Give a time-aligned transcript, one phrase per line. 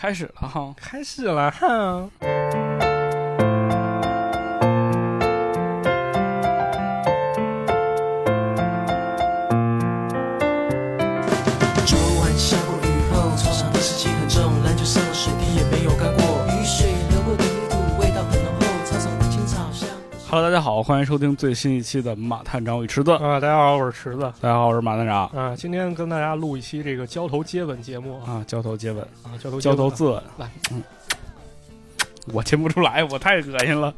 [0.00, 2.08] 开始了哈，开始了哈。
[20.60, 23.12] 家好，欢迎收听最新一期的马探长与池子。
[23.12, 24.30] 啊，大家好，我是池子。
[24.42, 30.22] 大家好，我是马探长啊，今天跟大家录一期这个交头接吻节目啊，啊，交头接吻，啊交头接头自吻。
[30.36, 30.82] 来，嗯，
[32.34, 33.90] 我亲不出来，我太恶心了。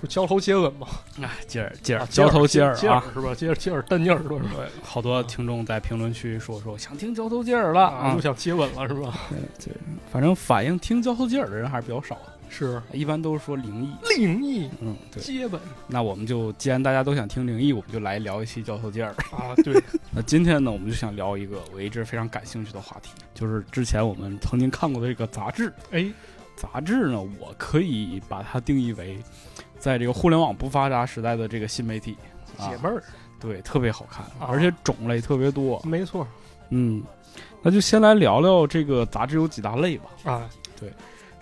[0.00, 0.86] 是交头接吻吗？
[1.20, 3.04] 哎，接耳接耳，啊交头接耳接耳啊！
[3.12, 3.34] 是吧？
[3.34, 4.52] 接耳接耳蹬你耳朵是吧？
[4.56, 8.20] 对，好多听众在评论区说说想听交头接耳了啊，啊又。
[8.22, 9.12] 想接吻了是吧？
[9.28, 9.76] 对对，
[10.10, 14.14] 反正反映听交头接耳的人还是比较少的，是一般都是说灵异。
[14.16, 15.22] 灵异嗯，对。
[15.22, 19.12] 接吻那我们就既然大家都想听灵异，我们就来聊一期交头接耳。
[19.32, 19.82] 啊，对，
[20.14, 25.72] 那今天呢，我们就想聊一个我一直非常感兴趣的话题，就是之前我们曾经看过的这个杂志。
[25.90, 26.10] 哎，
[26.56, 29.18] 杂志呢，我可以把它定义为，
[29.78, 32.16] 在这个互联网不发达时代的这个新媒体，
[32.58, 33.02] 啊解闷儿，
[33.40, 35.80] 对，特别好看，啊而且种类特别多。
[35.84, 36.26] 没错
[36.70, 37.02] 嗯，
[37.62, 40.04] 那就先来聊聊这个杂志有几大类吧。
[40.24, 40.48] 啊，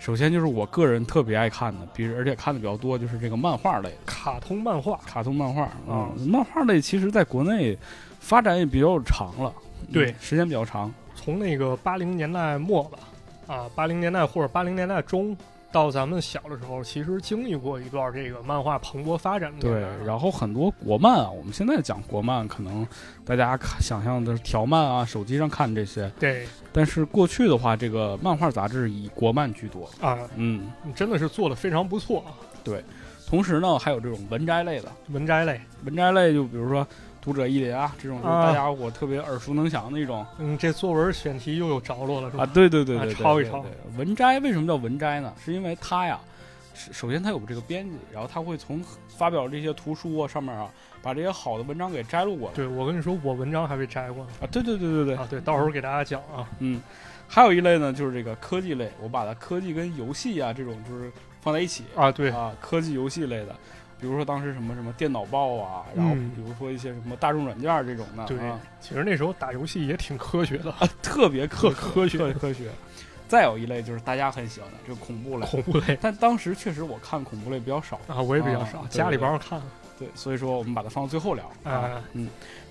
[0.03, 7.77] 首先就是我个人特别爱看的，比如而且看的比较多，就是这个漫画类的，卡通漫画，卡通漫画啊嗯，漫画类其实在国内
[8.19, 9.53] 发展也比较长了，
[9.93, 10.93] 对嗯时间比较长。
[11.15, 12.99] 从那个八零年代末吧，
[13.47, 15.37] 啊，八零年代或者八零年代中。
[15.73, 22.87] 到咱们小的时候，其实经历过一段这个漫画蓬勃发展的对，然后很多国漫啊，我们现在讲国漫，可能
[23.25, 26.45] 大家看想象的是条漫啊，手机上看这些，对。
[26.71, 29.89] 但是过去的话，这个漫画杂志以国漫居多。
[29.99, 32.31] 啊，嗯，真的是做的非常不错啊。
[32.63, 32.81] 对
[33.27, 36.87] 同时呢，还有这种文摘类的，文摘类，文摘类就比如说
[37.23, 42.43] 读者一林啊这种，就是啊大家伙特别耳熟能详的一种嗯，这作文选题又有着落了，是吧？
[42.43, 43.65] 啊，对对对啊对对，抄一抄
[43.95, 45.33] 文摘为什么叫文摘呢？
[45.43, 46.19] 是因为它呀，
[46.73, 50.69] 首先它有这个编辑，然后他会从发表这些图书啊上面啊，
[51.01, 54.31] 把这些好的文章给摘录过来对，我跟你说，我文章还被摘过呢。
[54.41, 56.45] 啊，对对对对对，啊，对，到时候给大家讲啊。
[56.59, 56.81] 嗯，
[57.27, 61.09] 还有一类呢，就是这个科技类，我把它科技跟游戏啊这种就是
[61.41, 63.55] 放在一起啊，对，啊，科技游戏类的，
[64.03, 72.69] 比如说当时什么什么电脑报啊，然后嗯比如说一些什么大众软件这种的，对啊，其实那时候打游戏也挺科学的，啊特别科特科学特别科学。
[73.29, 75.47] 再有一类就是大家很喜欢的，就是恐怖类。
[75.47, 79.61] 恐怖类但当时确实我看恐怖类比较少，啊，我也比较啊少，对家里对边儿看
[79.97, 81.71] 对，所以说我们把它放到最后聊啊。
[81.71, 82.03] 啊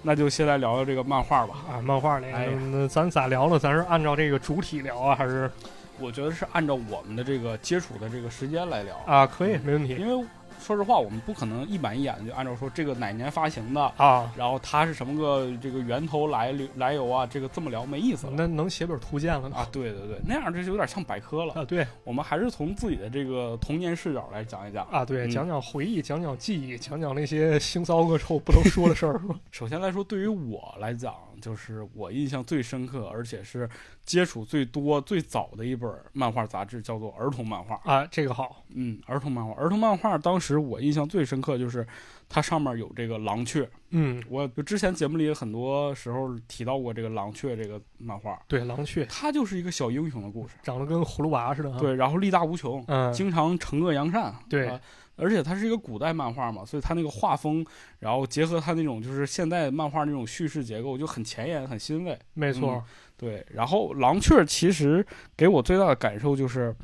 [0.03, 1.55] 那就先来聊聊这个漫画吧。
[1.71, 3.59] 啊，漫画那哎呀个，那咱咋聊呢？
[3.59, 5.51] 咱是按照这个主体聊啊，还是
[5.99, 9.27] 我觉得是按照我们的这个接触的这个时间来聊，啊？
[9.27, 10.27] 可以，没问题因为
[10.61, 14.33] 说实话，我们不可能一板一眼的就按照说这个哪年发行的，啊。
[14.37, 18.33] 然后它是什么个这个源头来来由啊，这个这么聊没意思了。
[18.37, 21.55] 那能写本图鉴了呢啊，对对对，那样这就有点像百科了。
[21.55, 24.87] 啊，对我们还是从自己的这个童年视角来讲一讲。
[24.87, 29.21] 啊，对，嗯讲讲回忆，讲讲记忆，讲讲那些腥骚恶臭不能说的事儿，
[29.51, 33.69] 首先来说，对于我来讲，就是我印象最深刻，而且是
[34.05, 37.81] 接触最多、最早的一本漫画杂志，叫做儿童漫画。
[37.85, 41.87] 啊，这个好嗯，儿童漫画，儿童漫画，当时我印象最深刻就是
[42.29, 43.69] 它上面有这个狼雀。
[43.91, 50.55] 嗯，我就之前节目里很多时候提到过这个狼雀这个漫画，对，狼雀它就是一个小英雄的故事。
[50.63, 54.35] 长得跟葫芦娃似的啊。，对，然后力大无穷，嗯，经常惩恶扬善。
[54.49, 54.81] 对啊
[55.23, 57.65] 而且它是一个古代漫画嘛，所以它那个画风，
[58.01, 62.19] 然后结合它那种就是现代漫画那种叙事结构，就很前沿、很欣慰。
[62.35, 62.85] 没错，
[63.17, 65.07] 对，然后狼雀其实
[65.37, 66.75] 给我最大的感受就是，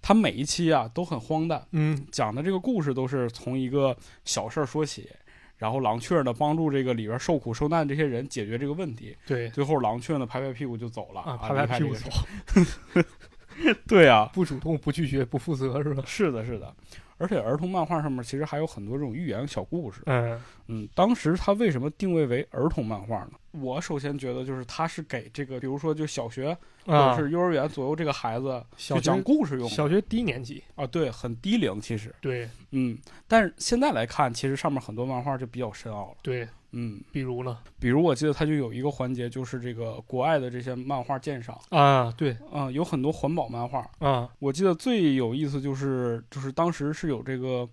[0.00, 3.94] 它每一期啊都很荒诞，嗯，讲的这个故事都是从一个
[4.24, 5.10] 小事儿说起，
[5.58, 13.04] 然后狼雀呢帮助这个里边受苦受难这些人解决这个问题，对最后狼雀呢拍拍屁股就走了啊，拍拍屁股走儿。
[13.86, 16.02] 对啊，不主动、不拒绝、不负责，是吧？
[16.06, 16.74] 是的，是的。
[17.22, 20.02] 而且儿童漫画上面其实还有很多这种寓言小故事。
[20.06, 23.30] 嗯，嗯，当时它为什么定位为儿童漫画呢？
[23.52, 32.48] 我首先觉得就是它是给这个，比如说就小学或啊者，是幼儿园左右这个孩子就讲故事用的小学低年级，啊，对，很低龄其实，对。
[32.72, 32.98] 嗯，
[33.28, 37.58] 但是现在来看，其实上面很多漫画就比较深奥了，对，嗯，比如呢？
[37.78, 47.68] 比如我记得它就有一个环节，就是这个国外的这些漫画鉴赏，啊，对啊、有很多环保漫画，啊，我记得最有意思就是就是当时是有这个。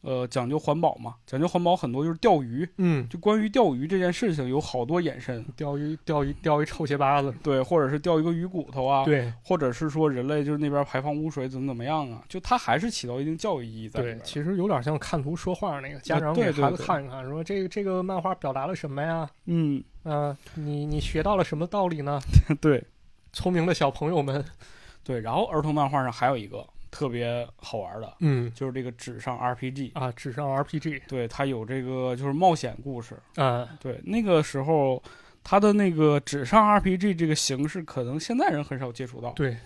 [0.00, 14.00] 呃，讲究环保嘛，讲究环保很多就是钓鱼，嗯，就关于钓鱼这件事情有好多延伸，钓鱼钓鱼钓一臭鞋巴子，对，或者是钓一个鱼骨头啊，对或者是说人类就是那边排放污水怎么怎么样啊，就它还是起到一定教育意义在，。
[14.00, 19.28] 对其实有点像看图说话那个，家长对给孩子看一看，说这个这个漫画表达了什么呀？
[19.46, 22.20] 嗯，啊，你你学到了什么道理呢？
[22.60, 22.84] 对
[23.32, 24.44] 聪明的小朋友们，
[25.02, 29.92] 对，然后儿童漫画上还有一个特别好玩的，嗯就是这个纸上 RPG。
[29.94, 33.16] 啊，纸上 RPG 对，它有这个就是冒险故事。
[33.36, 35.02] 啊，对，那个时候
[35.42, 39.30] 它的那个纸上 RPG 这个形式，可能现在人很少接触到。
[39.32, 39.56] 对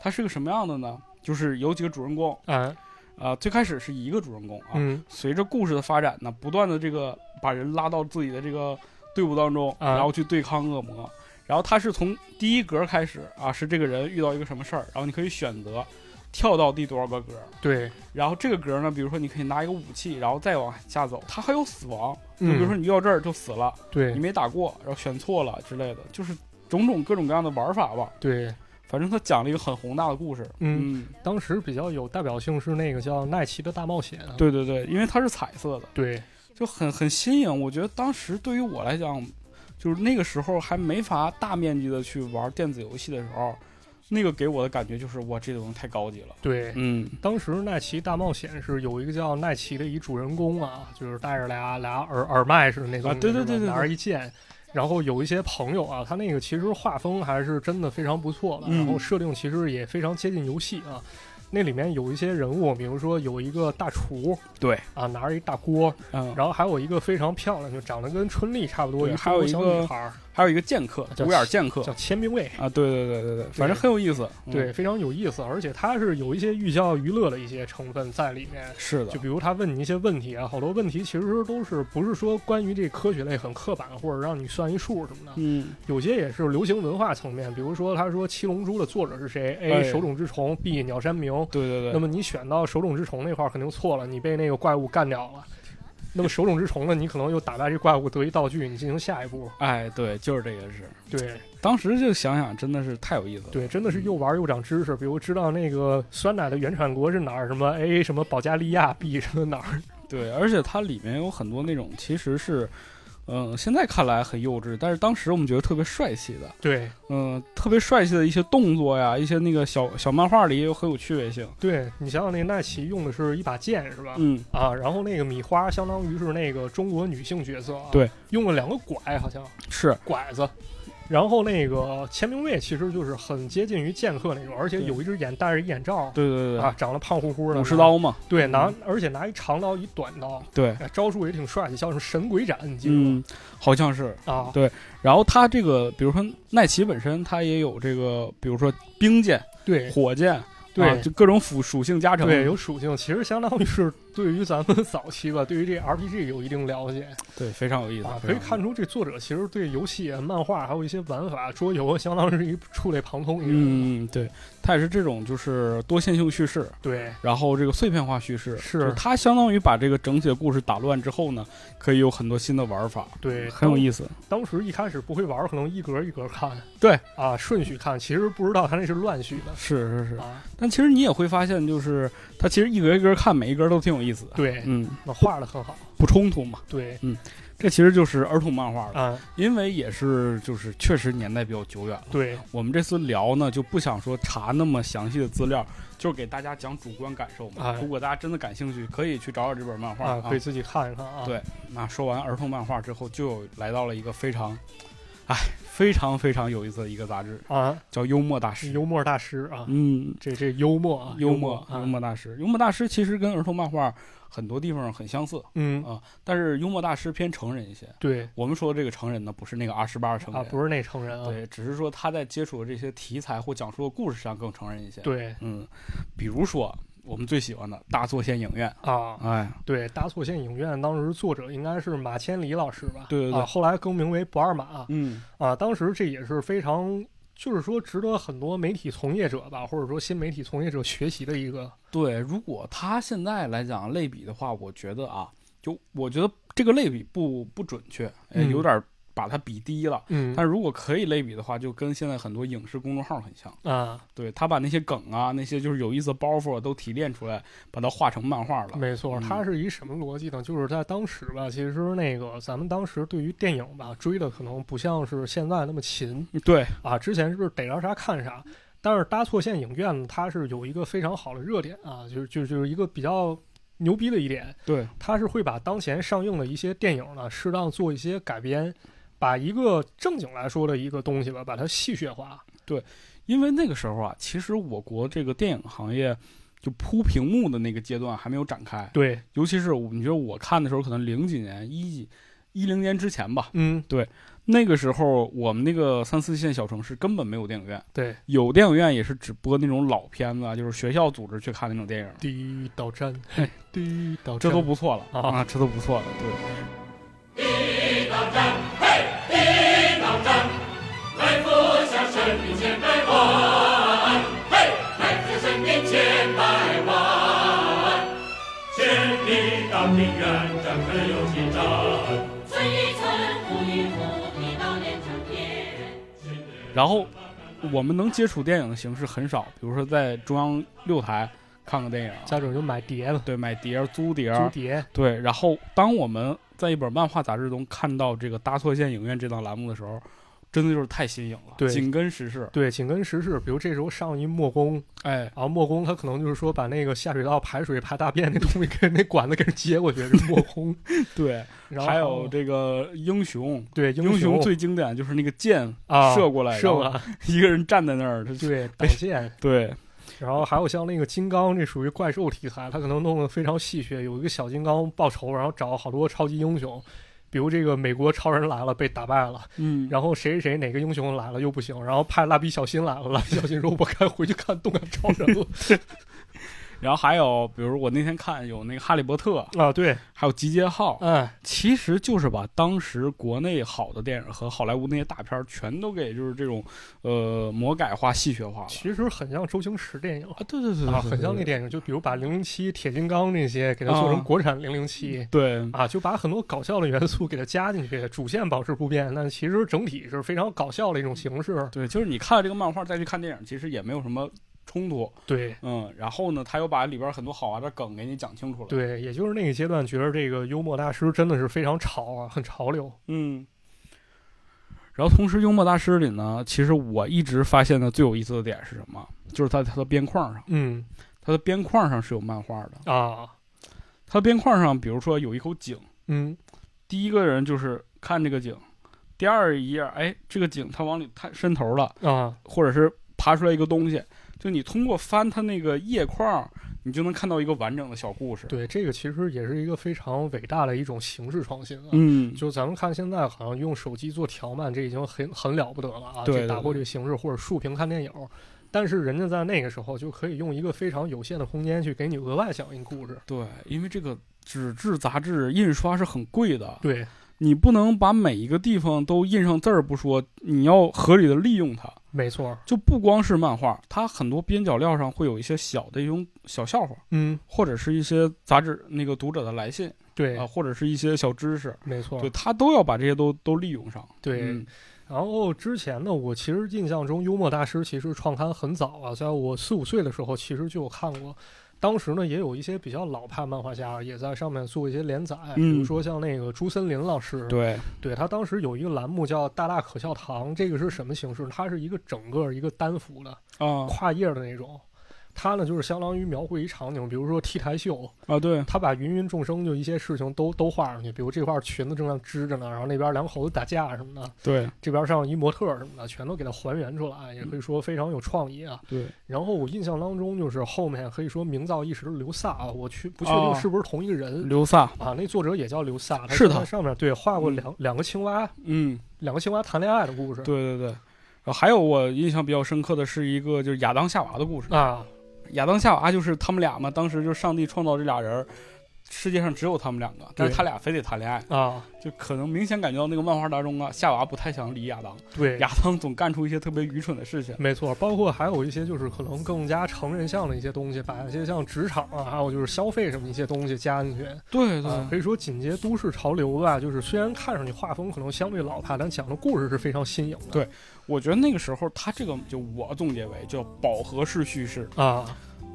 [0.00, 0.98] 它是个什么样的呢？
[1.22, 2.74] 就是有几个主人公，啊，
[3.18, 8.78] 啊，最开始是一个主人公啊，嗯随着故事的发展呢，不断的这个把人拉到自己的这个
[9.14, 11.10] 队伍当中，啊然后去对抗恶魔。
[11.46, 15.84] 然后他是从第一格开始啊，是这个人遇到一个什么事儿，然后你可以选择
[16.32, 22.52] 跳到第多少个格，对，然后这个格呢，比如说你可以拿一个武器，然后再往下走，它还有死亡，就嗯。
[22.52, 24.12] 比如说你遇到这儿就死了，对。
[24.12, 26.36] 你没打过，然后选错了之类的，就是
[26.68, 28.10] 种种各种各样的玩法吧。
[28.20, 28.54] 对，
[28.86, 36.22] 反正他讲了一个很宏大的故事，嗯嗯，当时比较有代表性是那个叫奈奇的大冒险啊，对对对，因为它是彩色的，对。
[36.52, 37.60] 就很很新颖。
[37.62, 39.24] 我觉得当时对于我来讲，
[39.78, 43.56] 就是那个时候还没法大面积的去玩电子游戏的时候，
[44.12, 46.34] 那个给我的感觉就是哇，这个东西太高级了。
[46.42, 46.72] 对。
[46.74, 54.30] 嗯，当时奈奇大冒险是有一个叫奈奇的一主人公啊，就是带着俩俩耳耳麦似的那种，啊对对对对对拿着一剑，
[54.72, 61.00] 然后有一些朋友啊，他那个其实画风还是真的非常不错的，嗯然后设定其实也非常接近游戏啊。
[61.52, 72.46] 那里面有一些人物，比如说有一个大厨对，啊，拿着一大锅，嗯，然后还有一个非常漂亮，就长得跟春丽差不多，对一还有一个中国小女孩儿还有一个剑客，叫独眼剑客叫千兵卫。
[72.58, 74.28] 啊，对对对对对，反正很有意思。
[74.46, 78.64] 嗯对，，非常有意思，而且它是有一些寓教于乐的一些成分在里面。
[78.78, 87.52] 是的就，比如他问你一些问题啊，好多问题其实都是不是说关于这科学类很刻板，或者让你算一数什么的，嗯，有些也是流行文化层面。
[87.54, 89.90] 比如说他说《七龙珠》的作者是谁哎？A.
[89.90, 90.82] 手冢治虫，B.
[90.82, 91.30] 鸟山明。
[91.50, 91.92] 对对对。
[91.92, 95.44] 那么你选到手冢治虫那块儿肯定错了，你被那个怪物干掉了。
[96.12, 99.50] 那么手冢治虫呢，你可能又打败这怪物得一道具，你进行下一步。
[99.58, 103.50] 哎，对，就是这个是，对当时就想想，真的是太有意思了。
[103.52, 104.96] 对，真的是又玩又长知识。
[104.96, 109.80] 比如知道那个酸奶的原产国是哪儿，什么 A 什么保加利亚，B 什么哪儿。
[110.08, 112.68] 对，而且它里面有很多那种其实是，
[113.32, 121.48] 嗯、现在看来很幼稚，但是当时我们觉得特别帅气的，对嗯、特别帅气的一些动作呀，一些那个小小漫画里也有很有趣味性。
[121.60, 124.16] 对，你想想那奈奇用的是一把剑是吧？
[124.18, 130.48] 嗯，啊，然后那个米花相当于是那个中国女性角色啊，对，用了两个拐，好像是，拐子。
[131.10, 138.74] 然后那个千兵卫其实就是很接近于剑客那种，而且有一只眼戴着眼罩对对对啊，长得胖乎乎的，武士刀嘛，对，拿嗯。
[138.86, 143.02] 而且拿一长刀一短刀，对，哎招数也挺帅气，叫什么神鬼斩，你记得吗？
[143.06, 143.24] 嗯，
[143.58, 144.16] 好像是。
[144.24, 144.70] 啊，对
[145.02, 149.90] 然后他这个，比如说奈奇本身，他也有这个，比如说冰剑、对。
[149.90, 150.40] 火箭，
[150.72, 150.88] 对。
[150.88, 152.24] 啊就各种属属性加成。
[152.24, 158.08] 对，有属性，其实相当于是对于咱们早期吧，对于这 RPG 有一定了解对，非常有意思。
[158.26, 163.52] 可以看出这作者其实对游戏、啊、漫画还有一些玩法、桌游，相当是一触类旁通一个。
[163.52, 164.30] 嗯，对，
[164.62, 171.44] 他也是这种就是多线性叙事，对然后这个碎片化叙事，是就是它相当于把这个整体的故事打乱之后呢，
[171.78, 174.04] 可以有很多新的玩法，对，很有意思。
[174.28, 180.42] 当时一开始不会玩，可能一格一格看，对啊，顺序看，其实不知道他那是乱序的是是是，啊。
[180.56, 184.26] 但其实你也会发现，就是它其实一格一格看，每一格都挺有意思。
[184.34, 185.76] 对，嗯，那画的很好。
[185.96, 186.60] 不冲突嘛。
[186.68, 187.16] 对嗯
[187.58, 192.06] 这其实就是儿童漫画了，啊，因为也是就是确实年代比较久远了。
[192.10, 195.66] 对我们这次聊呢，就不想说查那么详细的资料，
[195.98, 197.56] 就是给大家讲主观感受嘛。
[197.64, 201.22] 哎如果大家真的感兴趣，可以去找找这本漫画啊，可以自己看一看啊。
[201.26, 204.58] 对那说完儿童漫画之后，就有来到了一个非常，
[205.30, 208.66] 哎，非常非常有意思的一个杂志，啊，叫《幽默大师》。
[208.72, 213.94] 幽默大师啊，嗯，这这幽默啊，幽默默，幽啊，默大师，幽默大师其实跟儿童漫画
[214.28, 217.86] 很多地方很相似嗯，啊，但是幽默大师偏成人一些。
[218.00, 218.28] 对。
[218.34, 220.42] 我们说的这个成人呢，不是那个二十八成人。
[220.42, 225.36] 啊，不是那成人啊，对，只是说他在接触的这些题材或讲述的故事上更成人一些。，对。
[225.38, 225.64] 嗯，
[226.16, 233.06] 比如说我们最喜欢的大作县影院，啊，哎，对，大错县影院当时作者应该是马千里老师吧？
[233.08, 235.56] 对对对啊，后来更名为不二马嗯，啊。
[235.56, 237.04] 当时这也是非常，
[237.34, 241.70] 就是说值得很多媒体从业者吧，或者说新媒体从业者学习的一个。
[241.90, 245.28] 对，如果他现在来讲类比的话，我觉得啊，
[245.62, 248.12] 就我觉得这个类比不不准确，
[248.50, 248.82] 有点
[249.20, 250.02] 把它比低了。
[250.08, 253.52] 嗯但如果可以类比的话，就跟现在很多影视公众号很像。
[253.62, 258.76] 啊，对他把那些梗啊，那些就是有意思的包袱啊都提炼出来，把它画成漫画了。
[258.76, 260.42] 没错，嗯它是一什么逻辑呢？
[260.42, 268.42] 就是在当时吧，其实那个咱们当时对于电影吧追的可能不像是现在那么勤对，啊，之前是逮着啥看啥。
[268.82, 273.38] 但是搭错线影院呢，它是有一个非常好的热点啊，就是就就是一个比较
[273.76, 278.74] 牛逼的一点，对，它是会把当前上映的一些电影呢，适当做一些改编，
[279.20, 282.42] 把一个正经来说的一个东西吧，把它戏谑化。
[282.64, 282.82] 对
[283.26, 286.16] 因为那个时候啊，其实我国这个电影行业
[286.60, 292.08] 就铺屏幕的那个阶段还没有展开，对，尤其是我你觉得我看的时候，可能零几年、一几、
[292.52, 294.08] 一零年之前吧，嗯，对
[294.46, 303.14] 那个时候我们那个三四线小城市根本没有电影院，对，有电影院也是只播那种老片子啊，就是学校组织去看那种电影，第一道战，
[303.70, 307.40] 第一道这，都不错了啊啊，这都不错了，对。
[307.40, 308.44] 村与村，
[308.78, 308.79] 户
[326.72, 327.04] 然后
[327.72, 331.28] 我们能接触电影的形式很少，比如说在中央六台
[331.66, 335.20] 看个电影，家长就买碟了，对，买碟儿、租碟儿，租碟，对。
[335.20, 340.00] 然后当我们在一本漫画杂志中看到这个搭错线影院这档栏目的时候，
[340.52, 342.48] 真的就是太新颖了，对紧跟时事。
[342.52, 343.38] 对，紧跟时事。
[343.40, 350.74] 比如这时候上一墨工，哎，然后墨工他可能就是说把那个下水道排水排大便那东西给那管子给人接过去，是墨工。
[351.14, 359.30] 对，然后还有这个英雄，对英雄最经典就是那个箭啊射过来，射过来， 一个人站在那儿，他对挡箭。
[359.40, 359.72] 对
[360.18, 366.82] 然后还有像那个金刚，这属于怪兽题材，他可能弄得非常戏谑，有一个小金刚报仇，然后找好多超级英雄。
[367.30, 375.46] 比如这个美国超人来了被打败了，嗯，然后谁谁谁哪个英雄来了又不行，然后派蜡笔小新来了，蜡笔小新说我该回去看动感超人了
[376.80, 386.64] 然后还有比如我那天看有那个哈利波特，啊，对，还有集结号，嗯，其实就是把当时国内好的电影和好莱坞那些大片儿全都给就是这种
[387.02, 388.68] 呃魔改化、戏谑化了。
[388.68, 395.26] 其实很像周星驰电影啊，对对对对啊，对很像那电影，就比如把零零七、铁金刚那些给它做成啊国产零零七。
[395.30, 401.68] 对啊，就把很多搞笑的元素给它加进去，主线保持不变，但其实整体是非常搞笑的一种形式。
[401.70, 404.30] 对，就是你看了这个漫画再去看电影，其实也没有什么
[404.66, 405.12] 冲突。
[405.26, 412.90] 对嗯，然后呢，他又把里边很多好玩的梗给你讲清楚了。，对，也就是那个阶段，觉得这个幽默大师真的是非常潮啊，很潮流。
[413.06, 413.46] 嗯。
[414.92, 419.08] 然后同时，幽默大师里呢，其实我一直发现的最有意思的点是什么？
[419.32, 420.84] 就是在它的边框上，嗯
[421.22, 422.92] 它的边框上是有漫画的。
[422.92, 423.26] 啊，
[424.06, 426.36] 它的边框上，比如说有一口井，嗯
[426.88, 428.54] 第一个人就是看这个井，
[429.16, 434.02] 第二一页，哎，这个井它往里探伸头了，啊，或者是爬出来一个东西，
[434.40, 436.50] 就你通过翻它那个页框，
[436.82, 441.88] 你就能看到一个完整的小故事。，对，这个其实也是一个非常伟大的一种形式创新啊。
[441.92, 446.24] 嗯，就咱们看现在好像用手机做条漫，这已经很很了不得了啊！
[446.24, 448.10] 对打破这个形式，或者竖屏看电影。
[448.72, 453.18] 但是人家在那个时候就可以用一个非常有限的空间去给你额外讲一个故事。
[453.26, 457.04] 对，因为这个纸质杂志印刷是很贵的，对
[457.42, 461.90] 你不能把每一个地方都印上字儿不说，你要合理的利用它。
[462.10, 474.06] 没错，就不光是漫画，它很多边角料上会有一些小的一种小笑话，嗯，或者是一些杂志那个读者的来信对，啊、或者是一些小知识，没错，对，他都要把这些都都利用上。
[474.20, 474.42] 对。
[474.42, 474.66] 嗯
[475.08, 481.36] 然后之前呢，我其实印象中幽默大师其实创刊很早啊，在我四五岁的时候其实就有看过。
[481.80, 491.46] 当时呢，也有一些比较老派漫画家也在上面做一些连载，比如嗯说像那个朱森林老师，对，对他当时有一个栏目叫“大大可笑堂”，这个是什么形式？
[491.50, 494.78] 它是一个整个一个单幅的啊跨页的那种。
[495.42, 508.78] 它呢就是相当于描绘一场景，比如说 T 台秀，啊，对，他把芸芸众生就一些事情都都画上去，比如这块裙子正在织着呢，然后那边两口子打架什么的，对，这边上一模特什么的，全都给它还原出来，也可以说非常有创意啊。
[508.86, 520.42] 对，然后我印象当中就是后面可以说名噪一时的刘萨啊，我去不确哦定是不是同一个人、刘萨，啊，那作者也叫刘萨，是他在上面对画过两、两个青蛙，嗯，两个青蛙谈恋爱的故事。
[520.42, 520.94] 对对对。
[521.42, 524.68] 然后还有我印象比较深刻的是一个就是亚当夏娃的故事。
[524.74, 525.02] 啊，
[525.52, 528.46] 亚当夏娃就是他们俩嘛，当时就是上帝创造这俩人儿，
[529.12, 537.54] 世界上只有他们两个，但是他俩非得谈恋爱，啊，就可能明显感觉到那个漫画当中啊，夏娃不太想理亚当，对，亚当总干出一些特别愚蠢的事情。
[537.58, 544.24] 没错，包括还有一些就是可能更加成人向的一些东西，把一些像职场啊，还有就是消费什么一些东西加进去。
[544.48, 550.46] 对对啊，可以说紧接都市潮流吧，就是虽然看上去画风可能相对老派，但讲的故事是非常新颖的。
[550.52, 550.68] 对
[551.06, 555.26] 我觉得那个时候他这个就我总结为叫饱和式叙事，啊，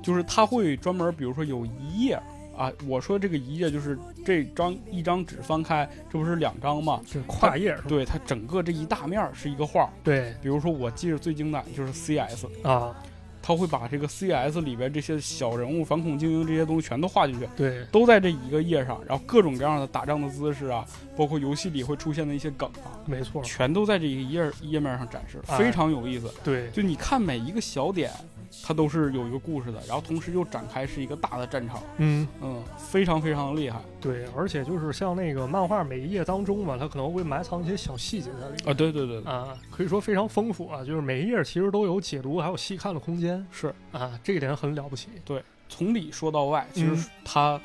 [0.01, 2.17] 就是他会专门比如说有一页。
[2.57, 7.01] 啊，我说这个一页就是这张一张纸翻开，这不是两张吗？
[7.05, 7.77] 这跨页？
[7.87, 9.89] 对，它整个这一大面儿是一个画儿。
[10.03, 12.95] 对比如说，我记着最经典就是 CS，啊，
[13.41, 20.83] 他会把这个 CS 里边这些小人物、反恐精英这些东西全都画进去，对都在这一个页上，然后各种各样的打仗的姿势啊，
[21.15, 26.33] 包括游戏里会出现的一些梗啊，没错，全都在这一个页页面上展示，哎非常有意思。
[26.43, 28.09] 对就你看每一个小点，
[28.63, 32.27] 它都是有一个故事的，然后同时又展开是一个大的战场，嗯。
[32.41, 33.79] 嗯，非常非常的厉害。
[34.01, 38.69] 对，而且就是像那个漫画每一页当中嘛，它可能会埋藏一些小细节在里面。
[38.69, 38.73] 啊！
[38.73, 43.45] 对对对，啊，可以说非常丰富啊，就是每一页其实都有解读还有细看的空间。
[43.51, 43.73] 是。
[43.91, 45.09] 啊，这一点很了不起。
[45.23, 47.05] 对从里说到外，其实嗯。
[47.23, 47.61] 它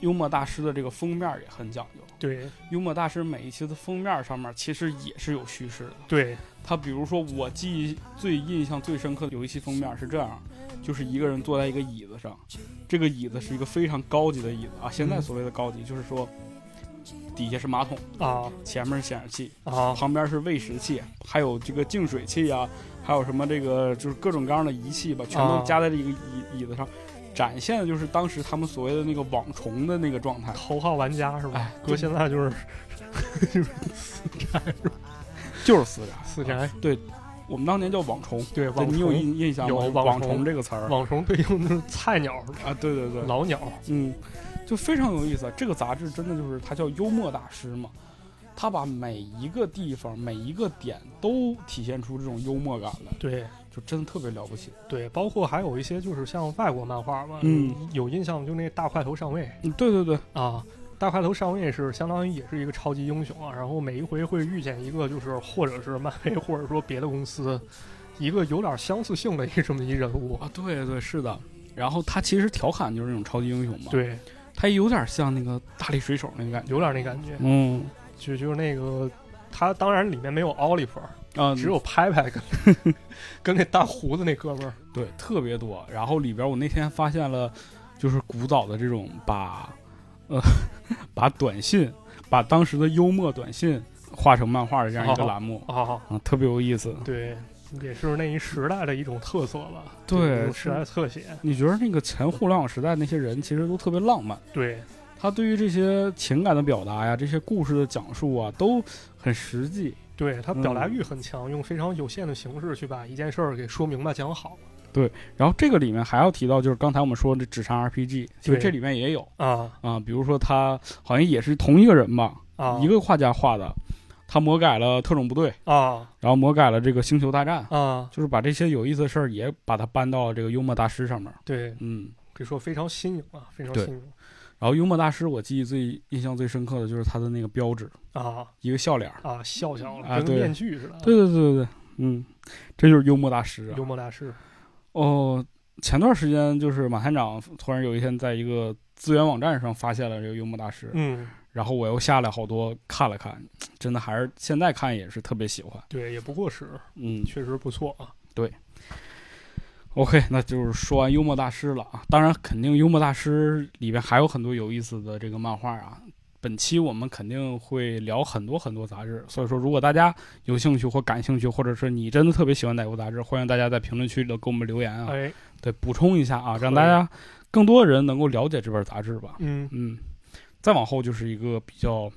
[0.00, 2.00] 幽默大师的这个封面也很讲究。
[2.18, 2.48] 对。
[2.70, 5.92] 幽默大师每一期的封面上面其实也是有叙事的。
[6.08, 10.40] 对他比如说，我记忆最印象最深刻的有一期封面是这样，
[10.82, 12.36] 就是一个人坐在一个椅子上，
[12.88, 14.90] 这个椅子是一个非常高级的椅子啊。
[14.90, 16.28] 现在嗯所谓的高级，就是说
[17.34, 22.68] 底下是马桶，啊前面是显示器，啊旁边是喂食器，还有这个净水器啊，
[23.02, 26.14] 还有什么这个就是各种各样的仪器吧，全都啊加在这个椅
[26.58, 26.86] 椅子上，
[27.34, 30.52] 展现的就是当时他们所谓的那个网虫的那个状态。
[30.52, 31.72] 头号玩家是吧哎？
[31.84, 32.52] 搁现在就是
[33.52, 34.60] 就是死宅，
[35.84, 36.98] 死宅，对，
[37.48, 39.70] 我们当年叫网虫，对你有印印象吗？
[39.70, 44.12] 有网网虫这个词儿网虫对应的是菜鸟、啊，对对对，老鸟，嗯，
[44.66, 45.52] 就非常有意思。
[45.56, 47.90] 这个杂志真的就是它叫幽默大师嘛，
[48.56, 54.70] 他把每一个地方、每一个点都体现出这种幽默感来，对就真的特别了不起。
[54.88, 60.64] 对，包括还有一些就是像外国漫画嘛，嗯，有印象就那大块头上尉嗯，对对对，啊。
[61.02, 67.60] 大块头上尉是相当于也是一个超级英雄啊，然后每一回会遇见一个就是或者是漫威或者说别的公司
[68.20, 71.36] 一个有点相似性的一个这么一人物，啊，对对是的。
[71.74, 74.16] 然后他其实调侃就是那种超级英雄嘛，，对，
[74.54, 76.70] 他有点像那个大力水手那个感觉。
[76.72, 77.84] 有点那感觉，嗯
[78.16, 79.10] 就就是那个
[79.50, 81.00] 他当然里面没有奥利弗，
[81.34, 82.94] 啊，只有拍拍跟
[83.42, 85.84] 跟那大胡子那哥们儿，对特别多。
[85.90, 87.52] 然后里边我那天发现了，
[87.98, 89.68] 就是古早的这种把
[90.28, 90.40] 呃
[91.14, 91.92] 把短信，
[92.28, 96.94] 把当时的幽默短信画成漫画的这样一个哦栏目啊，啊，特别有意思。
[97.04, 97.36] 对，
[97.80, 99.84] 也是那一时代的一种特色吧。
[100.06, 101.24] 对时代特写。
[101.40, 104.78] 你觉得那个前互联网时代那些人其实都特别浪漫，对
[105.18, 108.82] 他对于这些情感的表达呀，这些故事的讲述啊，都
[109.16, 109.94] 很实际。
[110.14, 114.56] 对，他表达嗯欲很强，用非常有限的形式去把一件事儿给说明白讲好
[115.36, 123.72] 然后这个里面还要提到，就是刚才我们说的纸上 RPG，其实对这里面也有啊啊，比如说他好像也是同一个人吧，啊一个画家画的，
[124.28, 131.32] 他魔改了特种部队，啊然后魔改了这个星球大战，啊，就是把这些有意思的事儿也把它搬到了这个幽默大师上面。
[131.44, 134.02] 对，嗯，可以说非常新颖啊，非常新颖
[134.58, 139.10] 然后幽默大师我记忆最印象最深刻的就是他的那个标志，啊一个笑脸。
[139.22, 141.00] 啊，笑笑跟个面具似的。
[141.02, 142.24] 对对对对对，嗯，
[142.76, 143.84] 这就是幽默大师啊幽。
[143.84, 144.32] 默大师
[144.92, 145.44] 哦，
[145.80, 153.42] 前段时间就是马探长突然有一天在一个资源网站上发现了这个幽默大师，嗯，然后我又下来好多看了看，
[153.78, 155.82] 真的还是现在看也是特别喜欢。
[155.88, 158.12] 对，也不过时，嗯确实不错啊。
[158.34, 158.52] 对
[159.94, 162.02] ，OK，那就是说完幽默大师了啊。
[162.10, 166.01] 当然，肯定幽默大师里边还有很多有意思的这个漫画啊。
[166.42, 170.12] 本期我们肯定会聊很多很多杂志，所以说如果大家
[170.46, 175.06] 有兴趣或感兴趣，或者是你真的特别喜欢哪部杂志，欢迎大家在评论区里头给我们留言啊。
[175.12, 177.08] 哎，对，补充一下啊，让大家
[177.52, 179.36] 更多的人能够了解这本杂志吧。
[179.38, 179.96] 嗯，嗯，
[180.60, 182.10] 再往后就是一个比较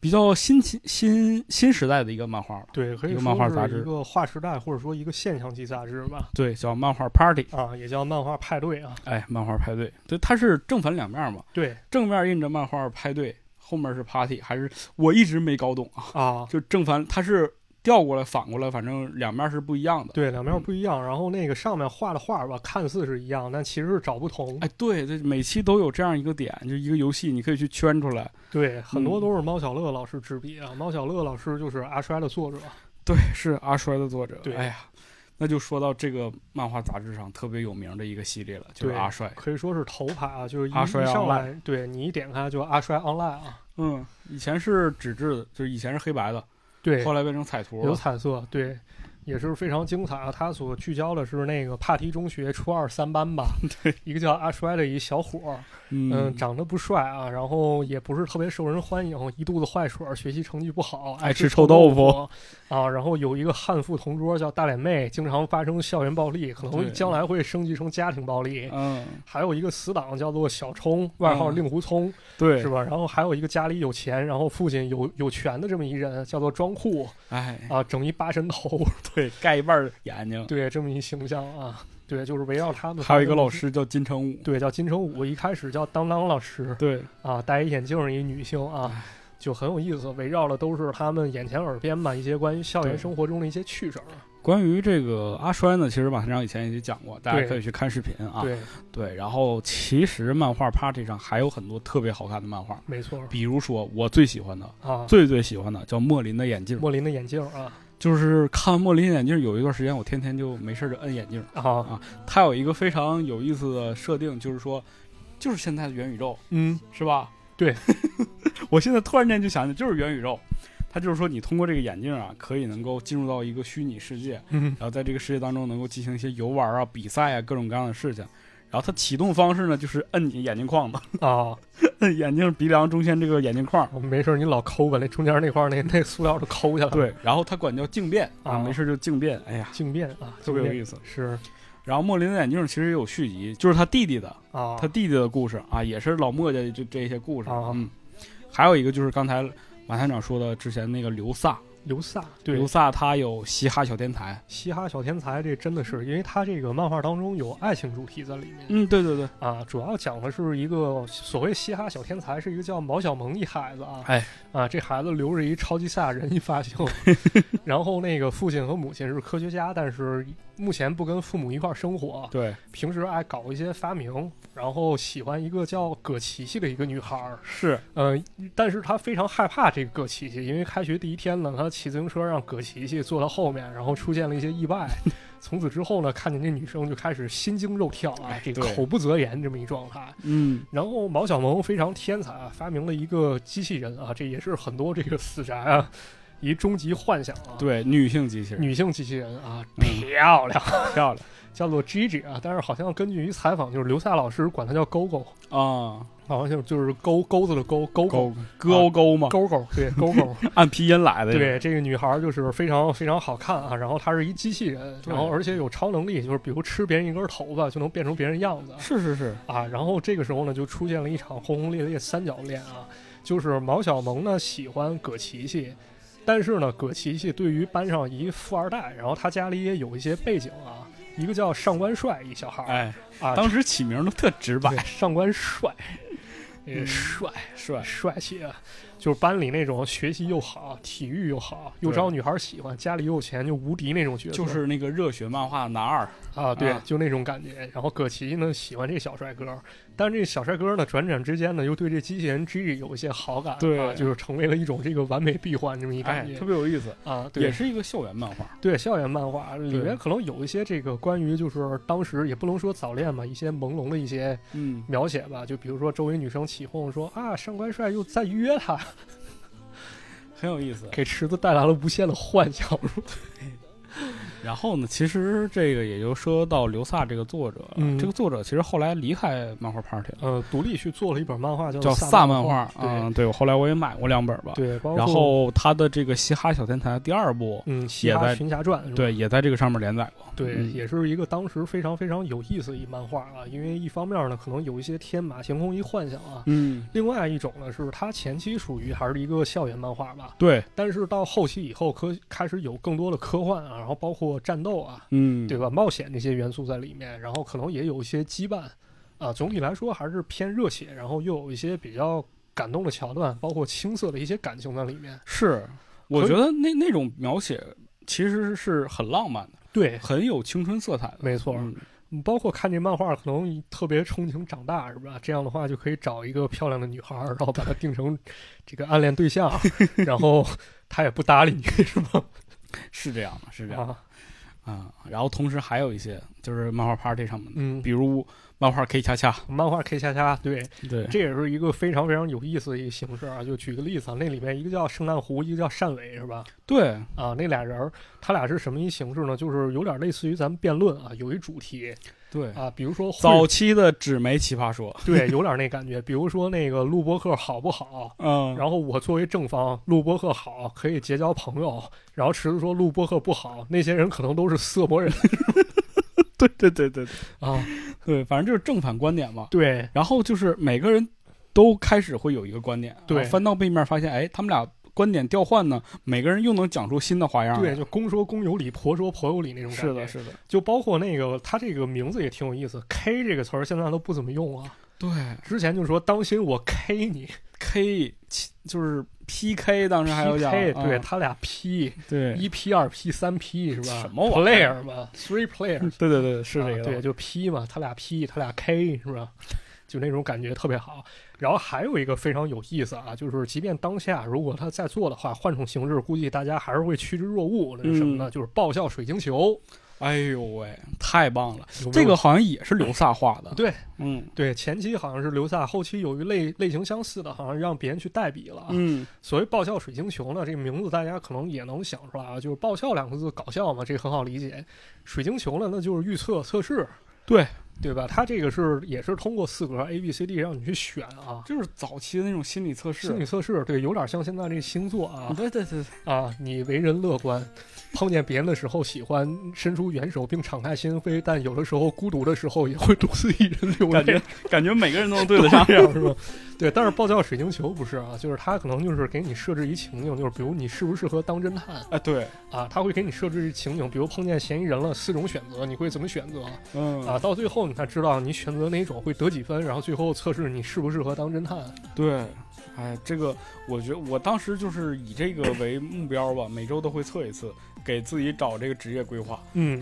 [0.00, 2.66] 比较新新新新时代的一个漫画了。
[2.72, 6.28] 对，可以一个说漫画杂志是一个划时代或者说一个现象级杂志吧。
[6.34, 8.94] 对，叫漫画 Party，啊，也叫漫画派对啊。
[9.04, 17.52] 哎，漫画派对，对，它是正反两面嘛，对正面印着漫画派对，后面是 Party，还是我一直没搞懂啊，啊，就正反它是
[17.86, 20.12] 调过来反过来，反正两面是不一样的。
[20.12, 21.00] 对，两面不一样。
[21.00, 24.58] 然后那个上面画的画吧，看似是一样，但其实是找不同。
[24.60, 28.28] 哎，对，这每期都有这样一个点，就一个游戏，你可以去圈出来。
[28.50, 30.74] 对，很多嗯都是猫小乐老师执笔啊。
[30.74, 32.58] 猫小乐老师就是阿衰的作者。
[33.04, 34.36] 对，是阿衰的作者。
[34.42, 34.78] 对哎呀，
[35.36, 39.28] 那就说到这个漫画杂志上特别有名的一个系列了，就是阿衰。
[39.36, 46.42] 可以说是头牌啊，就是一阿衰上 Online 来，对你一点开就阿衰 online 啊，嗯，以前是纸质的，就是以前是黑白的，
[46.86, 47.84] 对，后来变成彩图了。
[47.86, 48.78] 有彩色，对，
[49.26, 50.32] 也是非常精彩啊。
[50.32, 53.48] 他所聚焦的是那个帕提中学初二三班吧，
[53.82, 55.58] 对，一个叫阿衰的一小伙儿，
[55.90, 62.28] 嗯，嗯，长得不帅啊，然后也不是特别受人欢迎，一肚子坏水，学习成绩不好，爱吃吃臭豆腐腐
[62.74, 62.88] 啊。
[62.88, 68.70] 然后有一个悍妇同桌叫大脸妹，经常发生校园暴力，可能对将来会升级成家庭暴力。
[68.72, 72.82] 嗯，还有一个死党叫做小冲，外号嗯令狐冲，对是，吧？
[72.82, 78.78] 然后还有一个家里有钱，然后父亲有有权的这么一人，叫做庄酷哎，啊，整一八神头，
[79.16, 80.44] 对，盖一半眼睛。
[80.46, 83.02] 对，这么一形象啊，对，就是围绕他们。
[83.02, 89.02] 还有一个老，师叫金城武，对，叫金城武，一开始叫当当老师对，啊，戴一眼镜儿一女性啊，
[89.38, 94.04] 就很有意思，围绕的都是他们眼前耳边吧一些关于校园生活中的一些趣事儿。
[94.42, 98.42] 关于这个阿衰呢，其实马团长以前已经讲过，大家可以去看视频啊。
[98.42, 98.56] 对，
[98.92, 111.42] 对，然后其实漫画 party 上还有很多特别好看的漫画，没错比如说我最喜欢的、啊，最最喜欢的叫莫林的眼镜，莫林的眼镜啊就是看完莫林眼镜有一段时间，我天天就没事就摁眼镜。
[111.54, 114.82] 啊，它有一个非常有意思的设定，就是说，
[115.38, 117.30] 就是现在的元宇宙，嗯，是吧？
[117.56, 117.74] 对，
[118.68, 120.38] 我现在突然间就想起，就是元宇宙。
[120.88, 128.24] 它就是说，你通过这个眼镜啊，可以能够进入到一个虚拟世界，嗯然后在这个世界当中能够进行一些游玩啊、比赛啊各种各样的事情。
[128.70, 131.54] 然后它启动方式呢，就是摁你眼镜框子， 啊，
[132.00, 133.88] 摁眼镜鼻梁中间这个眼镜框。
[134.02, 139.40] 没事，你老抠把那中间那块那那塑料都抠下来，，对，然后它管叫静变啊，啊没事就静变。
[139.46, 140.96] 哎呀，静变啊，特别有意思。
[141.02, 141.38] 是
[141.84, 147.48] 然后莫林的眼镜其实也有续集，就是他弟弟的，啊，他弟弟的故事啊，也是老墨家这这些故事。
[147.48, 147.88] 啊嗯，
[148.50, 149.42] 还有一个就是刚才
[149.86, 152.56] 马团长说的之前那个刘萨，刘萨，对。
[152.56, 154.40] 刘，萨他有嘻哈小天才。
[154.48, 158.58] 嘻哈小天才，这真的是，因为他这个漫画当中有爱情主题在里面。
[158.68, 164.24] 嗯，对对对，啊，主要讲的是一个所谓嘻哈小天才，是一个叫毛小萌一孩子啊，哎。
[164.52, 166.76] 啊，这孩子留着一超级赛亚人一发型，
[167.62, 177.78] 然后那个父亲和母亲是科学家，但是目前不跟父母一块儿生活，对，平时爱搞一些发明，然后喜欢一个叫葛琪琪的一个女孩儿，是。
[177.94, 178.20] 呃，
[178.54, 184.88] 但是他非常害怕这个葛琪琪，因为开学第一天呢，他骑自行车让葛琪琪坐到后面，然后出现了一些意外。
[185.38, 190.12] 从此之后呢，看见这女生就开始心惊肉跳啊哎，这个口不择言这么一状态。
[190.22, 195.88] 嗯，然后毛小萌非常天才啊，发明了一个机器人啊，这也是很多这个死宅啊
[196.40, 200.62] 一终极幻想啊。，对，女性机器人女性机器人啊，嗯 漂亮，
[200.94, 201.18] 漂亮
[201.52, 210.36] 叫做 Gigi 啊，但是好像根据一采访，就是刘萨老师管她叫勾勾，啊，好像就就是钩钩子的钩勾勾勾勾嘛，勾勾，对勾勾。
[210.52, 211.32] 按拼音来的。
[211.32, 219.64] 对，这个女孩儿就是非常非常好看啊，然后她是一机器人，然后而且有超能力，就是比如吃别人一根头发就能变成别人样子是是是，啊。
[219.66, 222.84] 然后这个时候呢，就出现了一场轰轰烈烈三角恋啊，
[223.24, 225.72] 就是毛晓萌呢喜欢葛琪琪，
[226.26, 230.84] 但是呢葛琪琪对于班上一富二代，然后他家里也有一些背景啊，
[231.16, 234.70] 一个叫上官帅一小孩儿、哎，啊，当时起名都特直白。
[234.70, 235.74] 对，上官帅，
[236.84, 237.30] 帅。
[237.54, 238.54] 帅，帅气啊，
[238.98, 246.08] 就是班里那种学习又好、体育又好、又招女孩喜欢、家里又有钱就无敌那种角色，就是那个热血漫画男二。
[246.34, 247.68] 啊，对，啊就那种感觉。
[247.72, 249.58] 然后葛琪呢喜欢这小帅哥，
[249.96, 257.52] 但是这小帅哥呢转转之间呢又对这机器人 G 有一些好感，对啊，就是成为了一种这个完美闭环这么一哎感，觉、特别有意思，啊，对也。
[257.56, 258.44] 是一个校园漫画。
[258.60, 268.78] 对校园漫画里面可能有一些这个关于就是当时也不能说早恋吧，一些朦胧的一些嗯，描写吧，就比如说周围女生起哄说啊上官帅又在约她，
[270.40, 270.86] 很有意思。
[270.90, 272.78] 给池子带来了无限的幻想。
[274.46, 277.98] 然后呢，其实这个也就说到刘萨这个作者，嗯。
[277.98, 284.52] 这个作者其实后来离开漫画 Party 了，呃，独立去做了一本漫画叫叫萨萨漫画画，啊，对，我后来我也买过两本吧。
[284.54, 290.24] 对对，包括然后他的这个《嘻哈小天才》第二部，嗯，《嘻哈也在群侠传》对，也在这个上面连载过。
[290.36, 290.72] 对，嗯。
[290.72, 296.42] 也是一个当时非常非常有意思的一漫画啊，因为一方面呢，可能有一些天马行空一幻想啊。
[296.46, 305.68] 嗯，另外一种呢，是他前期属于还是一个校园漫画吧，对，但是到后期以后科开始有更多的科幻啊，然后包括战斗啊，嗯，对吧？
[305.70, 308.64] 冒险那些元素在里面，然后可能也有一些羁绊
[309.18, 309.32] 啊。
[309.32, 315.18] 总体来说还是偏热血，然后又有一些比较感动的桥段，包括青涩的一些感情在里面。
[315.24, 315.68] 是，
[316.08, 317.62] 我觉得那那种描写
[318.06, 321.18] 其实是很浪漫的，对，很有青春色彩的。
[321.20, 321.56] 没错。
[322.24, 325.18] 包括看这漫画，可能特别憧憬长大，是吧？
[325.20, 328.16] 这样的话就可以找一个漂亮的女孩儿，然后把她定成
[328.64, 329.50] 这个暗恋对象，
[330.06, 330.46] 然后
[330.88, 332.24] 她也不搭理你，是吗？
[332.92, 334.04] 是这样的，是这样的啊，
[334.66, 334.92] 啊。
[335.08, 338.26] 然后同时还有一些就是漫画 Party 上面的，嗯，比如
[338.58, 343.42] 漫画 K 恰恰，漫画 K 恰恰，对，对，这也是一个非常非常有意思的一个形式啊。
[343.42, 346.44] 就举个例子啊，那里面一个叫圣诞湖，一个叫单伟，是吧？
[346.66, 349.36] 对，啊，那俩人儿，他俩是什么一形式呢？
[349.36, 351.94] 就是有点类似于咱们辩论啊，有一主题
[352.36, 356.02] 对，啊，比如说早期的纸媒奇葩说，对，有点那感觉。
[356.02, 358.14] 比如说那个录播课好不好？
[358.20, 361.82] 嗯，然后我作为正方，录播课好，可以结交朋友。
[362.12, 365.10] 然后池子说录播课不好，那些人可能都是色魔人
[366.36, 367.06] 对对对对对
[367.40, 367.64] 啊。
[368.04, 369.48] 对，反正就是正反观点嘛。
[369.50, 371.08] 对然后就是每个人
[371.54, 377.60] 都开始会有一个观点，对翻到背面发现，哎，他们俩观点调换呢，每个人又能讲出新的花样。
[377.60, 379.88] 对，就公说公有理，婆说婆有理那种感觉。
[379.88, 384.72] 是的，是的，就包括那个他这个名字也挺有意思，K 这个词儿现在都不怎么用了。
[384.98, 385.10] 对
[385.44, 387.28] 之前就说当心我 K 你
[387.58, 388.14] ，K
[388.64, 394.00] 就是 PK，当时还有讲对他俩 P 对一 P 二 P 三 P 是吧？
[394.00, 399.28] 什么玩意儿 player 嘛，three players 对对对，是这个，啊对，就 P 嘛，他俩 P，他俩 K 是吧？
[399.86, 401.04] 就那种感觉特别好。
[401.38, 407.76] 然后还有一个非常有意思啊，就是即便当下如果他在做的话，换种形式，估计大家还是会趋之若鹜。
[407.76, 408.28] 那是什么呢？
[408.28, 409.60] 嗯就是爆笑水晶球。
[409.98, 411.66] 哎呦喂，太棒了！
[411.80, 418.66] 有有这个好像也是刘萨画的，对嗯对，前期好像是刘萨，后期由于类类型相似的，好像让别人去代笔了啊。
[418.72, 424.62] 嗯，所谓爆笑水晶球呢，这个名字大家可能也能想出来啊，就是爆笑两个字搞笑嘛，这个很好理解。
[425.04, 426.86] 水晶球呢，那就是预测测试，
[427.24, 427.46] 对，
[427.82, 428.06] 对吧？
[428.08, 435.32] 它这个是也是通过四格 A B C D 让你去选啊，就是早期的那种心理测试，心理测试，对，有点像现在这星座啊。
[435.36, 437.44] 对对对，啊，你为人乐观，
[437.96, 446.14] 碰见别人的时候喜欢伸出援手并敞开心扉，但有的时候孤独的时候也会独自一人流泪感觉，感觉每个人都能对得上， 这样是吧？
[446.58, 456.42] 对，但是爆笑水晶球不是啊，就是它可能就是给你设置一情景，就是比如你适不适合当侦探哎，对，啊，他会给你设置一情景，比如碰见嫌疑人了，四种选择，你会怎么选择
[456.74, 457.18] 嗯啊？
[457.18, 461.58] 到最后你才知道你选择哪种会得几分，然后最后测试你适不适合当侦探。
[461.94, 462.24] 对，
[462.76, 463.34] 哎，这个
[463.68, 467.52] 我觉得我当时就是以这个为目标吧，每周都会测一次，
[467.84, 469.42] 给自己找这个职业规划。
[469.54, 469.80] 嗯，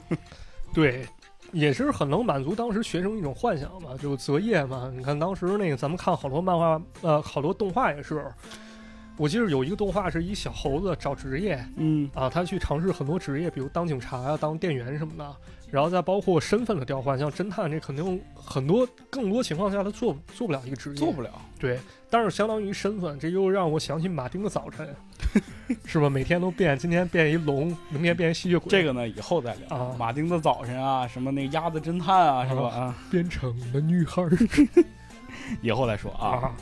[0.72, 1.06] 对，
[1.52, 4.90] 也是很能满足当时学生一种幻想嘛，就择业嘛。
[4.96, 8.24] 你看当时那个咱们看好多漫画，呃，好多动画也是。
[9.18, 15.36] 我记得有一个动画是一小猴子找职业嗯啊，他去尝试很多职业，比如当警察呀、当店员什么的，
[15.70, 21.30] 然后再包括身份的调换，像侦探这肯定很多更多情况下他做做不了一个职业，做不了。
[21.60, 21.78] 对，
[22.12, 24.94] 但是相当于身份，这又让我想起马丁的早晨，
[25.86, 26.10] 是吧？
[26.10, 29.74] 每天都变，今天变一龙，明天变一吸血鬼，这个呢，以后再聊。
[29.74, 32.68] 啊马丁的早晨啊，什么那个鸭子侦探啊，是吧？
[32.68, 34.30] 啊，变成了女孩儿
[35.62, 36.28] 以后再说啊。
[36.36, 36.52] 啊，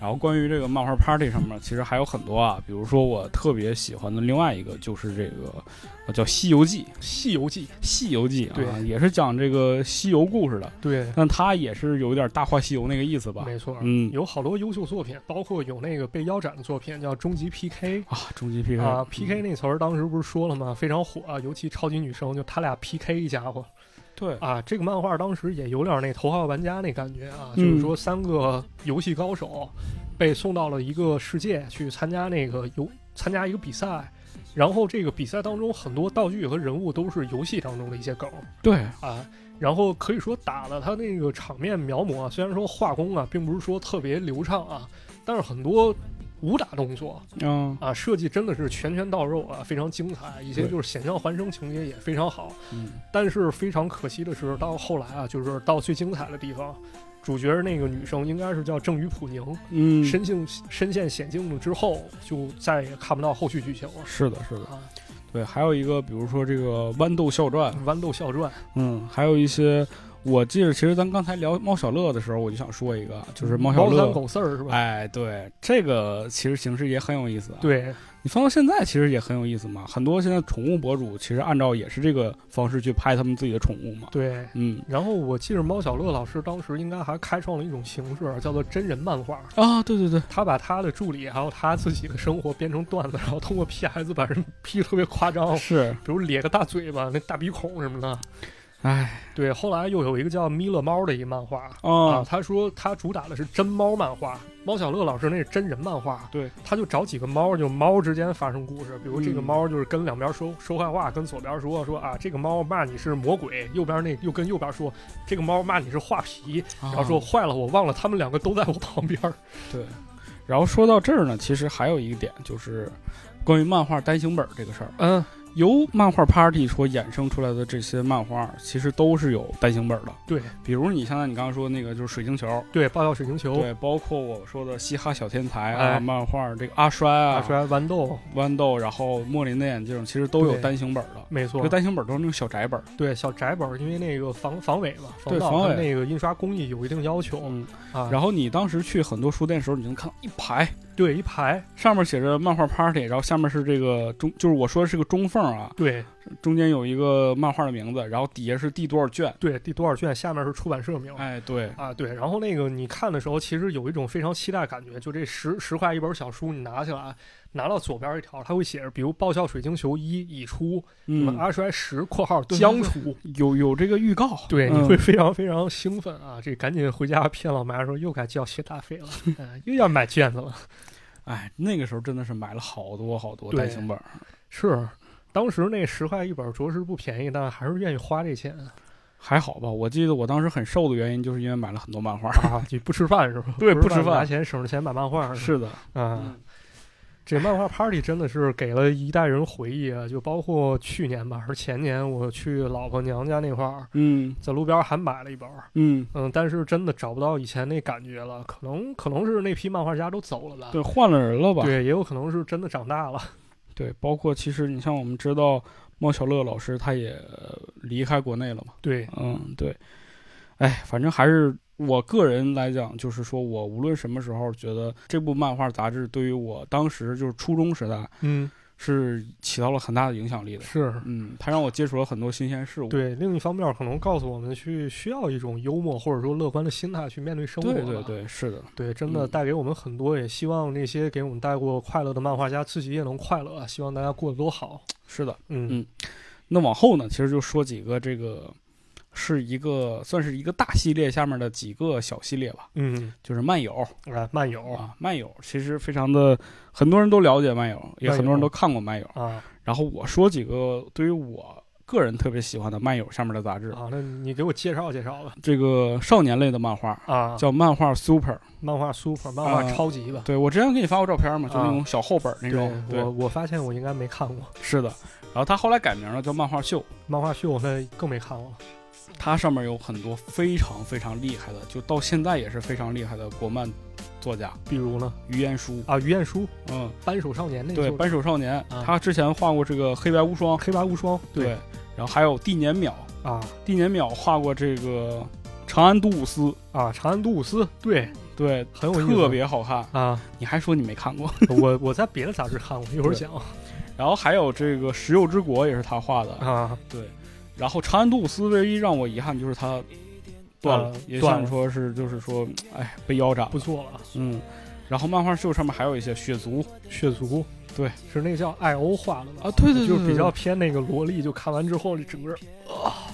[0.00, 5.64] 然后关于这个漫画 party 上面，其实还有很多啊，比如说我特别喜欢的另外一个就是这个呃
[6.12, 13.44] 叫《西游记》，《西游记》《西游记》啊，对也是讲这个西游故事的，对，但它也是有点大话西游那个意思吧？
[13.46, 18.00] 没错，嗯有好多优秀作品，包括有那个被腰斩的作品叫《终极 PK》。
[18.08, 20.74] 啊，终极 PK 啊，PK 那词儿当时不是说了吗？
[20.74, 23.64] 非常火、啊，尤其超级女生，就他俩 PK 一家伙
[24.14, 24.60] 对啊。
[24.62, 29.68] 这个漫画当时也有点那头号玩家那感觉啊，嗯就是说三个游戏高手
[30.18, 34.10] 被送到了一个世界去参加那个游参加一个比赛，
[34.54, 38.28] 然后这个比赛当中很多道具和人物都是游戏当中的一些梗
[38.62, 39.24] 对，啊。
[39.58, 44.88] 然后可以说打了他那个场面描摹啊，虽然说画工啊并不是说特别流畅啊，
[45.22, 45.94] 但是很多
[46.40, 52.50] 武打动作嗯啊设计真的是拳拳到肉啊，非常精彩，一些就是险象环生情节也非常好。
[52.72, 56.74] 嗯但是非常可惜的是，到后来啊，就是到最精彩的地方，
[57.22, 64.78] 主角那个女生应该是叫郑宇普宁，嗯，身陷深陷险境了之后，就再也看不到后续剧情了是的，是的，啊。
[65.32, 69.86] 对，还有一个比如说这个豌豆笑传，豌豆笑传，嗯，还有一些。
[70.22, 74.74] 我记得，其实咱刚才聊猫小乐的时候，我就想说一个，就是猫小乐猫三乐，狗四儿是吧？
[74.74, 77.58] 哎，对，这个其实形式也很有意思啊。
[77.62, 79.86] 对，你放到现在，其实也很有意思嘛。
[79.88, 84.08] 很多现在宠物博主其实按照也是这个方式去拍他们自己的宠物嘛。
[84.10, 84.46] 对。
[84.54, 89.40] 嗯然后我记得猫小乐老师当时应该还开创了一种形式，叫做真人漫画。
[89.54, 98.18] 啊，对对对，他把他的助理还有他自己的生活编成段子，然后通过 PS 把人 P 得特别夸张，是，比如咧个大嘴巴、那大鼻孔什么的。
[98.82, 114.90] 哎，对，后来又有一个叫咪勒猫的一个漫画啊，啊，他说他主打的是真猫漫画，猫小乐老师那是真人漫画，对，他就找几个猫，就猫之间发生故事，比如这个嗯猫就是跟两边说说坏话，跟左边说说啊，这个猫骂你是魔鬼，右边那又跟右边说
[115.26, 119.34] 这个猫骂你是画皮，然后说啊坏了，我忘了他们两个都在我旁边儿。
[119.70, 119.84] 对。
[120.46, 122.90] 然后说到这儿呢，其实还有一个点就是
[123.44, 124.90] 关于漫画单行本这个事儿。
[124.98, 130.12] 嗯，由漫画 Party 所衍生出来的这些漫画，其实都是有单行本的。
[130.26, 141.20] 对比如你像你刚刚说的那个就是水晶球，对，爆笑水晶球，对，包括我说的嘻哈小天才啊，哎漫画这个阿衰啊，阿衰豌豆，豌豆，然后莫林的眼镜，其实都有单行本的。
[141.28, 142.80] 没错这，单行本都是那种小窄本。
[142.96, 148.08] 对小窄本儿，因为那个防防伪嘛，防对防伪那个印刷工艺有一定要求嗯，啊。
[148.10, 150.68] 然后你当时去很多书店的时候，你能看到一排，
[151.00, 156.04] 对一排，上面写着漫画 Party，然后下面是这个中，就是我说的是个中缝啊，对
[156.42, 159.34] 中间有一个漫画的名字，然后底下是第多少卷。
[159.40, 161.14] 对，第多少卷，下面是出版社名。
[161.16, 167.16] 哎，对，啊，对，然后那个你看的时候，其实有一种非常期待感觉，就这十十块一本小书，你拿起来，
[167.52, 176.38] 拿到左边一条，它会写着，比如《爆笑水晶球一》已出，什么嗯，阿衰十（括号将出有有这个预告，），对，嗯你会非常非常兴奋啊！
[176.42, 179.08] 这赶紧回家骗老妈说又该交学大费了，
[179.38, 180.54] 嗯，又要买卷子了。
[181.30, 184.02] 哎，那个时候真的是买了好多好多对单行本儿，
[184.48, 184.88] 是，
[185.32, 188.58] 当时那十块一本着实不便宜，但还是愿意花这钱
[189.16, 189.70] 还好吧？
[189.70, 192.30] 我记得我当时很瘦的原因，就是因为买了很多漫画。
[192.48, 192.64] 啊！
[192.70, 193.54] 你不吃饭是吧？
[193.58, 196.34] 对不不吃饭拿钱省着钱买漫画是的，啊。
[197.30, 200.08] 这漫画 party 真的是给了一代人回忆啊！
[200.08, 211.62] 就包括去年吧，还是前年，我去老婆娘家那块儿，嗯在路边还买了一本儿，嗯，嗯，但是真的找不到以前那感觉了，可能可能是那批漫画家都走了吧，对，换了人了吧？
[211.62, 213.20] 对，也有可能是真的长大了，
[213.76, 215.62] 对，包括其实你像我们知道
[215.98, 218.72] 猫小乐老师，他也呃离开国内了嘛。
[218.80, 219.72] 对，嗯，对。
[220.56, 230.62] 哎，反正还是我个人来讲，就是说我无论什么时候觉得这部漫画杂志对于我当时就是初中时代嗯，是起到了很大的影响力的。
[230.62, 230.92] 是。
[231.06, 232.88] 嗯，它让我接触了很多新鲜事物。
[232.88, 237.72] 对，另一方面可能告诉我们去需要一种幽默或者说乐观的心态去面对生活。
[237.72, 238.62] 对对对，是的。
[238.74, 244.82] 对，真的嗯带给我们很多，也希望那些给我们带过快乐的漫画家自己也能快乐，希望大家过得都好。
[245.06, 245.34] 是的。
[245.48, 245.86] 嗯嗯
[246.52, 248.52] 那往后呢，其实就说几个这个，
[249.12, 253.74] 是一个算是一个大系列下面的几个小系列吧，嗯，就是漫友
[254.12, 256.38] 啊，漫友啊，漫友其实非常的，
[256.72, 259.06] 很多人都了解漫友，也很多人都看过漫友。
[259.14, 265.32] 啊然后我说几个对于我个人特别喜欢的漫友下面的杂志，啊，那你给我介绍介绍吧。
[265.42, 268.40] 这个少年类的漫画啊，叫漫画 Super。
[268.60, 270.22] 漫画 super，漫画啊超级吧。
[270.24, 272.84] 对我之前给你发过照片嘛，就那啊种小厚本那种。
[272.88, 274.88] 对，我我发现我应该没看过是的。
[275.32, 276.84] 然后他后来改名了，叫漫画秀。
[277.06, 278.56] 漫画秀，那更没看过了。
[279.22, 283.70] 它上面有很多非常非常厉害的，就到现在也是非常厉害的国漫
[284.18, 285.12] 作家，比如呢？
[285.28, 285.82] 于彦书。
[285.86, 290.56] 啊，于彦书，嗯，扳手少年那对，扳手少年，啊他之前画过这个黑白无双。
[290.56, 291.48] 黑白无双，对，
[291.94, 292.90] 然后还有地年淼，
[293.22, 295.22] 啊地年淼画过这个
[295.66, 299.86] 长安都武司，啊，长安都武司，对，对，很有特别好看。
[299.92, 300.18] 啊。
[300.38, 301.30] 你还说你没看过？
[301.60, 303.30] 我我在别的杂志看过，一会儿讲
[303.98, 306.74] 然后还有这个石榴之国也是他画的，啊。
[306.88, 307.02] 对。
[307.60, 309.80] 然后长安杜鲁斯唯一让我遗憾就是他
[310.62, 313.50] 断了，啊也断了像说是就是说，哎，被腰斩了。
[313.52, 314.40] 不错了，嗯。
[314.88, 317.44] 然后漫画秀上面还有一些血族血族，
[317.76, 319.42] 对，是那个叫艾欧画的吧？
[319.44, 322.32] 啊，对对对，就是比较偏那个萝莉，就看完之后，这整个
[322.66, 323.06] 啊，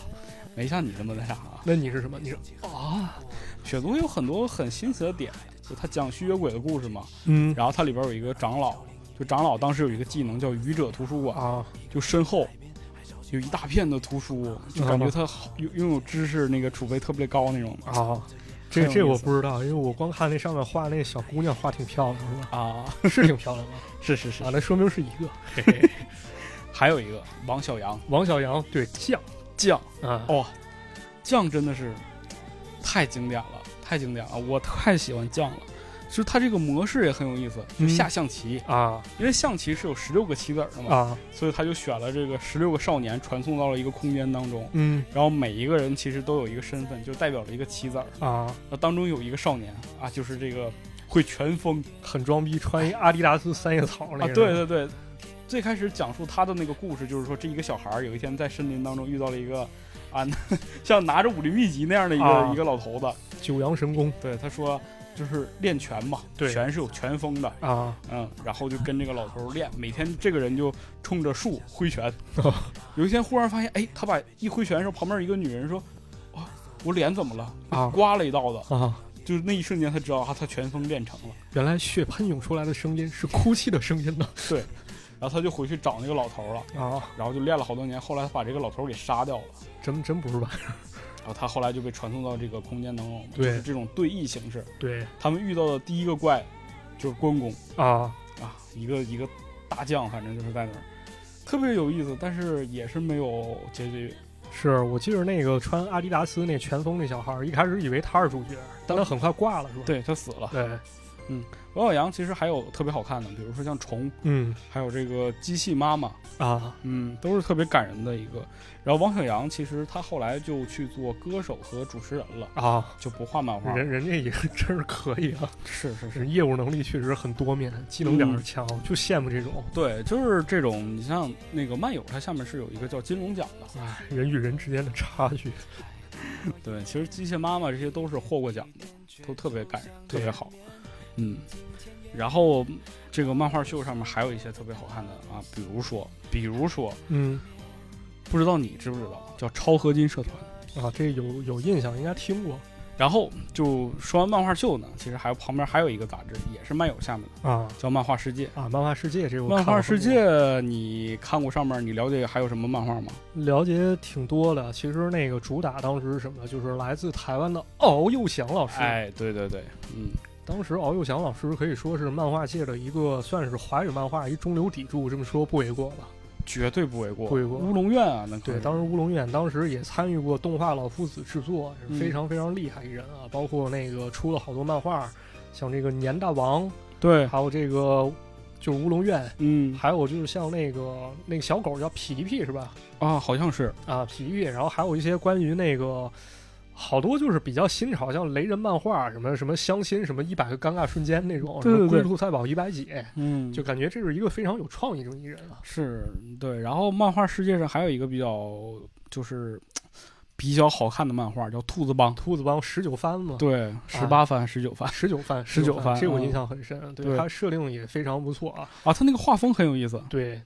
[0.55, 1.61] 没像你那么那啥啊。
[1.65, 2.19] 那你是什么？
[2.23, 3.19] 你是啊？
[3.65, 5.31] 血族有很多很新奇的点，
[5.69, 7.03] 就他讲吸血鬼的故事嘛。
[7.25, 8.77] 嗯然后它里边有一个长老，
[9.19, 12.47] 就长老当时有一个技能叫愚者图书馆，啊就身后
[13.31, 18.23] 有一大片的图书，就感觉他好拥拥有知识那个储备特别高那种啊，
[18.71, 22.59] 这这我不知道，因为我光看那上面画那小姑娘画挺漂亮，是吧？
[22.59, 23.73] 啊，是挺漂亮的。
[24.01, 24.45] 是是是。
[24.45, 25.29] 啊，，那说明是一个。
[25.55, 25.91] 嘿嘿。
[26.73, 27.99] 还有一个王小阳。
[28.09, 29.21] 王小阳，对酱。
[29.57, 29.81] 酱。
[30.03, 30.25] 啊。
[30.29, 30.47] 哦，
[31.23, 31.93] 酱真的是
[32.83, 35.57] 太经典了，太经典了，我太喜欢酱了。
[36.09, 37.89] 就是它这个模式也很有意思，就嗯。
[37.89, 39.03] 下象棋，啊。
[39.19, 41.19] 因为象棋是有十六个棋子儿的嘛，啊。
[41.33, 45.05] 所以他就选了这个十六个少年传送到了一个空间当中，嗯。
[45.13, 48.07] 然后每一个人其实都有一个身份，就代表了一个棋子儿。
[48.27, 50.71] 啊，那当中有一个少年啊，就是这个
[51.09, 54.89] 会拳风很装逼，穿一阿迪达斯三叶草那啊，个，对对对。
[55.49, 59.61] 最开始讲述他的那个故事，就是说这一个小孩儿有一天在森林当中遇到了一个
[60.11, 60.27] 啊，
[60.83, 62.51] 像拿着武林秘籍那样的一个、啊。
[62.53, 63.07] 一个老头子。
[63.41, 64.13] 九阳神功。
[64.21, 64.81] 对，他说
[65.17, 72.13] 就是练拳嘛，对拳是有拳风的，啊嗯，然后就跟这个老头儿练，每天这个人就冲着树挥拳。
[72.37, 72.53] 哦
[72.95, 75.83] 有一天忽然发现，哎，他把一挥拳的时候，旁边一个女人说
[76.37, 76.49] ：“啊，
[76.85, 77.53] 我脸怎么了？
[77.71, 78.75] 啊刮了一道子。
[78.75, 81.35] 啊！”就是那一瞬间，他知道啊，他拳风练成了。
[81.55, 84.63] 原来血喷涌出来的声音是哭泣的声音呢对
[85.19, 87.09] 然后他就回去找那个老头儿了，啊！
[87.17, 88.01] 然后就练了好多年。
[88.01, 89.45] 后来他把这个老头儿给杀掉了，
[89.83, 90.51] 真真不是吧？
[91.27, 94.65] 然后他后来就被传送到这个空间当中，就是这种对弈形式。
[94.79, 96.41] 对他们遇到的第一个怪
[96.97, 99.29] 就是关公啊啊，一个一个
[99.69, 100.79] 大将，反正就是在那儿，
[101.45, 104.15] 特别有意思，但是也是没有结局。
[104.53, 108.55] 是我记得那个穿阿迪达斯那拳风那小孩，一开始以为他是主角，
[108.87, 109.83] 但他很快挂了，是吧？
[109.85, 110.69] 对他死了，对，
[111.77, 118.45] 王小阳其实还有特别好看的，比如说像虫，嗯还有这个机器妈妈，啊嗯，都是特别感人的一个。
[118.83, 123.75] 然后王小阳其实他后来就去做歌手和主持人了，啊，就不画漫画。
[123.75, 129.63] 人人家也 真是可以啊，是是是，业务能力确实很多面，技能点儿强，就羡慕这种。
[129.75, 130.97] 对，就是这种。
[130.97, 133.81] 你像那个漫友，它下面是有一个叫金龙奖的。
[133.81, 135.53] 唉，人与人之间的差距，
[136.65, 138.87] 对，其实机械妈妈这些都是获过奖的，
[139.27, 140.51] 都特别感人，特别好。
[141.19, 141.39] 嗯，
[142.17, 142.67] 然后
[143.11, 147.39] 这个漫画秀上面还有一些特别好看的啊，比如说，比如说，嗯
[148.31, 150.85] 不知道你知不知道，叫超合金社团。
[150.85, 152.59] 啊，这有有印象，应该听过
[152.99, 158.47] 然后就说完漫画秀呢，其实还有旁边还有一个杂志，也是漫友下面的，啊叫漫画世界。
[158.55, 161.85] 啊，漫画世界这漫画世界，你看过上面？
[161.87, 163.13] 你了解还有什么漫画吗？
[163.35, 164.73] 了解挺多的。
[164.73, 166.49] 其实那个主打当时是什么？
[166.49, 168.81] 就是来自台湾的敖幼祥老师。
[168.81, 169.63] 哎，对对对，
[169.95, 170.09] 嗯，
[170.47, 176.07] 当时敖幼祥老师可以说是漫画界的一个算是华语漫画一中流砥柱，这么说不为过吧？
[176.47, 177.29] 绝对不为过。
[177.29, 183.27] 不为过乌龙院啊，那对，当时乌龙院当时也参与过动画老夫子制作，非常非常厉害一人啊。
[183.29, 185.11] 包括那个出了好多漫画，
[185.53, 186.71] 像这个年大王，
[187.01, 188.09] 对，还有这个
[188.61, 192.73] 就是乌龙院，嗯还有就是像那个那个小狗叫皮皮是吧？
[193.01, 196.09] 啊，好像是，啊，皮皮，然后还有一些关于那个。
[196.79, 205.57] 好多就是比较新潮，像雷人漫画，什么什么相亲，什么一百个尴尬瞬间那种，什么龟兔赛跑一百几，嗯，就感觉这是一个非常有创意这么一人啊。
[205.63, 206.05] 是
[206.39, 206.61] 对。
[206.61, 208.53] 然后漫画世界上还有一个比较
[209.09, 209.59] 就是
[210.37, 212.13] 比较好看的漫画，叫《兔子帮》。
[212.15, 216.79] 兔子帮十九番嘛，对，十八番、十九番十九番，十九番嗯这我印象很深。
[216.95, 218.69] 对对它设定也非常不错啊。
[218.85, 219.99] 啊，它那个画风很有意思。
[220.11, 220.43] 对，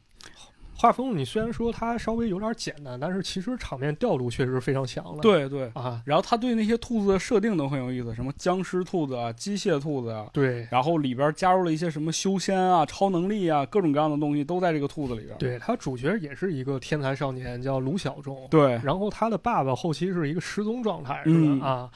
[0.81, 5.21] 画风你虽然说它稍微有点简单，但是其实场面调度确实非常强了。
[5.21, 15.37] 对对，啊，然后他对那些兔子的设定都很有意思，什么僵尸兔子啊、机械兔子啊，对然后里边加入了一些什么修仙啊、超能力啊，各种各样的东西都在这个兔子里边。
[15.37, 18.49] 对，他主角也是一个天才少年，叫卢小仲。
[18.51, 21.35] 对然后他的爸爸后期是一个失踪状态，是吧？
[21.35, 21.91] 嗯啊，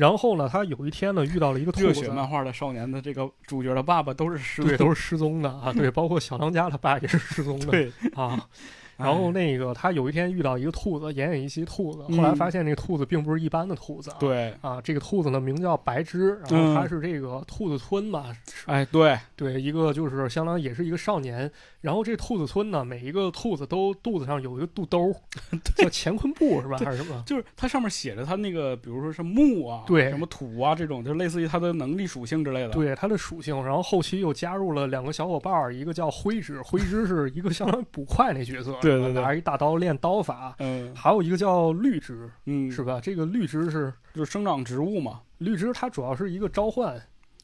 [0.00, 7.92] 然后呢，他有一天呢遇到了一个兔子热血，漫画的少年的这个主角的爸爸都是失对，都是失踪的啊，对，包括小当家的爸也是失踪的 对。
[8.14, 8.48] 啊。
[8.96, 14.16] 然后那个他有一天遇到一个兔子，奄奄一息兔子，后来发现那个兔子并不是一般的兔子啊。
[14.18, 18.26] 嗯对，啊，这个兔子呢名叫白芝，然后它是这个兔子村嘛，
[18.66, 21.50] 哎对，对，一个就是相当于也是一个少年。
[21.80, 25.14] 然后这兔子村呢，每一个兔子都肚子上有一个肚兜儿，
[25.76, 26.76] 叫乾坤布是吧？
[26.78, 27.22] 还是什么？
[27.26, 32.70] 就是它上面写着它那个，比如说是木啊，对什么土啊这种，就类似于它的能力属性之类的。
[32.70, 40.54] 对它的属性，然后后期又加入了两个小伙伴儿，一个叫灰之，灰之是一个相当于捕快那角色，对对对拿着一大刀练刀法。
[40.58, 43.00] 嗯还有一个叫绿之，嗯，是吧？
[43.02, 45.20] 这个绿之是就是生长植物嘛。
[45.38, 47.00] 绿之，它主要是一个召唤，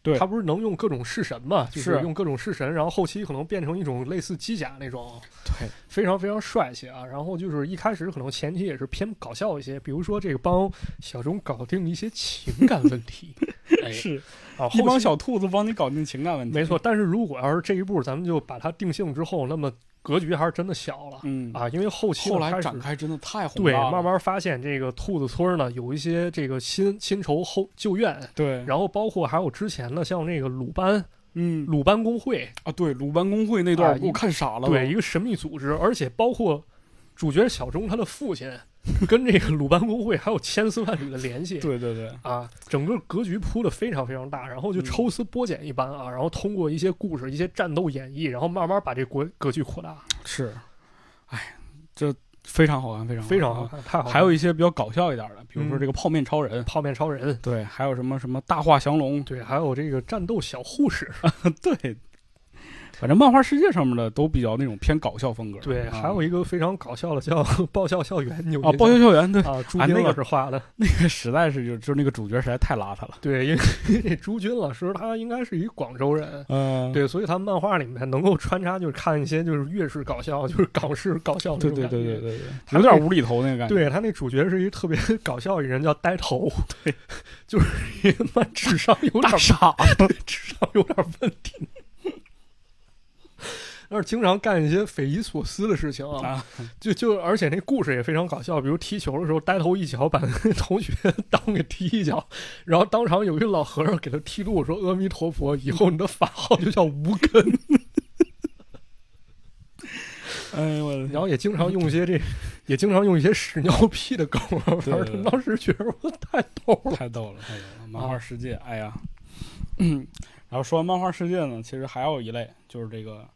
[0.07, 1.69] 对它不是能用各种式神嘛？
[1.71, 7.05] 就是是用各种式神，然后后期可能变成一种类似机甲那种，对，非常非常帅气啊。
[7.05, 13.35] 然后就是一开始可能前期也是偏搞笑一些，比如说这个帮小钟搞定一些情感问题，
[13.85, 14.23] 哎，是
[14.59, 16.55] 啊，一帮小兔子帮你搞定情感问题。
[16.55, 16.79] 没错。
[16.83, 19.71] 但是如果要是这一步咱们就把它定性之后，那么
[20.03, 23.91] 格局还是真的小了、嗯，啊，因为后期后来展开真的太宏对，大了。
[23.91, 31.05] 慢慢发现这个兔子村呢有一些这个新新仇后旧怨，对，然后包括还有之前的像那个鲁班
[31.35, 34.69] 嗯鲁班工会，啊，对，鲁班工会那啊段我给我看傻了。
[34.69, 36.65] 对，一个神秘组织，而且包括
[37.17, 38.49] 主角小钟他的父亲
[39.07, 41.59] 跟这个鲁班公会还有千丝万缕的联系。
[41.61, 44.85] 对对对，啊，整个格局铺的非常非常大，然后就嗯。
[44.85, 50.55] 抽丝剥茧一般啊，然后通过一些故事、一些战斗演绎，然后慢慢把这国格局扩大，是，
[51.27, 51.57] 哎，
[51.95, 52.15] 这
[52.45, 54.13] 非常好看，非常好非常好看，太好看。
[54.13, 55.81] 还有一些比较搞笑一点的，比如说嗯。
[55.81, 61.11] 这个泡面超人，泡面超人，对，还有什么什么大话降龙，对，还有这个战斗小护士，
[61.61, 61.97] 对，
[62.99, 65.59] 反正漫画世界上面的都比较那种偏搞笑风格。
[65.61, 73.17] 对，啊还有一个非常搞笑的叫《爆笑校园》，你有啊，爆笑校园，对，啊，朱军老师画的，那个实在是就就是那个主角实在太邋遢了。
[73.21, 73.59] 对，因为
[74.03, 76.45] 这朱军老师他应该是一广州人。
[76.49, 81.87] 嗯，对，所以他漫画里面能够穿插，就是看一些就是越是搞笑，就是港式搞笑对对。
[81.87, 82.39] 对对对对，
[82.73, 83.75] 有点无厘头那个感觉。
[83.75, 86.51] 对他那主角是一个特别 搞笑一人，叫呆头，
[86.83, 86.95] 对，
[87.47, 87.67] 就是
[88.03, 91.69] 一个 妈智商有点傻子，智商有点问题，
[93.89, 96.45] 但是经常干一些匪夷所思的事情啊，啊，
[96.81, 100.19] 就就而且那故事也非常搞笑，比如踢球的时候呆头一脚把
[100.57, 100.93] 同学
[101.31, 102.29] 裆给踢一脚，
[102.65, 107.45] 然后当场有一个老和尚给他剃度说阿弥陀佛，以后你的法号就叫无根，
[110.55, 112.21] 哎呦我的然后也经常用一些这，
[112.67, 116.97] 也经常用一些屎尿屁的梗，反对对对正当时觉得我太逗了。
[116.97, 117.89] 太逗了，太逗了！
[117.89, 118.93] 漫画世界，哎呀，
[119.79, 120.07] 嗯，
[120.49, 123.27] 然后说完漫画世界呢，其实还有一类就是这个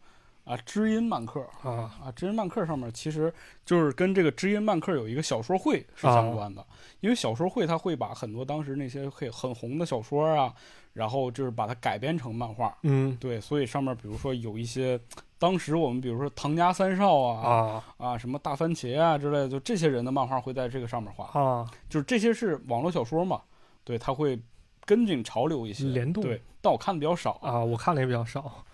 [0.51, 3.33] 啊知音漫客啊啊，知音漫客上面其实
[3.65, 6.65] 就是跟这个知音漫客有一个小说会是相关的，
[7.01, 10.53] 因为小说会它会把很多当时那些很很红的小说啊，
[10.93, 12.77] 然后就是把它改编成漫画。
[12.83, 14.99] 嗯对，所以上面比如说有一些
[15.39, 21.41] 当时我们比如说唐家三少啊啊啊什么大番茄啊之类的，就这些人的漫画会在这个上面画。
[21.41, 23.41] 啊就是这些是网络小说嘛，
[23.85, 24.37] 对，它会
[24.85, 27.39] 跟紧潮流一些联动对，但我看的比较少。
[27.41, 28.65] 啊，我看的也比较少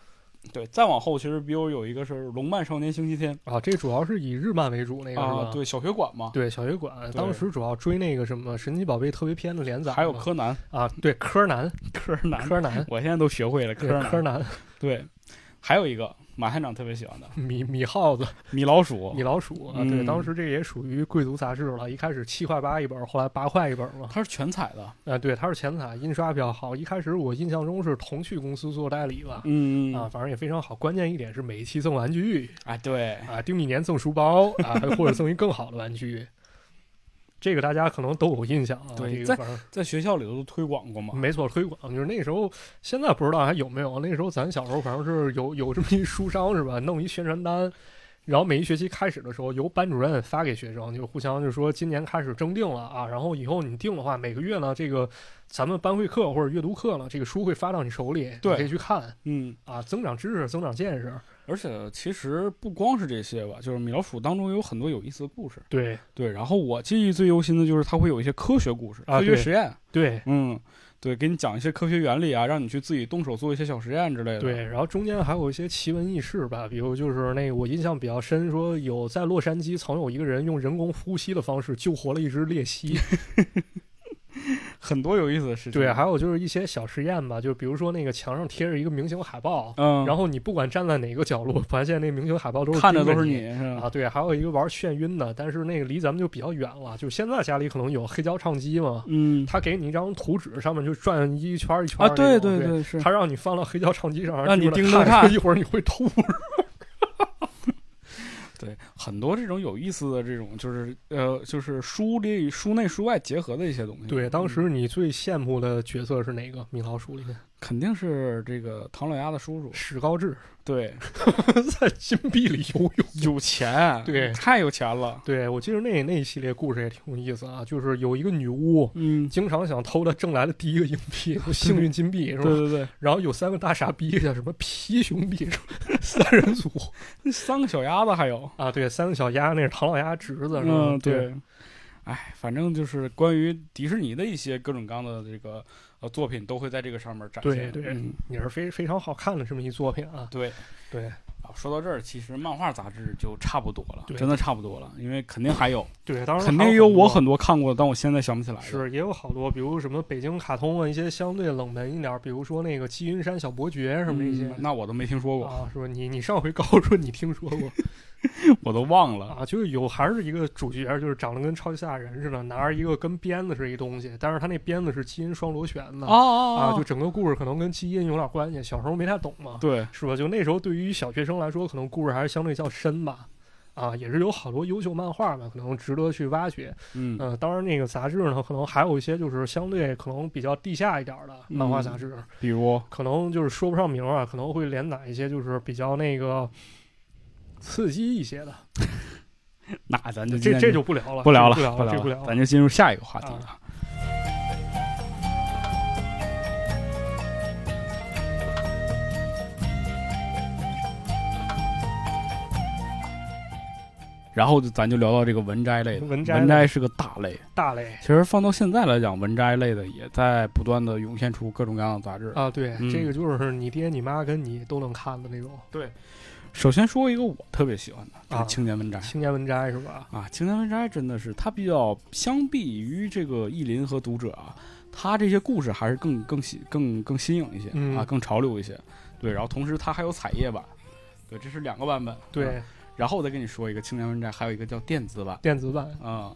[0.53, 3.61] 对，再往后其实比如有一个是《龙漫少年星期天啊。
[3.61, 14.03] 这主要是以日漫为主，那》个对，小学馆嘛，对，小学馆当时主要追那个什么神奇宝贝特别篇的连载，还有柯南，啊，对柯南，柯南，柯南，我现在都学会了柯南。
[14.11, 14.45] 柯南，
[14.79, 15.05] 对，
[15.61, 24.09] 还有一个马探长特别喜欢的米米耗子，米老鼠米，老鼠啊，嗯对，当时这也属于贵族杂志了，一开始七块八一本，后来八块一本嘛。
[24.13, 26.77] 它是全彩的，啊，对，它是全彩，印刷比较好。
[26.77, 30.75] 一开始我印象中是童趣公司做代理吧，嗯啊，，反正也非常好。
[30.75, 36.27] 关键一点是每一期赠玩具啊，对，啊，丁一年赠书包啊，或者赠一更好的玩具。
[37.47, 38.91] 这个大家可能都有印象啊。
[38.97, 42.51] 对这个反正在学校里头都推广过嘛，没错，推广就是那时候，
[42.83, 44.01] 现在不知道还有没有。
[44.01, 46.81] 那时候咱小时候反正是有有这么一书商是吧？
[46.81, 47.73] 弄一宣传单，
[48.25, 55.09] 然后每一学期开始的时候由班主任发给学生，就互相就说今年开始征订了啊，然后以后你订的话，每个月呢这个
[55.47, 61.15] 咱们班会课或者阅读课呢，这个书会发到你手里，对你可以去看嗯，啊，增长知识，增长见识。
[61.47, 65.61] 而且其实不光是这些吧，就是米老鼠当中有很多有意思的故事。
[65.69, 70.59] 对对，然后我记忆最忧心的就是它会有一些科学故事、科学实验，对嗯，
[71.01, 74.41] 对，给你讲一些科学原理啊，让你去自己动手做一些小实验之类的。
[74.41, 82.99] 对，然后中间还有一些奇闻异事吧，比如就是那个我印象比较深，说有在洛杉矶曾有一个人用人工呼吸的方式救活了一只鬣蜥。
[84.87, 85.73] 很多有意思的事情。
[85.73, 93.41] 对，还有就是一些小实验吧，就比如说那个墙上贴着一个明星海报，嗯，然后你不管站在哪个角落，发现那明星海报都是看着都是你。
[93.57, 93.87] 是吧？
[93.87, 96.97] 啊，对，还有一个玩眩晕的，但是那个离咱们就比较远了。
[96.97, 103.01] 就现在家里可能有黑胶唱机嘛，嗯他给你一张图纸，上面就转一圈儿一圈啊，儿对对对，是。
[103.01, 106.09] 他让你放到黑胶唱机上，让你盯盯着看一会儿你会吐。
[108.59, 114.07] 对，很多这种有意思的这种，就是呃，就是书里书内书外结合的一些东西。
[114.07, 116.67] 对，当嗯时你最羡慕的角色是哪个？
[116.71, 119.71] 米老鼠里面，肯定是这个唐老鸭的叔叔。
[119.73, 120.93] 史高治对，
[121.79, 123.35] 在金币里游泳。
[123.35, 125.23] 有钱，对太有钱了。
[125.25, 132.43] 对，我记得那那一系列故事也挺有意思啊，就是有一个女巫，嗯，经常想偷他挣来的第一个硬币， 幸运金币是吧？
[132.43, 135.49] 对 对对，然后有三个大傻逼，叫什么皮兄弟，
[136.01, 136.69] 三人组
[137.23, 138.51] 那三个小鸭子还有。
[138.57, 140.61] 啊，对，三个小鸭，那是唐老鸭侄子？
[140.65, 141.35] 嗯，对对。
[142.05, 145.65] 哎，反正就是关于迪士尼的一些各种各样的这个
[146.01, 147.71] 呃作品，都会在这个上面展现。
[147.71, 150.29] 对对嗯也是非非常好看的这么一作品啊。
[150.31, 150.53] 对。
[150.89, 151.07] 对
[151.43, 158.63] 啊，说到这儿，其实漫画杂志就差不多了，真的差不多了，因为肯定还有，对，当然肯还定有我很很多看过的，但我现在想不起来了。
[158.63, 164.55] 是也有好多，比如什么北京卡通啊，一些相对冷门一点，比如说那个积云山小伯爵什么这些嗯。
[164.59, 165.89] 那我都没听说过，啊，是吧？
[165.89, 167.71] 你你上回告诉说你听说过
[168.63, 169.27] 我都忘了。
[169.27, 178.63] 啊，就是有还是一个主角，就是长得跟超级赛亚人似的，拿着一个跟鞭子是一东西，但是他那鞭子是基因双螺旋的哦啊，就整个故事可能跟基因有点关系。
[178.63, 180.17] 小时候没太懂嘛，对，是吧？
[180.17, 183.27] 就那时候对于小学生来说，可能故事还是相对较深吧。
[183.75, 186.75] 啊，也是有好多优秀漫画吧，可能值得去挖掘。
[186.95, 196.49] 嗯嗯、当然那个杂志呢，可能还有一些就是相对可能比较地下一点儿的漫画杂志，比如可能就是说不上名儿啊，可能会连载一些就是比较那个
[197.61, 198.55] 刺激一些的。
[199.89, 202.27] 那咱就今这天这就不聊了，不聊了，不聊了，不聊了。
[202.27, 203.27] 咱就进入下一个话题。
[214.33, 217.41] 然后就咱就聊到这个文摘类的，文摘文摘是个大类。
[217.55, 222.35] 大类其实放到现在来讲，文摘类的也在不断的涌现出各种各样的杂志。
[222.37, 225.51] 啊，对，嗯这个就是你爹你妈跟你都能看的那种
[226.57, 228.99] 首先说一个我特别喜欢的，就是啊青年文摘。
[229.01, 230.09] 青年文摘是吧？
[230.11, 234.57] 啊，青年文摘真的是它比较相比于这个意林和读者啊，
[234.91, 238.79] 它这些故事还是更更新更更新颖一些、嗯啊，更潮流一些。
[239.21, 240.65] 对，然后同时它还有彩页版，
[241.29, 242.17] 对，这是两个版本。
[242.33, 242.65] 对啊，
[242.97, 246.35] 然后我再跟你说一个青年文摘，还有一个叫电子版电子版啊。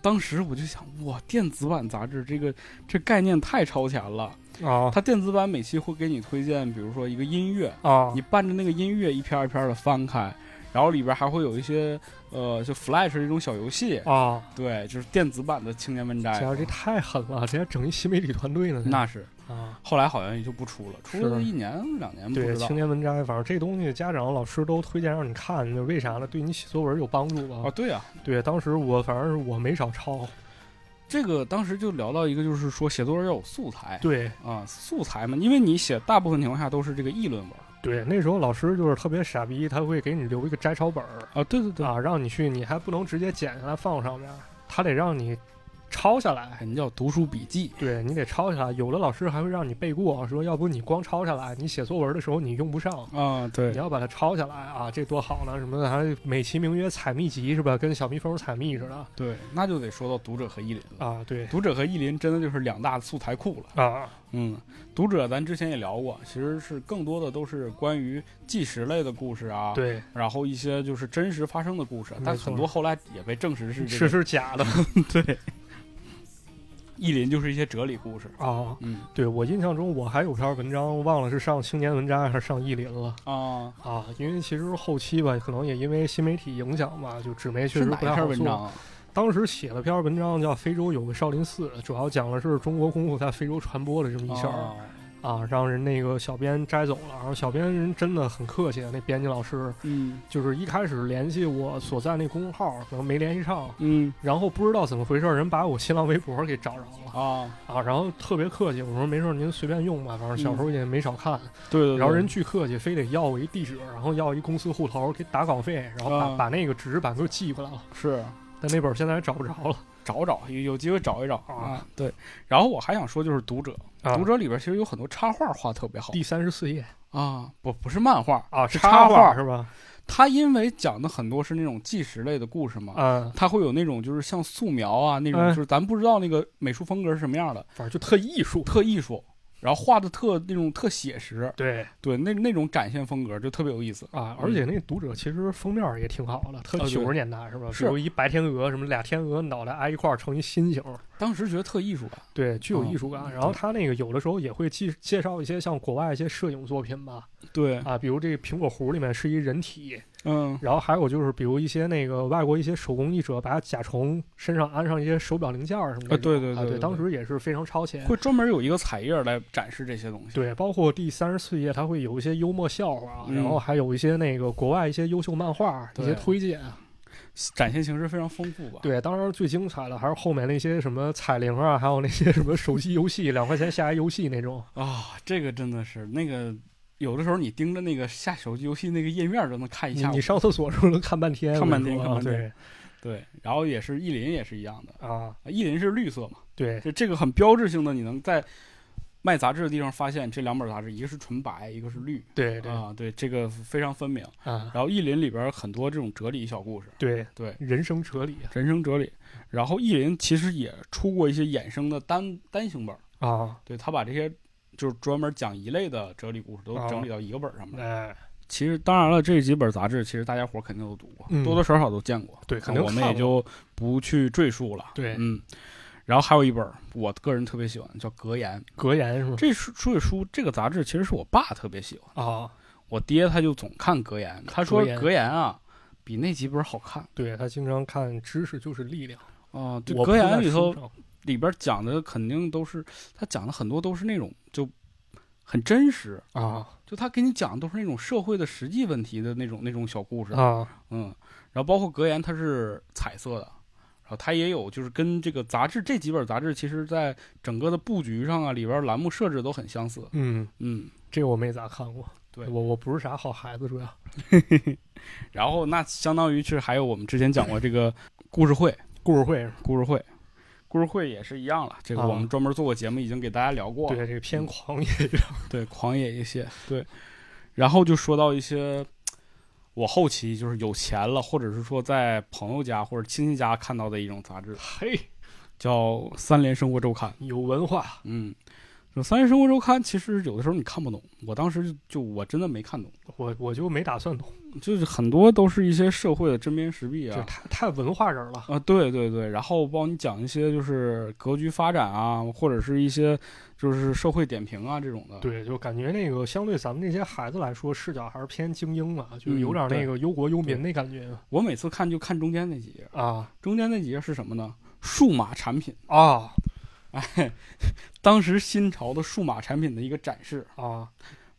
[0.00, 2.54] 当时我就想，哇，电子版杂志这个
[2.86, 4.32] 这概念太超前了。
[4.64, 10.34] 啊它电子版每期会给你推荐，比如说一个音乐，啊你伴着那个音乐一篇一篇的翻开，
[10.72, 11.98] 然然后里边还会有一些
[12.28, 16.38] 呃，就 Flash 这种小游戏，啊，对，就是电子版的青年文摘。
[16.38, 18.82] 这这太狠了，这还整一新媒体团队呢。
[18.84, 22.76] 那是，啊，后来好像也就不出了，出了一年两年不对，知道青。
[22.76, 26.26] 年文摘，反正这东西家长老师都推荐让你看，就为啥呢？
[26.26, 27.66] 对你写作文有帮助吧？
[27.66, 30.28] 啊，对啊，对，当时我反正是我没少抄。
[31.08, 34.30] 这个当时就聊到一个，就是说写作文要有素材对。
[34.44, 37.50] 啊，素材嘛，因为你写大部分情况下都是这个议论文
[37.82, 44.28] 对，那时候老师就是特别傻逼，他会给你留一个摘抄本儿啊，对对对，啊，让你去，你还不能直接剪下来放上面，
[44.66, 45.38] 他得让你
[45.90, 46.56] 抄下来。
[46.60, 47.72] 人叫读书笔记。
[47.78, 55.58] 对你得抄下来，有的老师还会让你背过，说要不你光抄下来，你写作文的时候你用不上，啊，对你，要把它抄下来啊，这多好呢！
[55.58, 57.76] 什么的，还美其名曰采蜜集是吧？
[57.76, 61.06] 跟小蜜蜂采蜜似的对，那就得说到读者和意林了。
[61.06, 63.82] 啊，对读者和意林真的就是两大素材库了。
[63.82, 64.56] 啊，嗯，
[64.94, 74.64] 读者咱之前也聊过，其实是更多的都是关于纪实类的故事啊，，对，然后一些就是真实发生的故事，但很多后来也被证实是这是是假的
[75.12, 75.38] 对。
[76.96, 78.76] 意林就是一些哲理故事，啊。
[78.80, 84.04] 嗯对我印象中，我还有篇文章忘了是上青年文摘还是上意林了啊，啊。
[84.18, 88.26] 因为其实后期吧，可能也因为新媒体影响吧，就纸媒确实不太好做。
[88.26, 88.72] 篇文章啊？
[89.12, 94.52] 当时写了篇文章叫《非洲有个少林寺》，主要讲的是中国功夫在非洲传播的这么一事儿。
[94.52, 94.74] 啊
[95.22, 100.20] 啊，让人那个小编摘走了，然后小编人真的很客气，那编辑老师嗯。
[100.28, 104.12] 就是一开始联系我所在那公众号，可能没联系上，嗯。
[104.20, 111.40] 然后不知道怎么回事，人把我新浪微博给找着了啊，啊，然后特别客气，我说没事，您随便用吧，反正小时候也没少看，
[111.70, 118.22] 对对对，然后人巨客气，非得要我一地址，然后要一公司户头给打稿费，然后把、啊把那个纸质版给我寄过来了，是。
[118.60, 119.76] 但那本现在也找不着了
[120.06, 121.86] 找找有有机会找一找啊啊。
[121.96, 122.12] 对，
[122.46, 124.24] 然后我还想说就是读者，啊读。
[124.24, 129.66] 者里边其实有很多插画画特别好第三十四页啊，不不是漫画啊，是插插画是吧？
[130.06, 138.62] 它因为讲的很多是那种纪实类的故事嘛，啊，它会有那种就是像素描啊那种，嗯就是咱不知道那个美术风格是什么样的，反正就特艺术。
[138.62, 139.24] 特艺术，
[139.66, 144.08] 然后画的特那种特写实，对对，那那种展现风格就特别有意思。
[144.12, 147.68] 啊，而且那读者其实封面也挺好的，特九十年代是吧？
[147.72, 150.80] 是比如一白天鹅，什么俩天鹅脑袋挨一块儿成一心形，
[151.18, 153.32] 当时觉得特艺术感，对，具有哦艺术感。
[153.32, 168.04] 然后他那个有的时候也会介介绍一些像国外一些摄影作品吧，对，啊，比如这个苹果核里面是一人体，嗯，然后还有就是比如一些那个外国一些手工艺者把甲虫身上安上一些手表零件儿什么的，啊对对啊对，对对当时也是非常超前。
[168.04, 170.34] 会专门有一个彩页来展示这些东西。
[170.34, 176.60] 对，包括第三十四页，它会有一些幽默笑话，嗯然后还有一些那个国外一些优秀漫画一些推荐。
[177.54, 178.80] 展现形式非常丰富吧？
[178.82, 184.62] 对，当然最精彩的还是后面那些什么彩铃啊，还有那些什么手机游戏，两块钱下一游戏那种。
[184.72, 186.54] 啊，这个真的是那个，
[186.98, 190.10] 有的时候你盯着那个下手机游戏那个页面都能看一下午。
[190.10, 192.52] 你你上厕所的时候能看半天，看半天看半天
[193.02, 198.44] 对对，然后也是意林也是一样的，啊，意林是绿色嘛，对这这个很标志性的，你能在
[199.22, 202.24] 卖杂志的地方发现这两本杂志，一个是纯白，一个是绿。
[202.34, 204.24] 对对啊，对，这个非常分明。
[204.44, 209.12] 啊，然后意林里边很多这种哲理小故事，对对，人生哲理人生哲理。
[209.50, 214.32] 然后意林其实也出过一些衍生的单单行本儿，啊，对他把这些
[214.76, 217.80] 就是专门讲一类的哲理故事都啊整理到一个本儿上面。
[217.80, 218.16] 哎，
[218.48, 222.38] 其实当然了，这几本杂志其实大家伙儿肯定都读过，嗯多多少少都见过。
[222.46, 224.84] 对肯定我们也就不去赘述了。
[224.94, 225.40] 对嗯。
[226.04, 226.64] 然后还有一本
[226.94, 228.60] 我个人特别喜欢，叫《格言》。
[228.76, 229.34] 格言是吗？
[229.36, 232.48] 这书书书这个杂志其实是我爸特别喜欢，啊，
[232.88, 235.58] 我爹他就总看《格言》，他说格言《啊
[236.04, 239.18] 比那几本好看对他经常看知识就是力量。
[239.50, 239.82] 啊。
[239.84, 240.72] 这《我格言里头
[241.26, 244.68] 里边讲的肯定都是他讲的很多都是那种就
[245.44, 246.66] 很真实，啊。
[246.86, 250.32] 就他给你讲的都是那种社会的实际问题的那种那种小故事。
[250.34, 250.66] 啊。
[250.90, 251.12] 嗯，
[251.52, 253.48] 然后包括格言，它是彩色的，
[254.02, 260.06] 然后它也有就是跟这个杂志这几本杂志，其实在整个的布局上啊，里边栏目设置都很相似。
[260.12, 262.08] 嗯，嗯，这我没咋看过。
[262.30, 262.46] 对。
[262.46, 263.88] 我我不是啥好孩子，主要。
[265.32, 267.92] 然后那相当于是还有我们之前讲过这个
[268.30, 268.72] 故事会，
[269.02, 269.50] 故事会。
[269.64, 270.00] 故事会，
[270.68, 271.76] 故事会也是一样了。
[271.82, 273.96] 这个啊我们专门做过节目，已经给大家聊过了。
[273.96, 276.46] 对这个偏狂野一点 对，狂野一些。
[276.68, 276.84] 对，
[277.54, 278.84] 然后就说到一些。
[279.74, 284.98] 我后期就是有钱了，或者是说在朋友家或者亲戚家看到的一种杂志，嘿，
[285.58, 287.10] 叫《三联生活周刊》。
[287.26, 288.34] 有文化嗯，
[288.94, 292.90] 这《三联生活周刊》其实有的时候你看不懂，我当时就就我真的没看懂。
[293.16, 294.26] 我我就没打算懂
[294.60, 297.22] 就是很多都是一些社会的针砭时弊啊，就。
[297.22, 298.44] 太太文化人了。
[298.48, 303.18] 啊，对对对，然后帮你讲一些就是格局发展啊，或者是一些
[303.56, 305.18] 就是社会点评啊这种的。
[305.20, 314.54] 对，就感觉那个相对咱们这些孩子来说，视角还是偏精英嘛，就有点那个忧国忧民对那感觉我每次看就看中间那几页，啊中间那几页是什么呢？
[314.80, 316.30] 数码产品，啊
[316.92, 317.30] 哎，
[318.00, 320.46] 当时新潮的数码产品的一个展示。
[320.56, 320.88] 啊！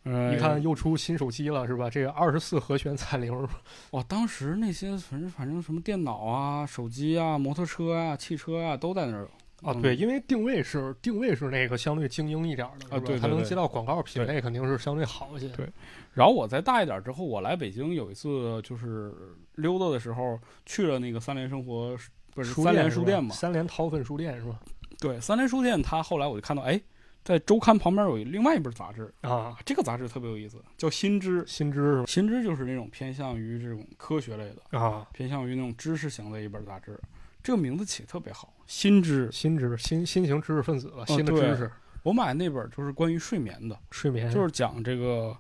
[0.08, 1.90] 呃，一看又出新手机了，是吧？
[1.90, 3.48] 这个二十四和弦彩铃儿
[3.92, 9.28] 哇，当时那些反正反正什么电脑啊、手机啊、摩托车啊、汽车啊都在那儿
[9.64, 15.50] 啊，嗯对，因为定位是定位是那个相对精英一点儿的，啊对对对它能接到广告品类肯定是相对好一些。
[15.50, 15.68] 对
[16.14, 19.14] 然后我再大一点之后，我来北京有一次就是
[19.56, 21.98] 溜达的时候去了那个三联生活，
[22.34, 23.34] 不是三联书店嘛？
[23.34, 24.60] 三联掏粪书店是吧？
[25.00, 26.80] 对，三联书店，它后来我就看到，哎，
[27.28, 31.44] 在周刊旁边有另外一本杂志，啊，这个杂志特别有意思，叫《新知》。
[31.46, 32.06] 新知是吧？
[32.08, 36.98] 新知就是那种偏向于这种科学类的，啊，偏向于那种知识型的一本杂志。
[37.44, 39.28] 这个名字起得特别好，《新知》。
[39.34, 41.70] 新知新新型知识分子了，新的知识，
[42.02, 45.36] 我买那本就是关于睡眠的，睡眠就是讲这个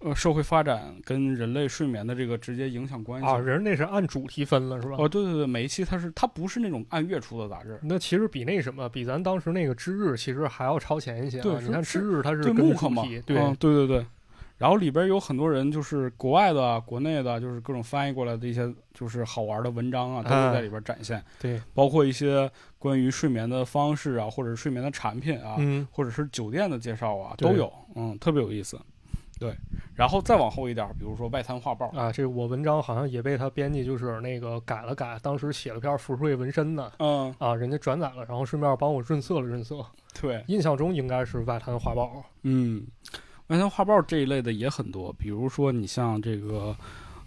[0.00, 3.26] 呃社会发展跟人类睡眠的这个直接影响关系。
[3.26, 4.96] 啊，人那是按主题分了是吧？
[4.98, 11.42] 哦，对对对，每一期它是它不是那种按月出的杂志，那其实比那什么，比咱当时那个知日其实还要超前一些、啊。
[11.42, 14.06] 对你看是知日它是对跟主题，，对、嗯对对对。
[14.58, 28.80] 然后里边有很多人，就是国外的、国内的，就是各种翻译过来的一些就是好玩的文章啊，都会在里边展现，对，包括一些关于睡眠的方式啊，或者是睡眠的产品啊，嗯，或者是酒店的介绍啊，都有，嗯，特别有意思。
[29.38, 29.54] 对，
[29.94, 36.92] 然后再往后一点，比如说外滩画报，啊，这我文章好像也被他编辑就是那个改了改，当时写了篇浮瑞纹身的。
[36.98, 39.84] 嗯，啊，人家转载了，然后顺便帮我润色了润色。
[40.20, 42.24] 对，印象中应该是外滩画报。
[42.42, 42.86] 嗯，
[43.48, 46.74] 外滩画报这一类的也很多，比如说你像这个，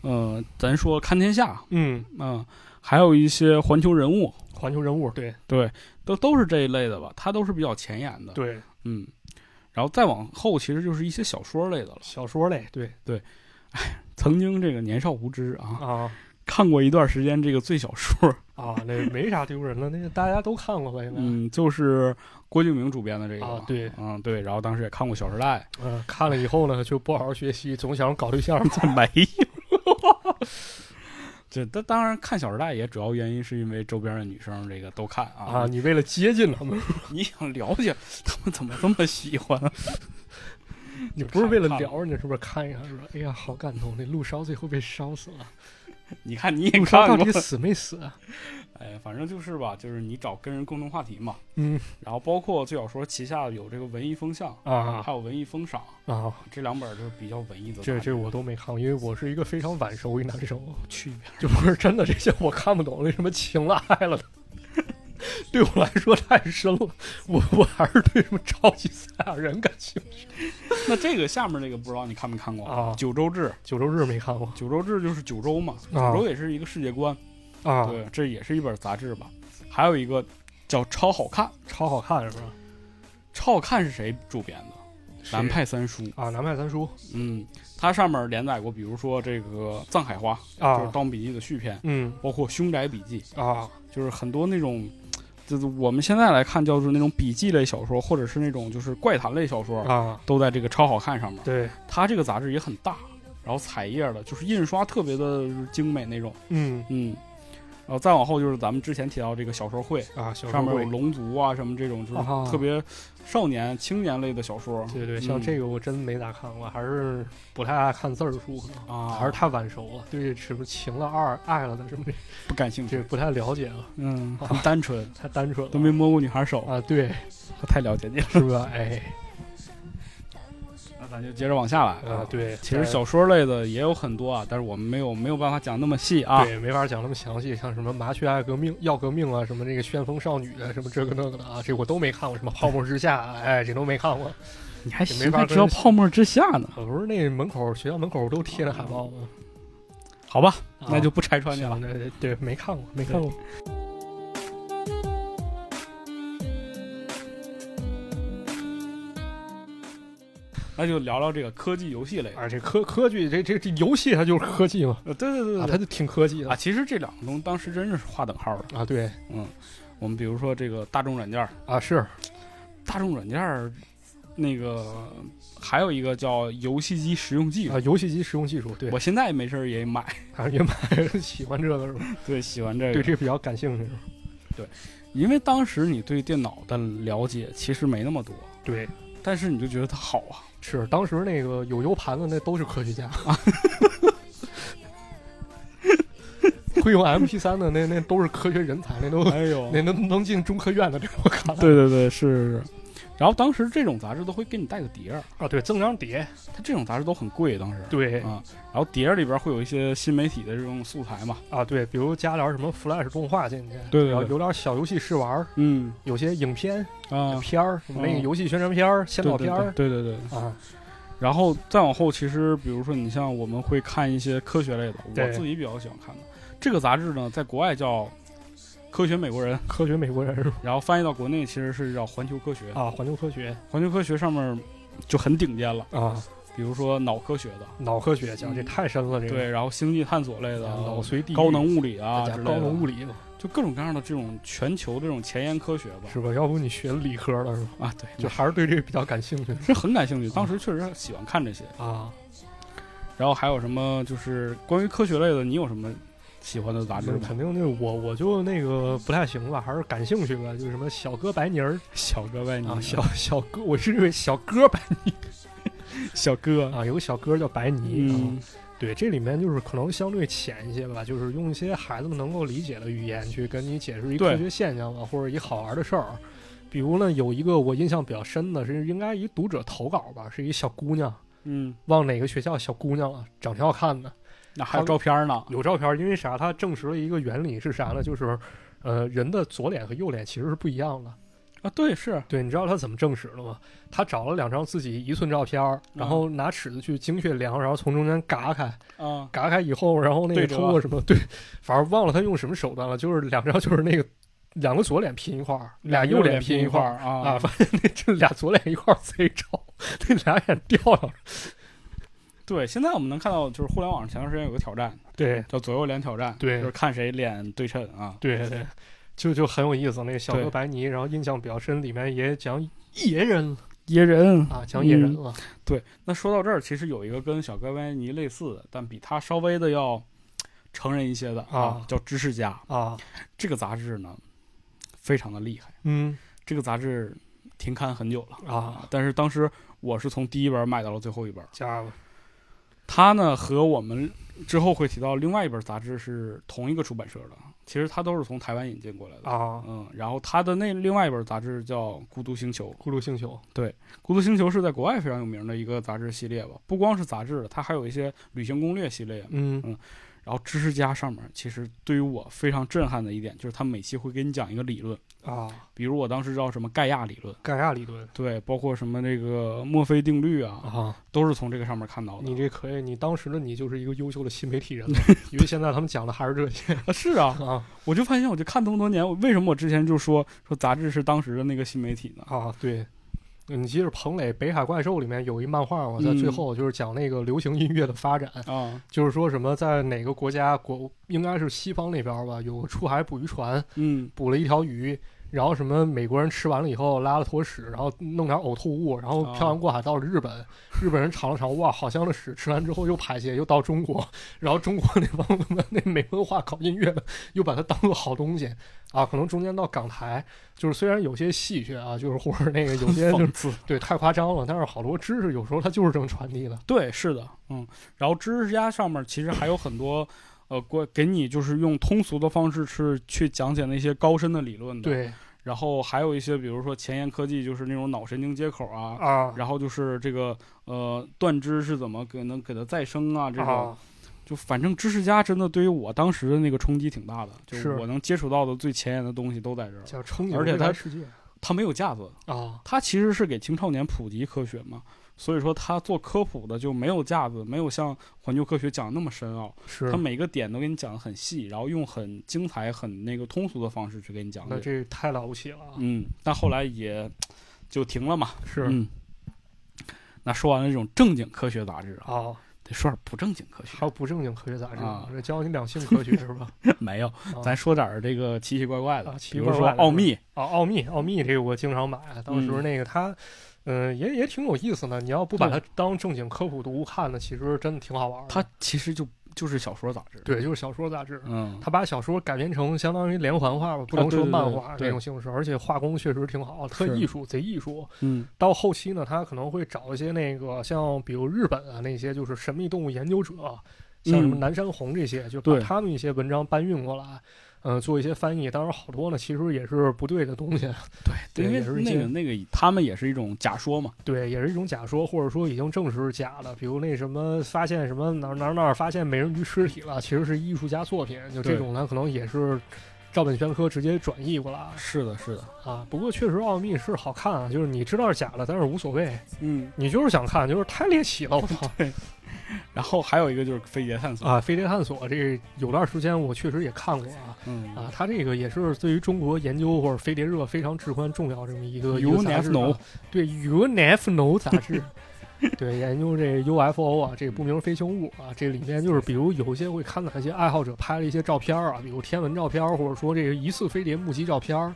[0.02, 2.44] 呃，咱说看天下，嗯，嗯，
[2.82, 5.36] 还有一些环球人物，环球人物，对。
[5.46, 5.70] 对，
[6.04, 9.06] 都都是这一类的吧，它都是比较前沿的，对，嗯，
[9.80, 12.00] 然后再往后其实就是一些小说类的了。
[12.02, 13.22] 小说类，对对。
[13.72, 16.12] 哎曾经这个年少无知啊，啊
[16.46, 21.02] 看过一段时间这个最小说，啊，那没啥丢人的，那个大家都看过吧？
[21.02, 21.22] 应该。
[21.22, 22.14] 嗯，就是
[22.50, 30.36] 郭敬明主编的这个啊，对，嗯，对，然后当时也看过《小时代嗯、看了以后呢，就不好好学习，总想搞对象。》，再没有。
[31.50, 36.80] 这当当然看《小时代》也主要原因是因为周边的女生这个都看啊，啊，你为了接近他们，
[37.10, 39.60] 你想了解他们怎么这么喜欢，
[41.16, 45.48] 你不是为了看聊，你是不是看一看说，哎呀，好感动，那陆烧最后被烧死了，
[46.24, 48.16] 你看你也看过到底，死没死啊？
[48.80, 57.84] 哎，反正就是吧，就是你找跟人共同话题嘛，嗯然后包括最小说旗下有这个文艺风向，啊还有文艺风赏，啊，这两本就是比较文艺的。
[57.84, 61.30] 这这我都没看过，因为我是一个非常晚熟一男生，区别。
[61.40, 64.24] 就不是真的这些我看不懂，为什么情了爱了的。
[65.52, 66.88] 对我来说太深了，
[67.28, 70.26] 我我还是对什么超级赛亚人感兴趣。
[70.88, 77.18] 那这个下面那个不知道你看没看过啊九州志，九州志没看过九州志就是九州嘛，啊九州也是一个世界观，啊，
[77.64, 79.28] 对，这也是一本杂志吧。
[79.70, 80.24] 还有一个
[80.68, 82.44] 叫《超好看》，《超好看是吧？
[83.34, 84.66] 超好看》是谁主编的？
[85.32, 86.04] 南派三叔。
[86.16, 87.46] 啊，南派三叔嗯，
[87.78, 94.88] 它上面连载过，比如说这个《藏海花》，就是《啊，盗墓笔记》的续篇，嗯包括《凶宅笔记》，啊就是很多那种。
[95.48, 101.42] 就是我们现在来看，叫做那种笔记类小说，或者是那种就是怪谈类小说，啊，都在这个超好看上面。
[101.44, 102.98] 对，它这个杂志也很大，
[103.44, 106.32] 然后彩页的，就是印刷特别的精美那种。
[106.50, 107.16] 嗯嗯，
[107.90, 112.80] 然后再往后就是咱们之前提到这个小说会，啊，小上面有龙族啊什么这种，就是啊特别
[113.26, 114.86] 少年、青年类的小说。
[114.94, 122.14] 对对，像嗯这个我真没咋看过，还是不太爱看字儿书，啊，还是太晚熟了，对什么情了、二爱了的什么这
[122.48, 122.98] 不感兴趣。
[122.98, 127.10] 这不太了解了，嗯，啊 很单纯，太单纯了，都没摸过女孩手，啊，对，
[127.68, 128.26] 太了解你了。
[128.30, 128.70] 是吧？
[128.72, 129.29] 哎，那
[131.12, 132.26] 咱就接着往下来啊，。
[132.30, 136.44] 对，其实小说类的也有很多啊，但是我们没有没有办法讲那么细啊。
[136.44, 142.38] 对，没法讲那么详细，像什么麻雀爱革命、要革命啊，什么这个旋风少女啊，什么这个那个的啊，这我都没看过。
[142.38, 144.32] 什么泡沫之夏，哎，这都没看过。
[144.84, 146.70] 你还行，没法还知道泡沫之夏呢？
[146.74, 149.14] 可不是那门口学校门口都贴着海报吗？
[150.28, 151.82] 好吧，啊那就不拆穿你了行。
[151.82, 153.32] 那对，没看过，没看过。
[160.80, 162.40] 那就聊聊这个科技游戏类的。
[162.40, 168.78] 啊，这科科技，这这这游戏它就是科技嘛，呃，对对对啊，它就挺科技的啊，其实这两个东西当时真是划等号的。
[168.80, 169.46] 啊，对嗯
[170.00, 172.06] 我们比如说这个大众软件，啊是
[172.86, 173.74] 大众软件
[174.36, 175.12] 那个
[175.60, 180.00] 还有一个叫游戏机实用技术啊，，游戏机实用技术，对，我现在没事儿也买，
[180.38, 180.74] 啊也买
[181.20, 182.00] 喜欢这个是吧？
[182.26, 183.86] 对，喜欢这个，对这个比较感兴趣
[184.56, 184.66] 对？
[185.12, 188.88] 因为当时你对电脑的了解其实没那么多，对，
[189.22, 193.10] 但是你就觉得它好啊，是当时那个有 U 盘的那都是科学家，
[196.84, 201.62] 会用 MP 三的那那都是科学人才，那都哎呦那能能进中科院的，这我看了。
[201.62, 202.64] 对对对，是是。
[203.20, 207.84] 然后当时这种杂志都会给你带个碟儿，啊，对，赠张碟，它这种杂志都很贵，当时。
[207.90, 208.22] 对。
[208.22, 208.42] 啊，
[208.74, 211.38] 然后碟儿里边会有一些新媒体的这种素材嘛。
[211.50, 214.12] 啊，对，比如加点什么 Flash 动画进去，对对对。
[214.12, 215.94] 然后有点小游戏试玩儿，嗯。
[216.06, 219.72] 有些影片、啊，片儿，什么那个嗯游戏宣传片儿、先导片儿。
[219.74, 220.16] 对对对。
[220.32, 220.56] 啊，
[221.20, 226.22] 然后再往后，其实比如说你像我们会看一些科学类的，我自己比较喜欢看的。
[226.58, 228.04] 这个杂志呢，在国外叫
[228.92, 230.54] 《科学美国人》，科学美国人是吧？
[230.62, 232.72] 然后翻译到国内其实是叫《环球科学》。
[232.80, 234.60] 啊，环球科学环球科学上面
[235.08, 236.22] 就很顶尖了，啊，
[236.56, 246.10] 比如说脑科学的，脑科学讲这嗯太深了，这个对，然后星际探索类的，脑髓地高能物理啊高能物理就各种各样的这种全球这种前沿科学吧。
[246.12, 246.34] 是吧？
[246.34, 247.88] 要不你学理科的是吧？
[247.88, 251.64] 啊，对，就还是对这个比较感兴趣是很感兴趣，当时确实喜欢看这些。
[251.78, 252.10] 啊。
[253.18, 255.94] 然后还有什么就是关于科学类的，你有什么
[256.42, 261.80] 喜欢的杂志肯定就是我，我就那个不太行吧，还是感兴趣吧，就是什么小哥白尼儿。
[261.94, 265.14] 小哥白尼啊，小小哥，我是认为小哥白尼
[266.14, 268.16] 小哥，啊，有个小哥叫白尼啊。
[268.18, 268.40] 嗯
[268.80, 274.30] 对，这里面就是可能相对浅一些吧，就是用一些孩子们能够理解的语言去跟你解释一对。
[274.30, 276.06] 科学现象吧，或者一好玩的事儿。
[276.70, 281.14] 比如呢，有一个我印象比较深的是，应该一读者投稿吧，是一小姑娘，
[281.44, 284.10] 嗯，忘哪个学校小姑娘了，长挺好看的，
[284.56, 285.44] 那还有照片呢。
[285.50, 285.98] 有照片。
[286.00, 286.38] 因为啥？
[286.38, 288.04] 它证实了一个原理是啥呢？
[288.04, 288.38] 就是，
[288.84, 291.14] 呃，人的左脸和右脸其实是不一样的。
[291.62, 293.60] 啊，对，是对，你知道他怎么证实了吗？
[293.92, 295.62] 他找了两张自己一寸照片，
[295.94, 298.64] 然后拿尺子去精确量，然后从中间嘎开，
[298.96, 301.18] 啊，嘎开以后，然后那个通过什么对，
[301.62, 304.06] 反正忘了他用什么手段了，就是两张就是那个
[304.54, 309.62] 两个左脸拼一块儿，俩右脸拼一块儿儿啊啊，发现那这俩左脸一块儿贼丑，
[310.08, 311.10] 那俩眼掉了。
[312.50, 318.18] 对，现在我们能看到，就是互联网上前段时间有个挑战，对叫左右脸挑战，对就是看谁脸对称啊。
[318.20, 318.66] 对对，
[319.16, 320.04] 就就很有意思。
[320.04, 322.60] 那个小哥白尼，然后印象比较深，里面也讲
[322.96, 325.34] 野人野人啊，讲野人嗯了。
[325.64, 330.04] 对，那说到这儿，其实有一个跟小哥白尼类似的，但比他稍微的要
[330.74, 332.60] 成人一些的啊叫知识家。
[332.68, 332.98] 啊，
[333.38, 334.18] 这个杂志呢，
[334.98, 335.72] 非常的厉害。
[335.84, 337.16] 嗯这个杂志
[337.60, 339.48] 停刊很久了啊，但是当时
[339.82, 341.46] 我是从第一本买到了最后一本。
[341.52, 341.92] 家伙
[342.92, 344.12] 它呢和我们
[344.48, 347.38] 之后会提到另外一本杂志是同一个出版社的，
[347.68, 349.30] 其实它都是从台湾引进过来的。
[349.30, 359.24] 啊，嗯，然后它的那另外一本杂志叫《孤独星球》，孤独星球《对孤独星球》是在国外非常有名的一个杂志系列吧，不光是杂志的，它还有一些旅行攻略系列。
[359.30, 359.78] 嗯
[360.26, 370.96] 然后知识家上面，其实对于我非常震撼的一点，就是他每期会给你讲一个理论，啊，比如我当时知道什么盖亚理论，盖亚理论对，包括什么那个墨菲定律啊，啊。
[371.12, 372.24] 都是从这个上面看到的。
[372.24, 375.00] 你这可以，你当时的你就是一个优秀的新媒体人了，
[375.34, 382.24] 因为现在他们讲的还是这些啊是啊， 啊我就发现，我就看这么多年，为什么我之前就说说杂志是当时的那个新媒体呢？
[382.28, 382.86] 啊，对。
[383.50, 394.98] 你记着彭磊《北海怪兽》里面有一漫画我，在最嗯后就是讲那个流行音乐的发展，啊，就是说什么在哪个国家国应该是西方那边吧，有个出海捕鱼船嗯，捕了一条鱼，
[395.32, 400.46] 然后什么美国人吃完了以后拉了坨屎，然后弄点呕吐物，然后啊漂洋过海到了日本，
[400.82, 404.08] 日本人尝了尝，哇，好香的屎，吃完之后又排泄，又到中国，
[404.40, 407.04] 然后中国那帮他妈那没文化搞音乐的
[407.34, 408.54] 又把它当做好东西
[408.92, 410.24] 啊，可能中间到港台，
[410.56, 413.50] 就是虽然有些戏谑啊，就是或者那个有些就是。
[413.66, 417.68] 对太夸张了，但是好多知识有时候它就是这么传递的对，是的，嗯。
[417.98, 420.08] 然后知识家上面其实还有很多，
[420.50, 424.92] 呃，过给你就是用通俗的方式是去讲解那些高深的理论的。。
[424.92, 425.12] 对
[425.44, 428.98] 然后还有一些，比如说前沿科技，就是那种脑神经接口啊。
[429.00, 433.78] 啊然后就是这个呃断肢是怎么给能给它再生啊，这种、啊
[434.26, 439.82] 就反正知识家真的对于我当时的那个冲击挺大的，就是我能接触到的最前沿的东西都在这儿。
[440.38, 440.72] 而且它
[441.42, 444.84] 它没有架子，啊它其实是给青少年普及科学嘛，
[445.20, 454.58] 所以说他做科普的就没有架子，没有像环球科学讲的那么深奥，是他每个点都给你讲的很细，然后用很精彩、很那个通俗的方式去给你讲那。
[454.62, 455.74] 这太了不起了啊！
[455.78, 457.12] 嗯，但后来也
[457.70, 458.30] 就停了嘛。
[458.46, 458.88] 是嗯。
[460.24, 463.86] 那说完了这种正经科学杂志啊，哦，得说点不正经科学还。
[463.86, 466.48] 有不正经科学杂志啊，这教你两性科学是吧？
[466.80, 470.14] 没有，啊咱说点这个奇奇怪怪的，比如说奥秘。
[470.34, 472.00] 啊，奥秘，奥秘这个我经常买。
[472.24, 473.14] 当时嗯那个它，
[473.70, 475.00] 嗯，也也挺有意思的。
[475.02, 478.28] 你要不把它当正经科普读物看呢，其实真的挺好玩的。
[478.28, 481.22] 它其实就就是小说杂志。，对，就是小说杂志。
[481.26, 487.88] 嗯，他把小说改编成相当于连环画吧，不啊能说漫画对这种形式，而且画工确实挺好，特艺术，贼艺术。
[488.02, 493.34] 嗯到后期呢，他可能会找一些那个像比如日本啊那些就是神秘动物研究者，
[494.04, 497.22] 像什么嗯南山红这些，就把他们一些文章搬运过来，嗯、
[497.82, 498.50] 做一些翻译。
[498.50, 500.68] 当然好多呢，其实也是不对的东西
[501.34, 503.92] 对，因为对也是那个那个他们也是一种假说嘛。
[504.04, 506.56] 对，也是一种假说，或者说已经证实是假的。
[506.56, 512.60] 比如那什么发现什么哪儿哪儿哪儿发现美人鱼尸体了，其实是艺术家作品，就这种呢，可能也是
[513.12, 515.44] 照本宣科直接转译过来是的，是的。
[515.64, 515.86] 啊。
[515.90, 521.70] 不过确实奥秘是好看啊，就是你知道是假的，但是无所谓，嗯，你就是想看，就是太猎奇了，我操！
[522.74, 524.28] 然后还有一个就是飞碟探索。
[524.28, 527.36] 啊，飞碟探索这有段时间我确实也看过啊。
[527.46, 532.80] 嗯啊，它这个也是对于中国研究或者飞碟热非常至关重要这么一个一 You 个杂 never 志 know 啊
[533.12, 534.82] 对 You Never Know 杂志，
[535.58, 544.76] 对研究这 UFO 啊，这个不明飞行物啊，这里面就是比如有一些会看到一些爱好者拍了一些照片啊，比如天文照片，或者说这个疑似飞碟目击照片。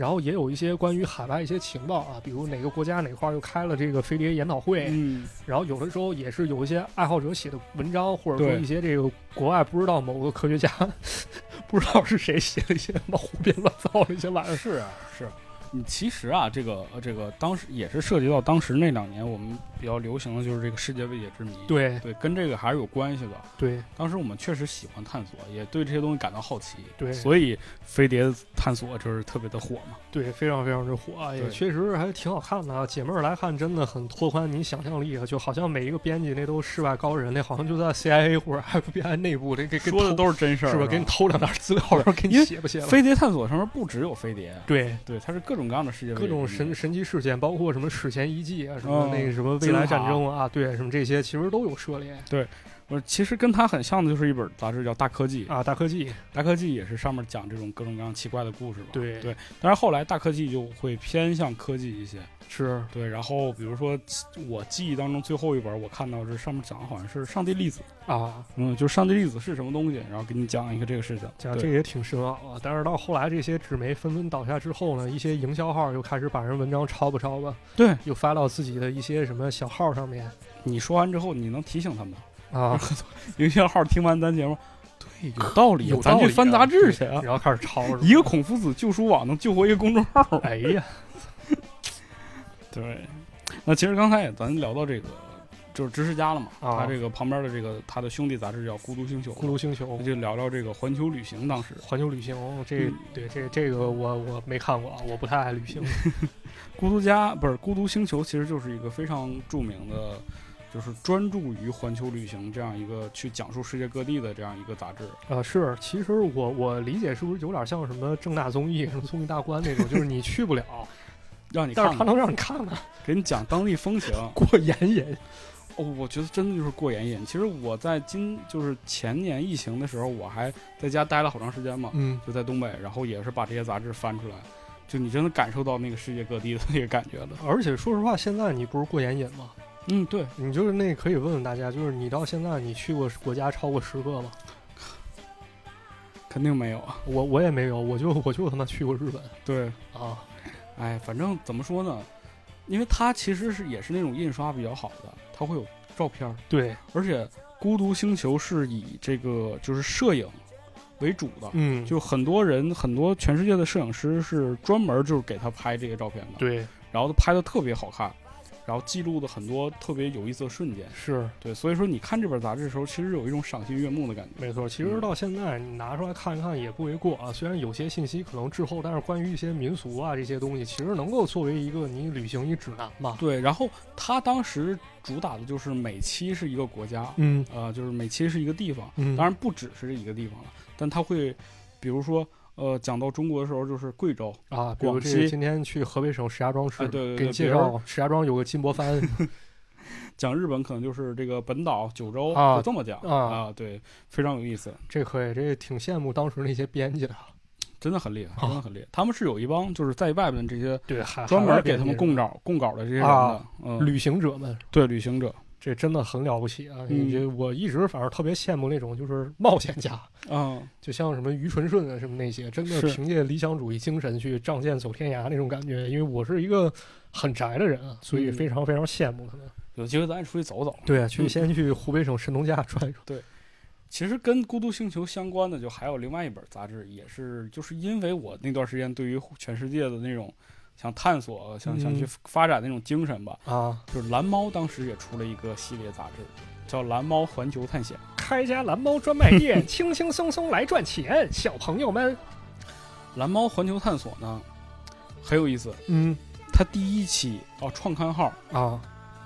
[0.00, 10.70] 然后也有一些关于海外一些情报啊，比如哪个国家哪块儿又开了这个飞碟研讨会，嗯，然后有的时候也是有一些爱好者写的文章，或者说一些这个国外不知道某个科学家
[11.68, 14.56] 不知道是谁写了一些什么胡编乱造的一些玩意儿。
[14.56, 14.88] 是啊，
[15.18, 15.28] 是。
[15.72, 21.52] 你其实啊，这个呃这个当时也是涉及到当时那两年我们比较流行的就是这个世界未解之谜。
[21.68, 23.30] 对对，跟这个还是有关系的。
[23.56, 28.24] 对当时我们确实喜欢探索，也对这些东西感到好奇，对所以飞碟
[28.56, 29.96] 探索就是特别的火嘛。
[30.10, 32.84] 对，非常非常之火啊，也确实还挺好看的啊。
[32.84, 40.84] 解闷儿来看，真的很拓宽你想象力啊，就好像每一个编辑那都世外高人，那好像就在 CIA 或者 FBI 内部，这给给说的都是真事儿，是吧？
[40.84, 40.90] 吧？
[40.90, 42.86] 给你偷两点资料，然后给你写不写吧。
[42.88, 52.46] 飞碟探索上面不只有飞碟，对，对，它是各种各样的世界各种神神奇事件，包括什么史前遗迹啊，什么嗯那个什么未来战争啊，对，什么这些其实都有涉猎对
[52.88, 55.62] 我其实跟它很像的就是一本杂志叫《大科技》，啊。
[55.62, 58.88] 大科技，大科技也是上面讲这种各种各样奇怪的故事吧。
[58.90, 62.18] 对对，但是后来大科技就会偏向科技一些。
[62.52, 63.96] 是对，然后比如说
[64.48, 71.28] 我记忆当中最后一本我看到是上面讲的好像是上帝粒子，啊，嗯，就是上帝粒子是什么东西，然后给你讲一个这个事情。
[71.38, 72.58] 对讲这也挺深奥啊。
[72.60, 80.28] 但是到后来这些纸媒纷纷倒下之后呢，一些营销号又开始把人文章抄吧抄吧，对又发到自己的一些什么小号上面
[80.64, 82.14] 你说完之后，你能提醒他们，
[82.62, 82.76] 啊，
[83.38, 84.58] 营销号听完咱节目，
[84.98, 87.20] 对，有道理，有道理啊咱去翻杂志去啊。
[87.22, 90.38] 然后开始抄一个孔夫子救书网能救活一个公众号。
[90.42, 90.84] 哎呀，
[92.70, 93.00] 对，
[93.64, 95.08] 那其实刚才也咱聊到这个，
[95.74, 100.04] 就是知识家了嘛，啊他这个旁边的这个他的兄弟杂志叫《孤独星球》，孤独星球那。
[100.04, 101.48] 就聊聊这个环球旅行。
[101.48, 105.82] 当时环球旅行哦，这、嗯对这这个我我没看过啊，我不太爱旅行。
[106.76, 110.20] 孤独家不是孤独星球，其实就是一个非常著名的，
[110.72, 115.04] 就是专注于环球旅行这样一个去讲述世界各地的这样一个杂志。
[115.28, 120.64] 啊，是，其实我我理解是不是有点像什么正大综艺、什么综艺大观那种，就是你去不了，
[121.52, 124.12] 让你看看，但是他能让你看看，给你讲当地风情。
[124.34, 125.04] 过眼瘾。
[125.76, 127.24] 哦，我觉得真的就是过眼瘾。
[127.24, 134.34] 其实我在今就是前年疫情的时候，我还在家待了好长时间嘛，嗯，就在东北，然后也是把这些杂志翻出来，
[134.86, 137.28] 就你真的感受到那个世界各地的那个感觉了。
[137.46, 139.50] 而且说实话，现在你不是过眼瘾吗？
[139.86, 144.30] 嗯，对，你就是那可以问问大家，就是你到现在你去过国家超过十个吗？
[146.28, 146.98] 肯定没有啊。
[147.06, 150.18] 我我也没有，我就我就他妈去过日本对，啊。
[150.80, 151.98] 哎，反正怎么说呢，
[152.66, 155.66] 因为它其实是也是那种印刷比较好的，它会有
[155.96, 157.24] 照片儿，对，而且
[157.58, 160.26] 《孤独星球》是以这个就是摄影
[161.00, 168.10] 为主的，嗯，就很多人很多全世界的摄影师是专门就是给他拍这些照片的，对，然后他拍的特别好看，
[168.66, 170.86] 然后记录的很多特别有意思的瞬间。
[170.94, 174.46] 是对，所以说你看这本杂志的时候，其实有一种赏心悦目的感觉。
[174.46, 174.68] 没错。
[174.68, 177.32] 其实到现在你拿出来看一看也不为过啊。
[177.32, 183.16] 虽然有些信息可能滞后，但是关于一些民俗啊这些东西，其实能够作为一个你旅行一指南吧。
[183.18, 190.46] 对，然后他当时主打的就是每期是一个国家，嗯呃，就是每期是一个地方，嗯，当然不只是这一个地方了，
[190.76, 191.34] 但他会，
[191.80, 199.00] 比如说，呃，讲到中国的时候就是贵州，啊，广西这个今天去河北省石家庄市，哎对对对给你介绍石家庄有个金箔帆
[200.16, 207.14] 讲日本可能就是这个本岛九州，啊就这么讲啊对，非常有意思，这可以，这挺羡慕当时那些编辑的。
[207.80, 208.86] 真的很厉害，啊真的很厉害。
[208.92, 216.78] 他们是有一帮就是在外边这些对，专门给他们供供稿供稿的这些人啊的，嗯，旅行者们对旅行者，这真的很了不起啊！
[216.88, 220.00] 嗯这我一直反正特别羡慕那种就是冒险家，
[220.30, 225.88] 嗯，就像什么于纯顺啊什么那些，真的凭借理想主义精神去仗剑走天涯那种感觉。
[225.90, 226.72] 因为我是一个
[227.12, 229.46] 很宅的人啊，所以嗯非常非常羡慕他们。
[229.74, 230.74] 有机会咱也出去走走。
[230.86, 233.02] 对啊，去嗯先去湖北省神农架转一转。
[233.04, 233.20] 对
[233.90, 240.32] 其实跟《孤独星球》相关的，就还有另外一本杂志，也是就是因为我那段时间对于全世界的那种
[240.80, 246.24] 想探索、想想去嗯发展那种精神吧，啊，就是蓝猫当时也出了一个系列杂志，
[246.66, 247.96] 叫《蓝猫环球探险》。
[248.16, 252.16] 开家蓝猫专卖店， 轻轻松松来赚钱，小朋友们。
[253.16, 254.40] 蓝猫环球探索呢
[255.22, 256.16] 很有意思，嗯。
[256.52, 258.80] 它第一期哦创刊号啊，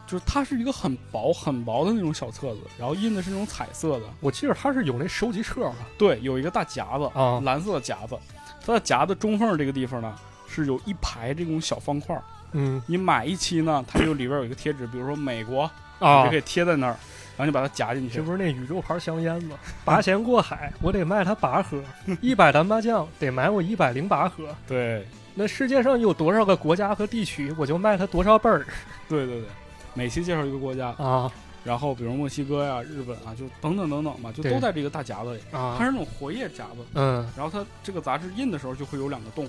[0.07, 5.77] 就是它是一个很薄很薄的那种小册子，然后印的是那种彩色的，我记得它是有那收集册嘛。
[5.97, 7.41] 对，有一个大夹子，啊。
[7.45, 8.19] 蓝色的夹子，
[8.65, 10.15] 它的夹子中缝这个地方呢
[10.63, 12.23] 是有一排这种小方块儿。
[12.53, 16.97] 嗯你买一期呢，它就里边有一个贴纸，比如说美国，你啊就可，以贴在那儿，
[17.37, 18.23] 然后你把它夹进去这。
[18.23, 19.57] 不是那宇宙牌香烟吗？
[19.85, 21.79] 八仙过海，我得卖它八盒；
[22.23, 24.55] 一百单麻将得买我一百零八盒。
[24.69, 28.65] 对，那世界上有多少个国家和地区，我就卖它多少本儿
[29.09, 29.49] 对对对，
[29.95, 31.29] 每期介绍一个国家，啊
[31.65, 35.41] 然后比如墨西哥呀、日本啊，就等等等等嘛，就都在这个大夹子里。
[35.51, 39.49] 它啊是那种活页夹子，嗯然后它这个杂志印的时候就会有两个洞，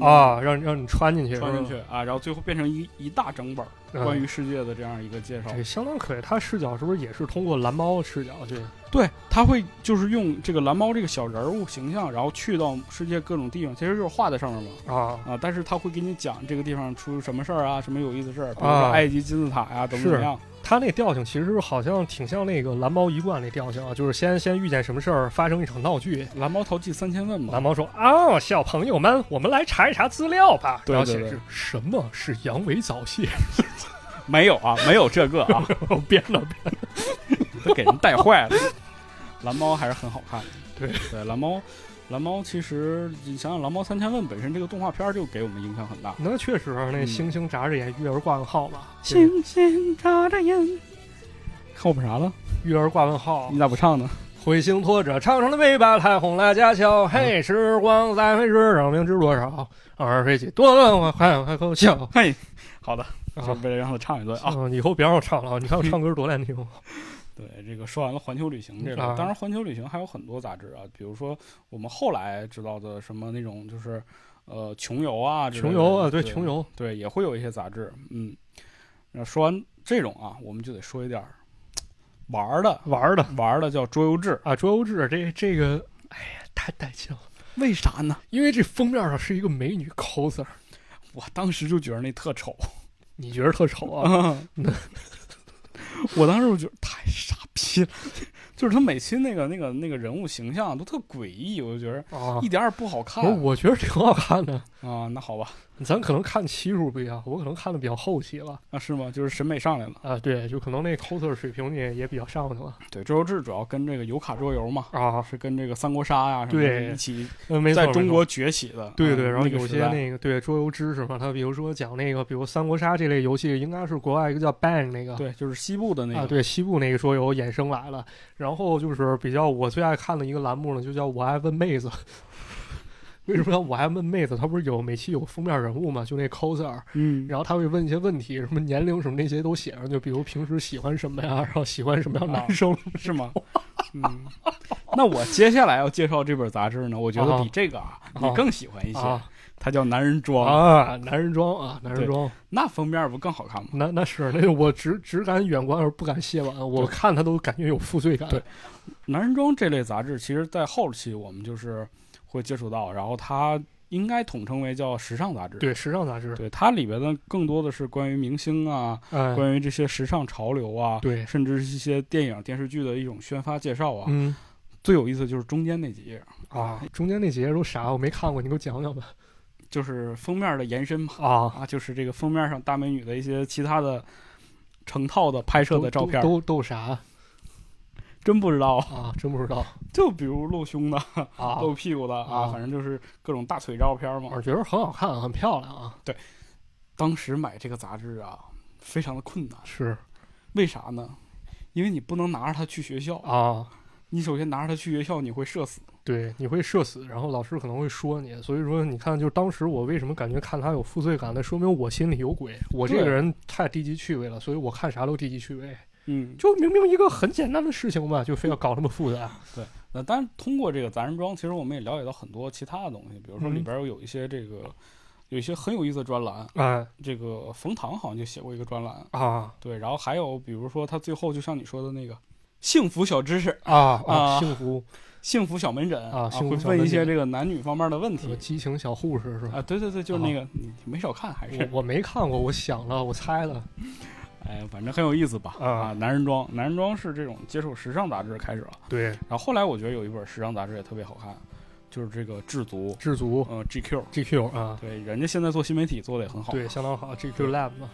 [0.00, 5.50] 啊，让让你穿进去，穿进去啊，然后最后变成一一大整本儿关于世界的这样一个介绍。
[5.56, 6.20] 这相当可以。
[6.22, 8.56] 他视角是不是也是通过蓝猫视角去？
[8.90, 14.94] 对，他会就是用这个蓝猫这个小人物形象，然后去到世界各种地方，其实就是画在上面嘛。
[14.94, 20.38] 啊啊，但是他会给你讲这个地方出什么事儿啊，什么有意思事儿，比如说啊埃及金字塔呀、等等是怎么样。
[20.62, 26.26] 他那调性其实好像挺像那个蓝猫一贯那调性啊，就是先先遇见什么事儿，发生一场闹剧。
[26.36, 33.28] 蓝猫淘气三千问嘛蓝，猫说：“啊，小朋友们，我们来查一查资料吧。”对对对然后显示什么是阳痿早泄，
[34.26, 36.74] 没有啊，没有这个啊， 我编了编。
[37.64, 38.56] 都给人带坏了。
[39.42, 40.46] 蓝猫还是很好看的，
[40.78, 41.60] 对对，蓝猫，
[42.12, 46.14] 蓝猫其实你想想，蓝猫三千问本身这个动画片就给我们影响很大。
[46.18, 48.82] 那确实，那嗯星星眨着眼，月儿挂问号吧。
[49.02, 50.54] 星星眨着眼，
[51.74, 52.30] 后边啥了？
[52.64, 54.06] 月儿挂问号你，咋不唱呢？
[54.44, 57.08] 彗星拖着长长的尾巴，太红了架桥。
[57.08, 59.66] 嘿，时光在飞逝，生命值多少？
[59.96, 62.06] 二飞机多了，我还开口笑。
[62.12, 62.34] 嘿，
[62.82, 63.06] 好的，
[63.62, 64.52] 为了让他唱一段啊。
[64.54, 66.54] 嗯，以后别让我唱了，你看我唱歌多难听。
[67.34, 71.38] 对，这个说完了环球旅行这个，啊当然环球旅行还有很多杂志啊，比如说
[71.70, 74.02] 我们后来知道的什么那种就是
[74.44, 78.36] 呃穷游啊穷游啊，对，穷游对也会有一些杂志，嗯。
[79.14, 81.34] 那说完这种啊，我们就得说一点儿
[82.28, 87.20] 玩儿的，玩儿的玩儿的叫桌游志，啊，桌游志这这个，哎呀，太带劲了。
[87.56, 88.16] 为啥呢？
[88.30, 90.46] 因为这封面上是一个美女 coser，
[91.12, 92.56] 我当时就觉得那特丑
[93.16, 94.10] 你觉得特丑啊？
[94.10, 94.38] 啊，
[96.16, 97.88] 我当时就觉得太傻逼了，
[98.56, 104.54] 就是他每期那个那个那个人物形象都特诡异，我就觉得啊一，点儿也不好看我觉得挺好看的。
[104.80, 105.08] 啊。
[105.08, 105.50] 那好吧，
[105.82, 109.10] 咱可能看期数不一样，我可能看的比较后期了啊是吗？
[109.10, 109.92] 就是审美上来了。
[110.02, 110.18] 啊。
[110.18, 115.22] 对，就可能那 coser 水平也也比较上去了对，桌游志主要跟这个油卡桌游嘛，啊。
[115.22, 117.26] 是跟这个三国杀呀、什么对的一起
[117.74, 118.92] 在中国崛起的。
[118.96, 125.14] 对对，然后有些那个对桌游知识嘛，他比如说讲那个，比如三国杀这类游戏，应该是国外一个叫 Bang 那个。
[125.16, 126.20] 对，就是西部的那个。
[126.20, 128.04] 啊，对西部那个桌游衍生来了，
[128.36, 131.90] 然后就是比较我最爱看的一个栏目呢，就叫我爱问妹子。
[133.26, 134.36] 为什么叫我爱问妹子？
[134.36, 142.76] 她不是有每期有封面人物嘛，就那 coser，嗯，然后她会问一些问题，什么年龄什么那些都写上，就比如平时喜欢什么呀，然后喜欢什么样的男生。
[142.96, 143.32] 是吗？
[143.92, 144.02] 嗯，
[144.96, 148.98] 那我接下来要介绍这本杂志呢，我觉得比这个啊，啊你更喜欢一些。
[148.98, 149.22] 啊
[149.64, 153.68] 它叫《男人装》，啊，男人装啊，男人装，那封面不更好看吗？
[153.74, 158.28] 那那是那个我只只敢远观而不敢亵玩，我看他都感觉有负罪感。
[158.28, 158.42] 对
[159.06, 161.86] 男人装这类杂志，其实在后期我们就是
[162.32, 165.58] 会接触到，然后它应该统称为叫时尚杂志。
[165.58, 174.06] 对，时尚杂志，对，它里边呢更多的是关于明星啊，哎，关于这些时尚潮流啊，对，甚至是一些电影电视剧的一种宣发介绍啊。
[174.08, 174.34] 嗯
[174.82, 177.92] 最有意思就是中间那几页，啊，中间那几页都啥？
[177.92, 179.10] 我没看过，你给我讲讲吧。
[179.70, 181.14] 就是封面的延伸嘛。
[181.18, 184.04] 啊，啊，就是这个封面上大美女的一些其他的
[184.84, 186.98] 成套的拍摄的照片，都都都啥
[188.24, 188.76] 真不知道。
[188.78, 189.12] 啊？
[189.18, 190.98] 真不知道 就比如露胸的、
[191.36, 191.60] 啊。
[191.62, 194.30] 露屁股的啊，啊反正就是各种大腿照片嘛。
[194.34, 195.96] 我觉得很好看，很漂亮啊。
[196.04, 196.16] 对
[196.96, 198.38] 当时买这个杂志啊，
[198.78, 199.96] 非常的困难，是
[200.54, 201.08] 为啥呢？
[201.72, 203.66] 因为你不能拿着它去学校，啊，
[204.10, 205.80] 你首先拿着它去学校，你会社死。
[206.04, 208.34] 对，你会社死，然后老师可能会说你。
[208.42, 211.32] 所以说，你看，就当时我为什么感觉看他有负罪感？
[211.34, 212.58] 那说明我心里有鬼。
[212.72, 215.76] 我这个人太低级趣味了，所以我看啥都低级趣味。
[216.06, 219.30] 嗯，就明明一个很简单的事情嘛， 就非要搞那么复杂。
[219.54, 219.64] 对
[219.94, 223.54] 那当然，通过这个杂人装，其实我们也了解到很多其他的东西，比如说嗯。
[223.54, 224.62] 里边有有一些这个
[225.28, 226.86] 有一些很有意思的专栏，哎。
[227.02, 229.52] 这个冯唐好像就写过一个专栏，啊。
[229.60, 232.16] 对，然后还有比如说他最后就像你说的那个
[232.60, 234.82] 幸福小知识、啊啊幸福
[235.20, 239.58] 幸福小门诊啊会问一些这个男女方面的问题激情小护士是吧？
[239.58, 240.46] 啊，对对对，就是那个、
[240.84, 243.62] 没少看还是我我没看过，我想了，我猜了
[244.48, 245.54] 哎，反正很有意思吧？
[245.60, 251.34] 啊啊，男人装，男人装是这种接受时尚杂志开始了，对，然后后来我觉得有一本时尚杂志也特别好看，
[251.90, 257.90] 就是这个智足，知足嗯，GQ，GQ 啊，对，人家现在做新媒体做的也很好，对，相当好，GQ Lab 嘛。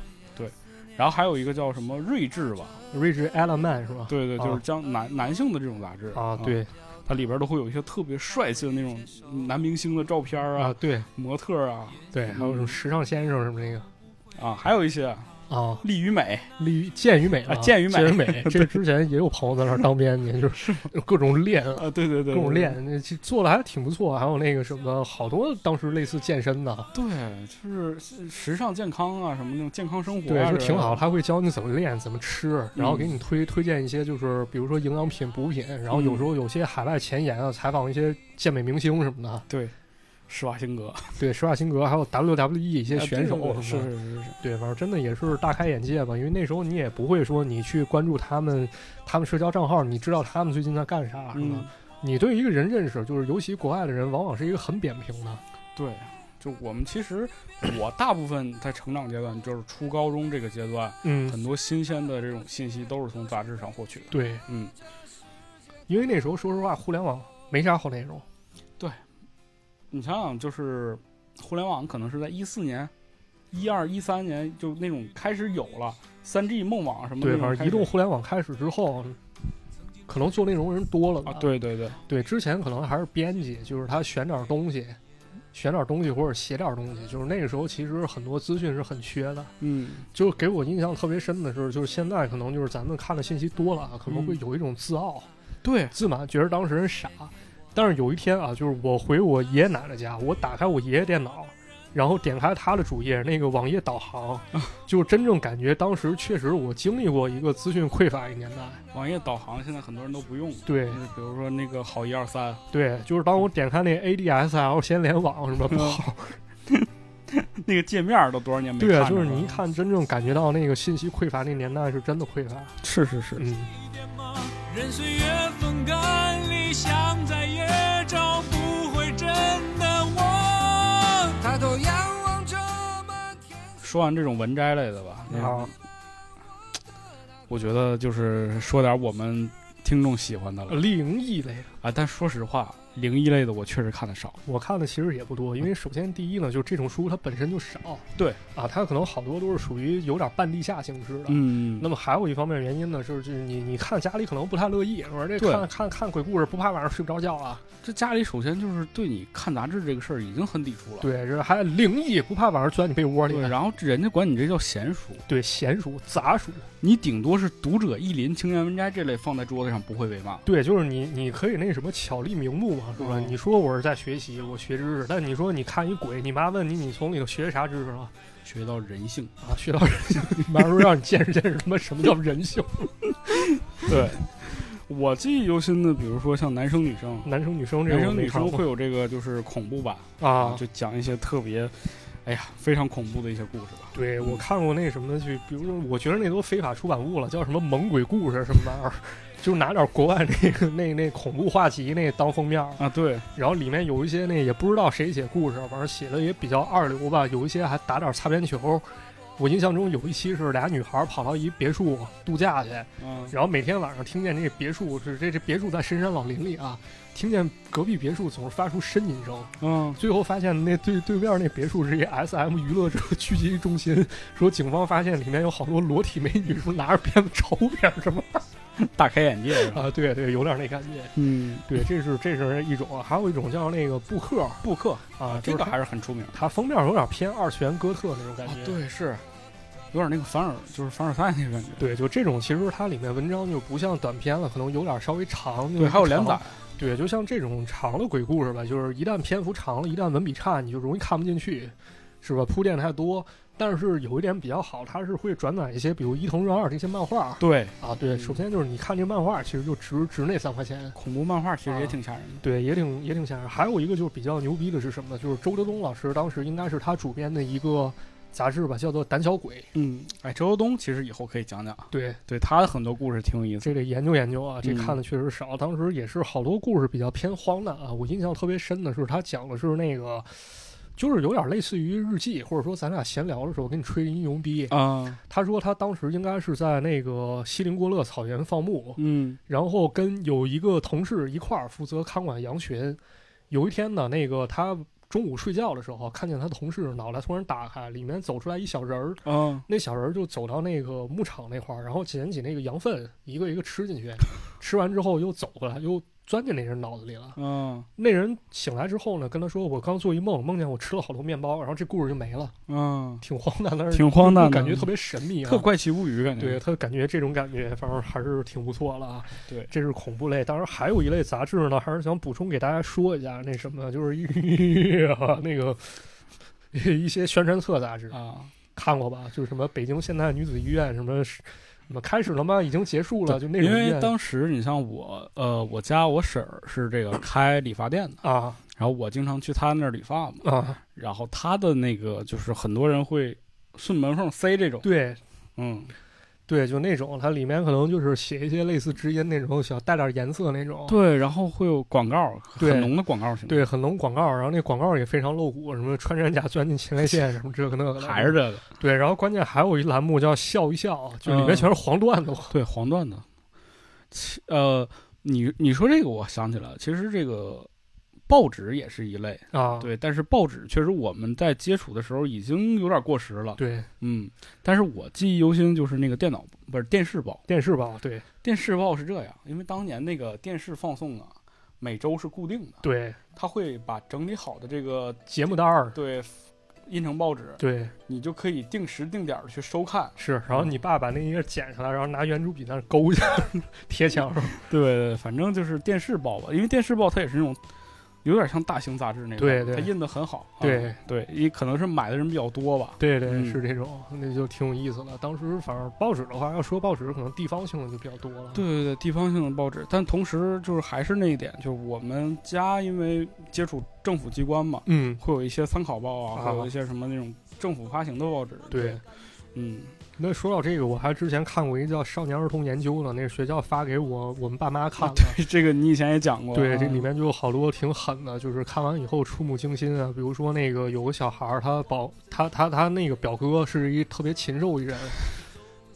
[0.97, 2.65] 然后还有一个叫什么睿智吧
[2.97, 4.07] ，，Rich Edelman 是吧？
[4.09, 6.67] 对对，就是啊将男男性的这种杂志啊，，对。
[7.07, 9.01] 它里边都会有一些特别帅气的那种
[9.47, 13.81] 男明星的照片啊，啊、对模特啊对，还有什么时尚先生什么那个。
[14.45, 15.17] 啊，还有一些
[15.49, 20.75] 啊，利与美，利健与美啊健与美健与美， 这之前也有朋友在那儿当编辑，就是
[21.07, 21.85] 各种练啊。
[21.85, 24.19] 啊，对对对，各种，练，那做的还挺不错。
[24.19, 27.05] 还有那个什么，好多当时类似健身的，对，
[27.63, 27.99] 就是
[28.29, 30.95] 时尚健康啊，什么那种健康生活、对，啊，就挺好。
[30.95, 39.69] 他会教你怎么练，怎么吃，然后给你推推荐一些，就是比如说营养品、补品，然后有时候有些海外前沿啊，采访一些健美明星什么的，对，
[40.29, 46.17] 施瓦辛格对，施瓦辛格还有 WWE 一些啊选手是是是是，对，反正真的也是大开眼界吧。
[46.17, 48.69] 因为那时候你也不会说你去关注他们，
[49.05, 51.33] 他们社交账号，你知道他们最近在干啥，是吧？
[51.37, 51.65] 嗯，
[52.01, 55.39] 你对一个人认识，就是尤其国外的人，往往是一个很扁平的。
[55.77, 55.91] 对。
[56.41, 57.29] 就我们其实，
[57.81, 64.07] 我大部分在成长阶段，就是初高中这个阶段，嗯，很多新鲜的这种信息都是从杂志上获取的。
[64.11, 64.69] 对，嗯，
[65.89, 68.23] 因为那时候说实话，互联网没啥好内容。
[69.91, 70.97] 你想想，就是
[71.43, 72.89] 互联网可能是在一四年、
[73.51, 77.41] 一二、一三年就那种开始有了三 G 梦网什么的对。
[77.41, 79.05] 反正移动互联网开始之后，
[80.07, 84.87] 可能做内容人多了吧啊，对对对，对，之前可能还是编辑，就是他选点东西，
[85.53, 89.45] 选点东西或者写点东西，就是那个时候其实很多资讯是很缺的。
[89.61, 95.23] 嗯，就给我印象特别深的是，就是现在可能就是咱们看的信息多了，可能会嗯有一种自傲、
[95.63, 97.11] 对，自满，觉得当时人傻。
[97.75, 101.47] 但是有一天啊，就是我回我爷爷奶奶家，我打开我爷爷电脑，
[101.93, 104.41] 然后点开他的主页，那个网页导航，
[104.87, 108.57] 就真正感觉当时确实我经历过一个资讯匮乏的年代。
[108.95, 110.53] 网页导航现在很多人都不用。
[110.67, 110.87] 对。
[110.87, 116.15] 就是比如说那个好一二三，对，就是当我点开那 ADSL 先联网什么不好，
[117.67, 122.57] 那个界面都多少年没看对啊，就是你一看，真正感觉到那个信息匮乏那年代是真的匮乏。
[122.83, 123.55] 是是是，嗯，
[124.75, 125.23] 任岁月
[125.61, 127.47] 风干，理想再
[133.89, 135.67] 说完这种文摘类的吧，然后，
[137.49, 139.51] 我觉得就是说点我们
[139.83, 140.75] 听众喜欢的了。
[140.75, 141.91] 灵异类的，啊。
[141.91, 144.35] 但说实话，灵异类的我确实看的少。
[144.47, 147.79] 我看的其实也不多，因为首先第一呢，就是这种书它本身就少。
[148.17, 151.25] 对啊，它可能好多都是属于有点半地下性质的。
[151.29, 157.61] 嗯，那么还有一方面原因呢，就是就是你你看家里可能不太乐意，我说这看看看鬼故事不怕晚上睡不着觉啊？
[157.83, 160.99] 这家里首先就是对你看杂志这个事儿已经很抵触了。
[161.01, 163.49] 对，这还灵异不怕晚上钻你被窝里对，。
[163.49, 166.51] 然后人家管你这叫闲书，对，闲书杂书，
[166.81, 170.37] 你顶多是读者意林、青年文摘这类放在桌子上不会被骂。
[170.45, 173.11] 对，就是你你可以那什么巧立名目嘛，是吧？
[173.15, 178.09] 嗯你说我是在学习，我学知识，但你说你看一鬼，你妈问你，你从里头学啥知识了？
[178.45, 182.63] 学到人性，啊，学到人性， 你妈说让你见识见识他妈什么叫人性。
[183.91, 184.09] 对，
[184.87, 191.69] 我记忆犹新的，比如说像男生女生，男生女生这男种生女生会有这个就是恐怖版啊，就讲一些特别，
[192.29, 193.89] 哎呀，非常恐怖的一些故事吧。
[193.95, 198.93] 对我看过那什么，就比如说，我觉得那都非法出版物了，叫什么猛鬼故事什么玩意儿，
[199.41, 208.79] 就拿点国外那个那那恐怖话集那当封面，啊，对，然后里面有一些那也不知道谁写故事，反正写的也比较二流吧，有一些还打点擦边球。
[209.39, 212.71] 我印象中有一期是俩女孩跑到一别墅度假去，
[213.03, 216.77] 嗯，然后每天晚上听见这别墅是这这别墅在深山老林里啊，
[217.19, 228.23] 听见隔壁别墅总是发出呻吟声，嗯，最后发现那对对面那别墅是一 S M 娱乐者聚集中心，说警方发现里面有好多裸体美女，说拿着鞭子抽别人什么
[228.97, 229.69] 大开眼界？
[229.71, 229.91] 啊？
[229.91, 231.01] 对对，有点那感觉。
[231.17, 236.25] 嗯，对，这是这是一种，还有一种叫那个布克布克啊，这个还是很出名。
[236.33, 239.17] 它封面有点偏二次元哥特那种感啊觉。，对，是
[239.91, 241.71] 有点那个凡尔，就是凡尔赛那个感觉。
[241.81, 245.69] 对，就这种，其实它里面文章就不像短篇了，可能有点稍微长。
[245.77, 246.43] 对，还有连载长。。
[246.79, 251.69] 对，就像这种长的鬼故事吧，就是一旦篇幅长了，一旦文笔差，你就容易看不进去。
[252.21, 252.45] 是吧？
[252.45, 253.25] 铺垫太多。
[253.57, 257.95] 但是有一点比较好，它是会转载一些，比如伊藤润二这些漫画对，啊。
[257.99, 260.91] 对，首先就是你看这漫画，其实就值值那三块钱。
[260.93, 262.35] 恐怖漫画其实也啊挺吓人的。
[262.43, 263.49] 对，也挺也挺吓人。
[263.49, 265.19] 还有一个就是比较牛逼的是什么呢？
[265.23, 267.93] 就是周德东老师当时应该是他主编的一个
[268.31, 269.57] 杂志吧，叫做《胆小鬼》。
[269.75, 273.65] 嗯，哎，周东其实以后可以讲讲，对，对他的很多故事挺有意思。
[273.65, 275.57] 这得研究研究啊，这嗯看的确实少。
[275.57, 277.93] 当时也是好多故事比较偏荒诞啊。
[277.93, 280.23] 我印象特别深的是，他讲的是那个，
[280.97, 284.67] 就是有点类似于日记，或者说咱俩闲聊的时候给你吹一牛逼。
[284.67, 292.97] 啊，他说他当时应该是在那个锡林郭勒草原放牧，嗯然后跟有一个同事一块儿负责看管羊群。
[293.49, 294.77] 有一天呢，那个他
[295.09, 299.15] 中午睡觉的时候，看见他同事脑袋突然打开，里面走出来一小人儿。
[299.25, 304.13] 嗯，那小人儿就走到那个牧场那块儿，然后捡起那个羊粪，一个一个吃进去。
[304.61, 307.33] 吃完之后又走回来，又钻进那人脑子里了。
[307.39, 315.49] 嗯那人醒来之后呢，跟他说：“我刚做一梦，梦见我吃了好多面包。”然后这故事就没了，嗯，挺荒诞的，挺荒诞的感觉特别神秘啊。
[315.49, 316.47] 特怪奇物语感觉。
[316.47, 319.25] 对他感觉这种感觉，反正还是挺不错了啊。
[319.49, 320.45] 对这是恐怖类。
[320.45, 324.15] 当然还有一类杂志呢，还是想补充给大家说一下，那什么就是
[325.19, 325.75] 啊那个
[326.73, 328.37] 一些宣传册杂志，啊，
[328.75, 329.25] 看过吧？
[329.35, 331.43] 就是什么北京现代女子医院什么什
[331.95, 332.63] 么开始了吗？
[332.63, 343.37] 已经结束了，就那种因为当时你像我，呃，我家我婶儿是这个开理发店的，啊然后我经常去她那儿理发嘛，啊，然后她的那个就是很多人会
[343.77, 345.15] 顺门缝塞这种，对。
[345.57, 345.85] 嗯，
[346.49, 350.87] 对，就那种，它里面可能就是写一些类似知音那种，小带点颜色那种。
[350.89, 358.95] 对，然后会有广告，对很浓的广告性，，对，很浓广告，然后那广告也非常露骨，什么穿山甲钻进前列腺什么这个那个的，还是这个，对。
[358.95, 362.33] 然后关键还有一栏目叫笑一笑，就里面嗯全是黄段子。
[362.51, 363.17] 对黄段子。
[364.47, 364.89] 呃，
[365.21, 367.63] 你你说这个，我想起来了，其实这个
[368.29, 374.31] 报纸也是一类，啊，对，但是报纸确实我们在接触的时候已经有点过时了，对，嗯，
[374.63, 378.21] 但是我记忆犹新，就是那个电脑不是电视报，电视报，对。
[378.43, 381.27] 电视报是这样，因为当年那个电视放送啊，
[381.79, 386.23] 每周是固定的，对，他会把整理好的这个节目单儿，对。
[386.91, 387.87] 印成报纸，对。
[388.07, 390.11] 你就可以定时定点的去收看。
[390.17, 390.43] 是。
[390.49, 393.27] 然后你爸把那一页剪下来，然后拿圆珠笔在那勾一下，
[393.91, 394.43] 贴墙上。
[394.71, 397.55] 对对，反正就是电视报吧，因为电视报它也是那种
[398.29, 400.47] 有点像大型杂志那种，对对它印的很好。
[400.59, 402.91] 啊对对，也可能是买的人比较多吧。
[402.99, 405.17] 对对，嗯是这种，那就挺有意思的。
[405.19, 408.51] 当时反正报纸的话，要说报纸，可能地方性的就比较多了。
[408.55, 418.59] 对对对，地方性的报纸，但同时就是还是那一点，就是我们家因为接触政府机关嘛，嗯，会有一些参考报啊，啊会有一些什么那种政府发行的报纸。
[418.69, 418.99] 对。
[419.55, 419.81] 嗯，
[420.21, 425.23] 那说到这个，我还之前看过一个叫《少年儿童研究》的，那个学校发给我我们爸妈看的。
[425.49, 426.57] 这个你以前也讲过。
[426.57, 430.13] 对，这啊里面就有好多挺狠的，就是看完以后触目惊心啊。
[430.13, 434.99] 比如说那个有个小孩儿，他保他他他那个表哥是一特别禽兽一人，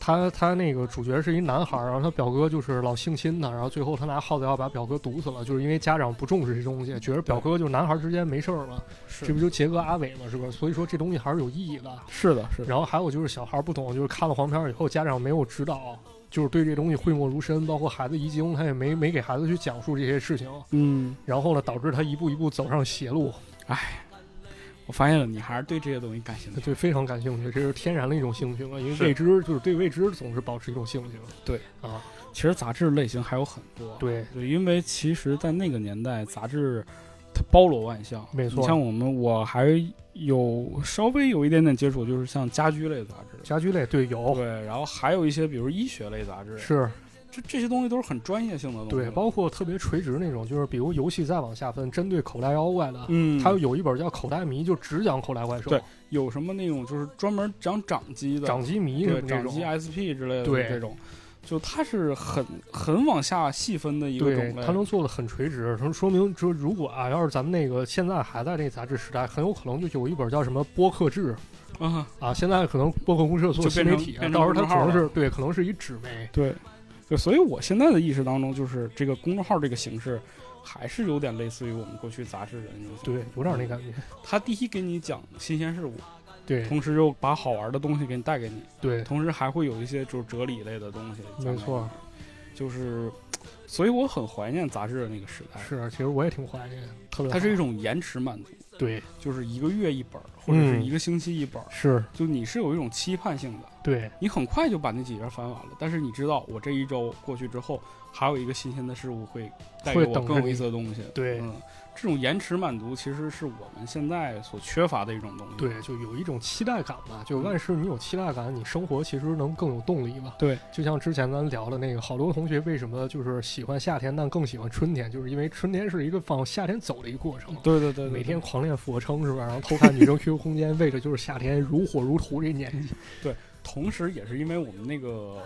[0.04, 8.82] 他他那个主角是一男孩儿，然后他表哥就是老性侵他，然后最后他拿耗子药把表哥毒死了，就是因为家长不重视这东西，觉得表哥就是男孩儿之间没事儿嘛，
[9.20, 10.50] 这不就结个阿伟嘛，是吧？
[10.50, 11.88] 所以说这东西还是有意义的。
[12.08, 12.68] 是的，是的。
[12.68, 15.96] 然后还有就是小孩儿不懂，就是看了黄片儿以后，家长没有指导，
[16.28, 23.32] 就是对这东西讳莫如深，包括孩子遗精，他也没没给孩子去讲述这些事情，嗯，然后呢，导致他一步一步走上邪路，
[24.92, 26.60] 我发现了，你还是对这些东西感兴趣。
[26.60, 31.24] 对非常感兴趣，这是天然的一种兴趣嘛，因为未知就是对未知总是保持一种兴趣嘛。
[31.46, 33.96] 对啊，其实杂志类型还有很多。
[33.98, 36.84] 对，对，因为其实，在那个年代，杂志
[37.32, 38.22] 它包罗万象。
[38.32, 39.82] 没错你像我们，我还
[40.12, 43.38] 有稍微有一点点接触，就是像家居类杂志。
[43.42, 46.90] 家居类对有对，然后还有一些，比如医学类杂志，是
[47.32, 48.90] 这这些东西都是很专业性的东西。
[48.90, 55.80] 对，包括特别垂直那种，就是比如游戏再往下分，针对口袋妖怪的，嗯，它有一本叫《口袋迷》，就只讲口袋怪兽，对
[56.10, 60.94] 有什么那种就是专门讲掌机的，掌机迷什对么这种掌机，SP 之类的对这种，
[61.42, 64.66] 就它是很很往下细分的一个对种，类。
[64.66, 71.34] 它能做的很垂直，说说明说如果啊，要是咱们那个现在还在这杂志时代，很有可能就有一本叫什么播客志
[71.78, 76.54] 啊，啊，现在可能播客公社做新媒体啊，到时候它可能是对，可能是一纸媒，对，
[77.12, 80.18] 对，所以我现在的意识当中，就是这个公众号这个形式，
[80.64, 82.96] 还是有点类似于我们过去杂志的那种。
[83.04, 85.92] 对，有点那感觉，他第一给你讲新鲜事物，
[86.46, 91.20] 对同时又把好玩的东西给你带给你，对，同时还会有一些就是哲理类的东西。
[91.44, 91.86] 没错，，
[92.54, 93.12] 就是
[93.66, 95.60] 所以我很怀念杂志的那个时代。
[95.60, 103.68] 是，其实我也挺怀念，特别它是一种延迟满足，对，就是一个月一本儿，或者是嗯一个星期一本儿，是，就你是有一种期盼性的。
[103.82, 107.80] 对，你很快就把那几页翻完了，但是你知道，我这一周过去之后，
[108.12, 109.50] 还有一个新鲜的事物会
[109.84, 111.02] 带给我更有意思的东西。
[111.14, 111.54] 对嗯，
[111.94, 115.54] 这种延迟满足其实是我们现在所缺乏的一种东西。
[115.56, 117.22] 对，就有一种期待感吧。
[117.26, 120.34] 就万事你有期待感，你生活其实能更有动力吧。
[120.38, 127.54] 对，就像之前咱聊的那个，好多同学为什么就是喜欢夏天，但更喜欢春天，就是因为春天是一个往夏天走的一个过程。
[127.62, 129.44] 对对对，对每天狂练俯卧撑是吧？
[129.44, 132.88] 然后偷看女生 QQ 空间，为的就是夏天如火如荼这年纪。
[133.22, 135.40] 对同时也是因为我们那个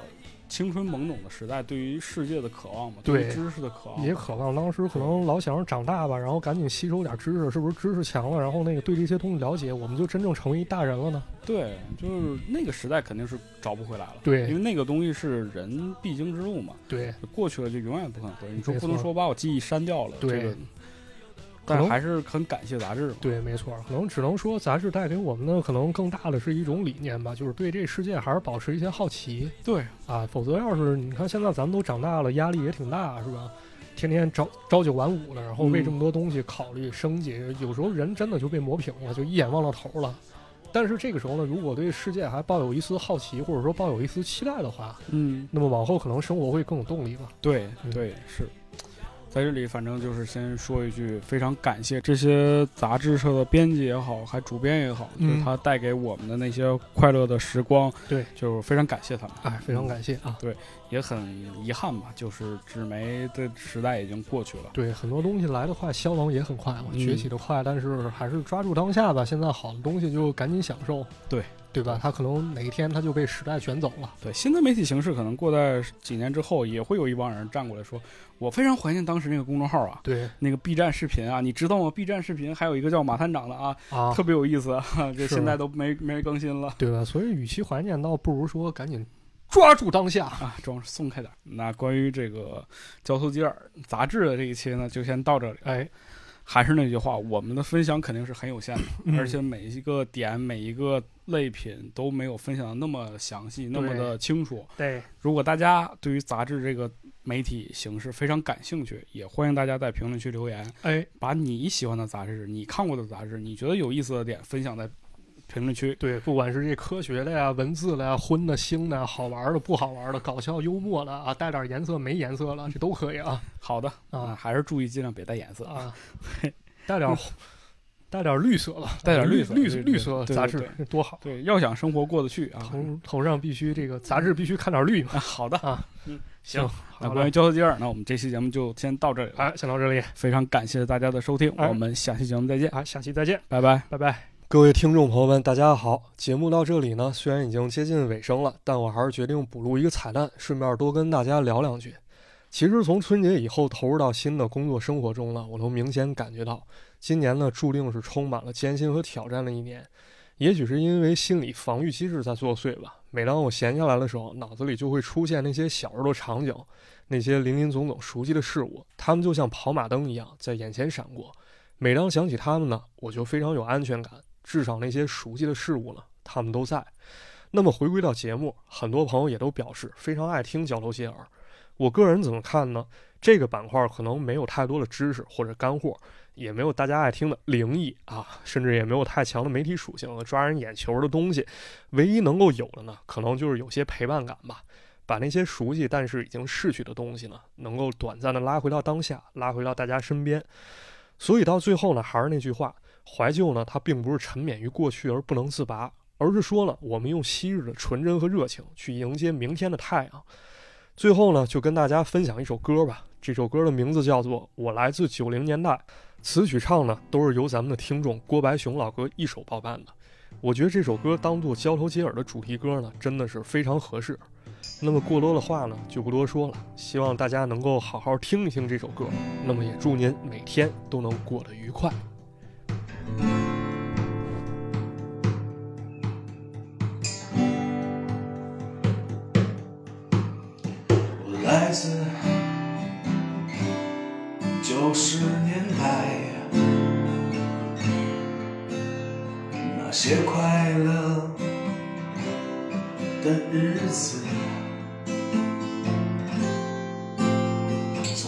[0.48, 11.22] 青春懵懂的时代，对于世界的渴望嘛，对于对知识的渴望，也渴望当时可能老想着长大吧，然后赶紧吸收点知识，是不是知识强了，然后那个对这些东西了解，我们就真正成为一大人了呢？
[11.44, 14.14] 对，就是那个时代肯定是找不回来了。
[14.22, 18.54] 对因为那个东西是人必经之路嘛，对，过去了就永远不可能回来。
[18.54, 20.56] 你说不能说把我记忆删掉了，对这个，
[21.66, 23.12] 但可能还是很感谢杂志。
[23.20, 30.26] 对，没错，可能只能说杂志带给我们的可能更大的是一种理念吧，就是对这世界还是保持一些好奇对，啊。
[30.30, 33.50] 否则要是你看现在咱们都长大了，压力也挺大，是吧？
[33.96, 40.14] 天天朝朝九晚五的，然后为嗯这么多东西考虑升级，有时候人真的就被磨平了，就一眼望到头了。
[40.70, 47.28] 但是这个时候呢，如果对世界还抱有一丝好奇，或者说抱有一丝期待的话，嗯，那么往后可能生活会更有动力吧。
[47.40, 48.46] 对嗯对是。
[49.36, 59.36] 在这里，反正就是先说一句，非常感谢这些杂志社的编辑也好，还主编也好，就是嗯他带给我们的那些快乐的时光，对，就是非常感谢他们。
[59.42, 60.38] 哎，非常感谢啊！
[60.40, 60.56] 对
[60.88, 61.22] 也很
[61.62, 64.70] 遗憾吧，就是纸媒的时代已经过去了。
[64.72, 69.22] 对，很多东西来得快，消亡也很快嘛，嗯崛起的快，但是还是抓住当下吧。
[69.22, 71.42] 现在好的东西就赶紧享受，对
[71.82, 71.98] 对吧？
[72.02, 74.12] 他可能哪一天他就被时代卷走了。
[74.22, 78.00] 对，新的媒体形式可能过在几年之后，也会有一帮人站过来说
[78.38, 84.84] ：“我非常怀念当时那个公众号啊，对那个 B 站视频啊，你知道吗？B 站视频还有一个叫马探长的啊，啊特，别有意思啊，
[85.16, 87.04] 这 现在都没没人更新了对吧？
[87.04, 89.04] 所以与其怀念，倒不如说赶紧
[89.48, 90.26] 抓住当下。
[90.26, 91.32] 啊，装松开点。
[91.44, 92.64] 那关于这个
[93.04, 93.54] 交头接耳
[93.86, 95.58] 杂志的这一期呢，就先到这里。
[95.64, 95.88] 哎，
[96.48, 99.18] 还是那句话，我们的分享肯定是很有限的， 嗯。
[99.18, 104.64] 而且每一个点、每一个类品都没有分享的那么详细、那么的清楚。
[104.76, 106.88] 对，如果大家对于杂志这个
[107.24, 114.88] 媒体形式非常感兴趣，也欢迎大家在评论区留言，哎，把你喜欢的杂志、你看过的杂志、你觉得有意思的点分享在
[115.46, 115.94] 评论区。
[115.96, 125.92] 对，不管是这科学的呀、文字的呀、荤的、腥的、好玩的、不好玩的、搞笑幽默的啊，带点颜色没颜色了，这都可以啊好的啊还是注意尽量别带颜色，啊，
[126.86, 127.16] 带点
[128.08, 131.18] 带点绿色了，带点绿色绿绿色杂志对多好。
[131.22, 132.60] 对，要想生活过得去啊。
[132.70, 135.10] 头头上必须这个杂志必须看点绿嘛。
[135.14, 136.68] 啊好的，啊，嗯，行，
[137.00, 139.38] 那关于交头接耳那，我们这期节目就先到这里了。
[139.38, 143.82] 哎，先到这里，非常感谢大家的收听，哎我们下期节目再见，啊，下期再见，拜拜。
[143.88, 144.35] 拜拜。
[144.48, 146.04] 各位听众朋友们，大家好！
[146.16, 151.96] 节目到这里呢，虽然已经接近尾声了，但我还是决定补录一个彩蛋，顺便多跟大家聊两句。
[152.48, 156.64] 其实从春节以后投入到新的工作生活中呢，我都明显感觉到，
[157.00, 159.84] 今年呢注定是充满了艰辛和挑战的一年。
[160.36, 166.54] 也许是因为心理防御机制在作祟吧，每当我闲下来的时候，脑子里就会出现那些小时候的场景，
[167.08, 171.32] 那些林林总总熟悉的事物，它们就像跑马灯一样在眼前闪过。
[171.78, 174.12] 每当想起它们呢，我就非常有安全感。
[174.46, 176.86] 至少那些熟悉的事物呢，他们都在。
[177.50, 181.16] 那么回归到节目，很多朋友也都表示非常爱听交头接耳。
[181.76, 182.86] 我个人怎么看呢？
[183.20, 185.98] 这个板块可能没有太多的知识或者干货，
[186.34, 191.44] 也没有大家爱听的灵异啊，甚至也没有太强的媒体属性和抓人眼球的东西。
[191.90, 194.62] 唯一能够有的呢，可能就是有些陪伴感吧。
[195.06, 200.44] 把那些熟悉但是已经逝去的东西呢，能够短暂的拉回到当下，拉回到大家身边。
[201.18, 202.74] 所以到最后呢，还是那句话。
[203.08, 210.22] 怀旧呢，它并不是沉湎于过去而不能自拔，而是说呢，我们用昔日的纯真和热情去迎接明天的太阳。
[210.96, 213.04] 最后呢，就跟大家分享一首歌吧。
[213.20, 215.70] 这首歌的名字叫做《我来自九零年代》，
[216.22, 219.92] 词曲唱呢都是由咱们的听众郭白雄老哥一手包办的。
[220.40, 224.18] 我觉得这首歌当做交头接耳的主题歌呢，真的是非常合适。
[224.80, 226.54] 那么过多的话呢，就不多说了。
[226.76, 229.06] 希望大家能够好好听一听这首歌。
[229.44, 231.92] 那么也祝您每天都能过得愉快。
[241.24, 242.04] 我来自
[244.62, 245.84] 九十年代，
[249.78, 251.30] 那些快乐
[253.22, 254.24] 的日子，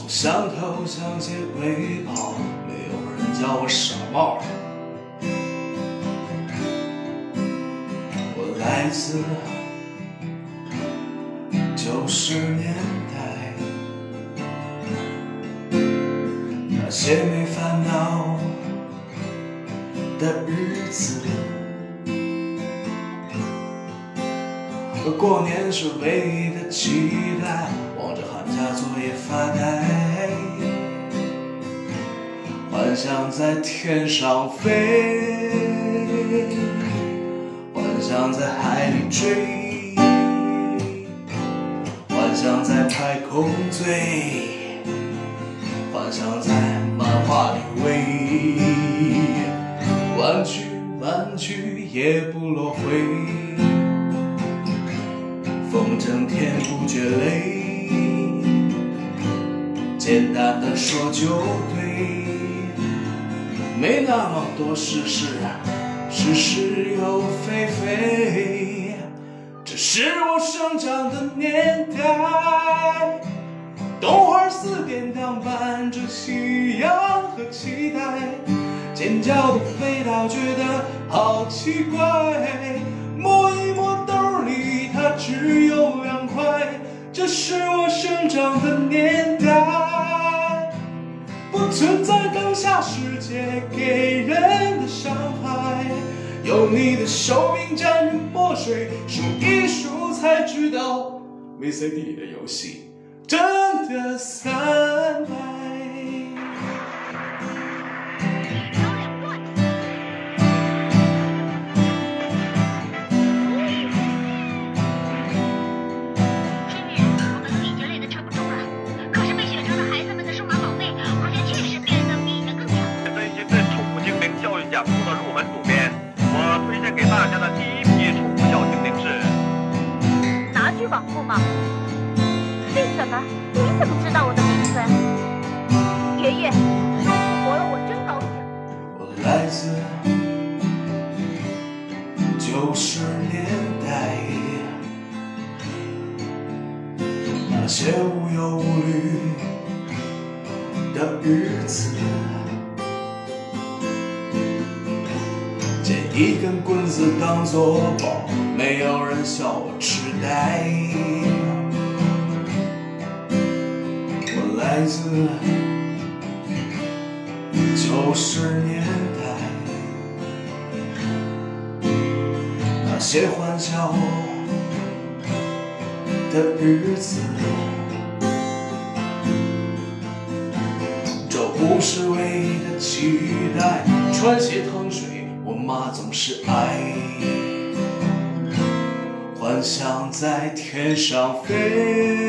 [0.06, 2.34] 上头向街尾跑，
[2.66, 4.38] 没有人叫我傻帽。
[8.78, 9.18] 来自
[11.74, 12.72] 九十年
[13.12, 13.52] 代，
[15.72, 18.38] 那些没烦恼
[20.20, 21.22] 的日子。
[25.18, 27.10] 过年是唯一的期
[27.42, 30.30] 待，望着寒假作业发呆，
[32.70, 35.37] 幻想在天上飞，
[38.20, 39.94] 想在海里追，
[42.08, 44.64] 幻想在太空醉，
[45.92, 46.52] 幻想在
[46.98, 48.56] 漫画里围，
[50.18, 50.64] 玩具
[51.00, 52.78] 玩具也不落灰。
[55.70, 57.88] 风筝天不觉累，
[59.96, 61.40] 简单的说就
[61.72, 62.26] 对，
[63.80, 65.36] 没那么多事事，
[66.20, 68.96] 是是又非非，
[69.64, 73.20] 这是我生长的年代。
[74.00, 76.92] 动画四点档伴着夕阳
[77.36, 78.00] 和期待，
[78.92, 82.00] 尖叫的味道觉得好奇怪，
[83.16, 86.80] 摸一摸兜里它只有两块，
[87.12, 89.46] 这是我生长的年代，
[91.58, 95.12] 不存在当下世界给人的伤
[95.42, 95.84] 害，
[96.44, 101.20] 有你的手柄沾着墨水，数一数才知道
[101.60, 102.92] VCD 的游戏。
[103.26, 103.40] 真
[103.88, 105.77] 的三百。
[190.70, 192.27] 天上飞，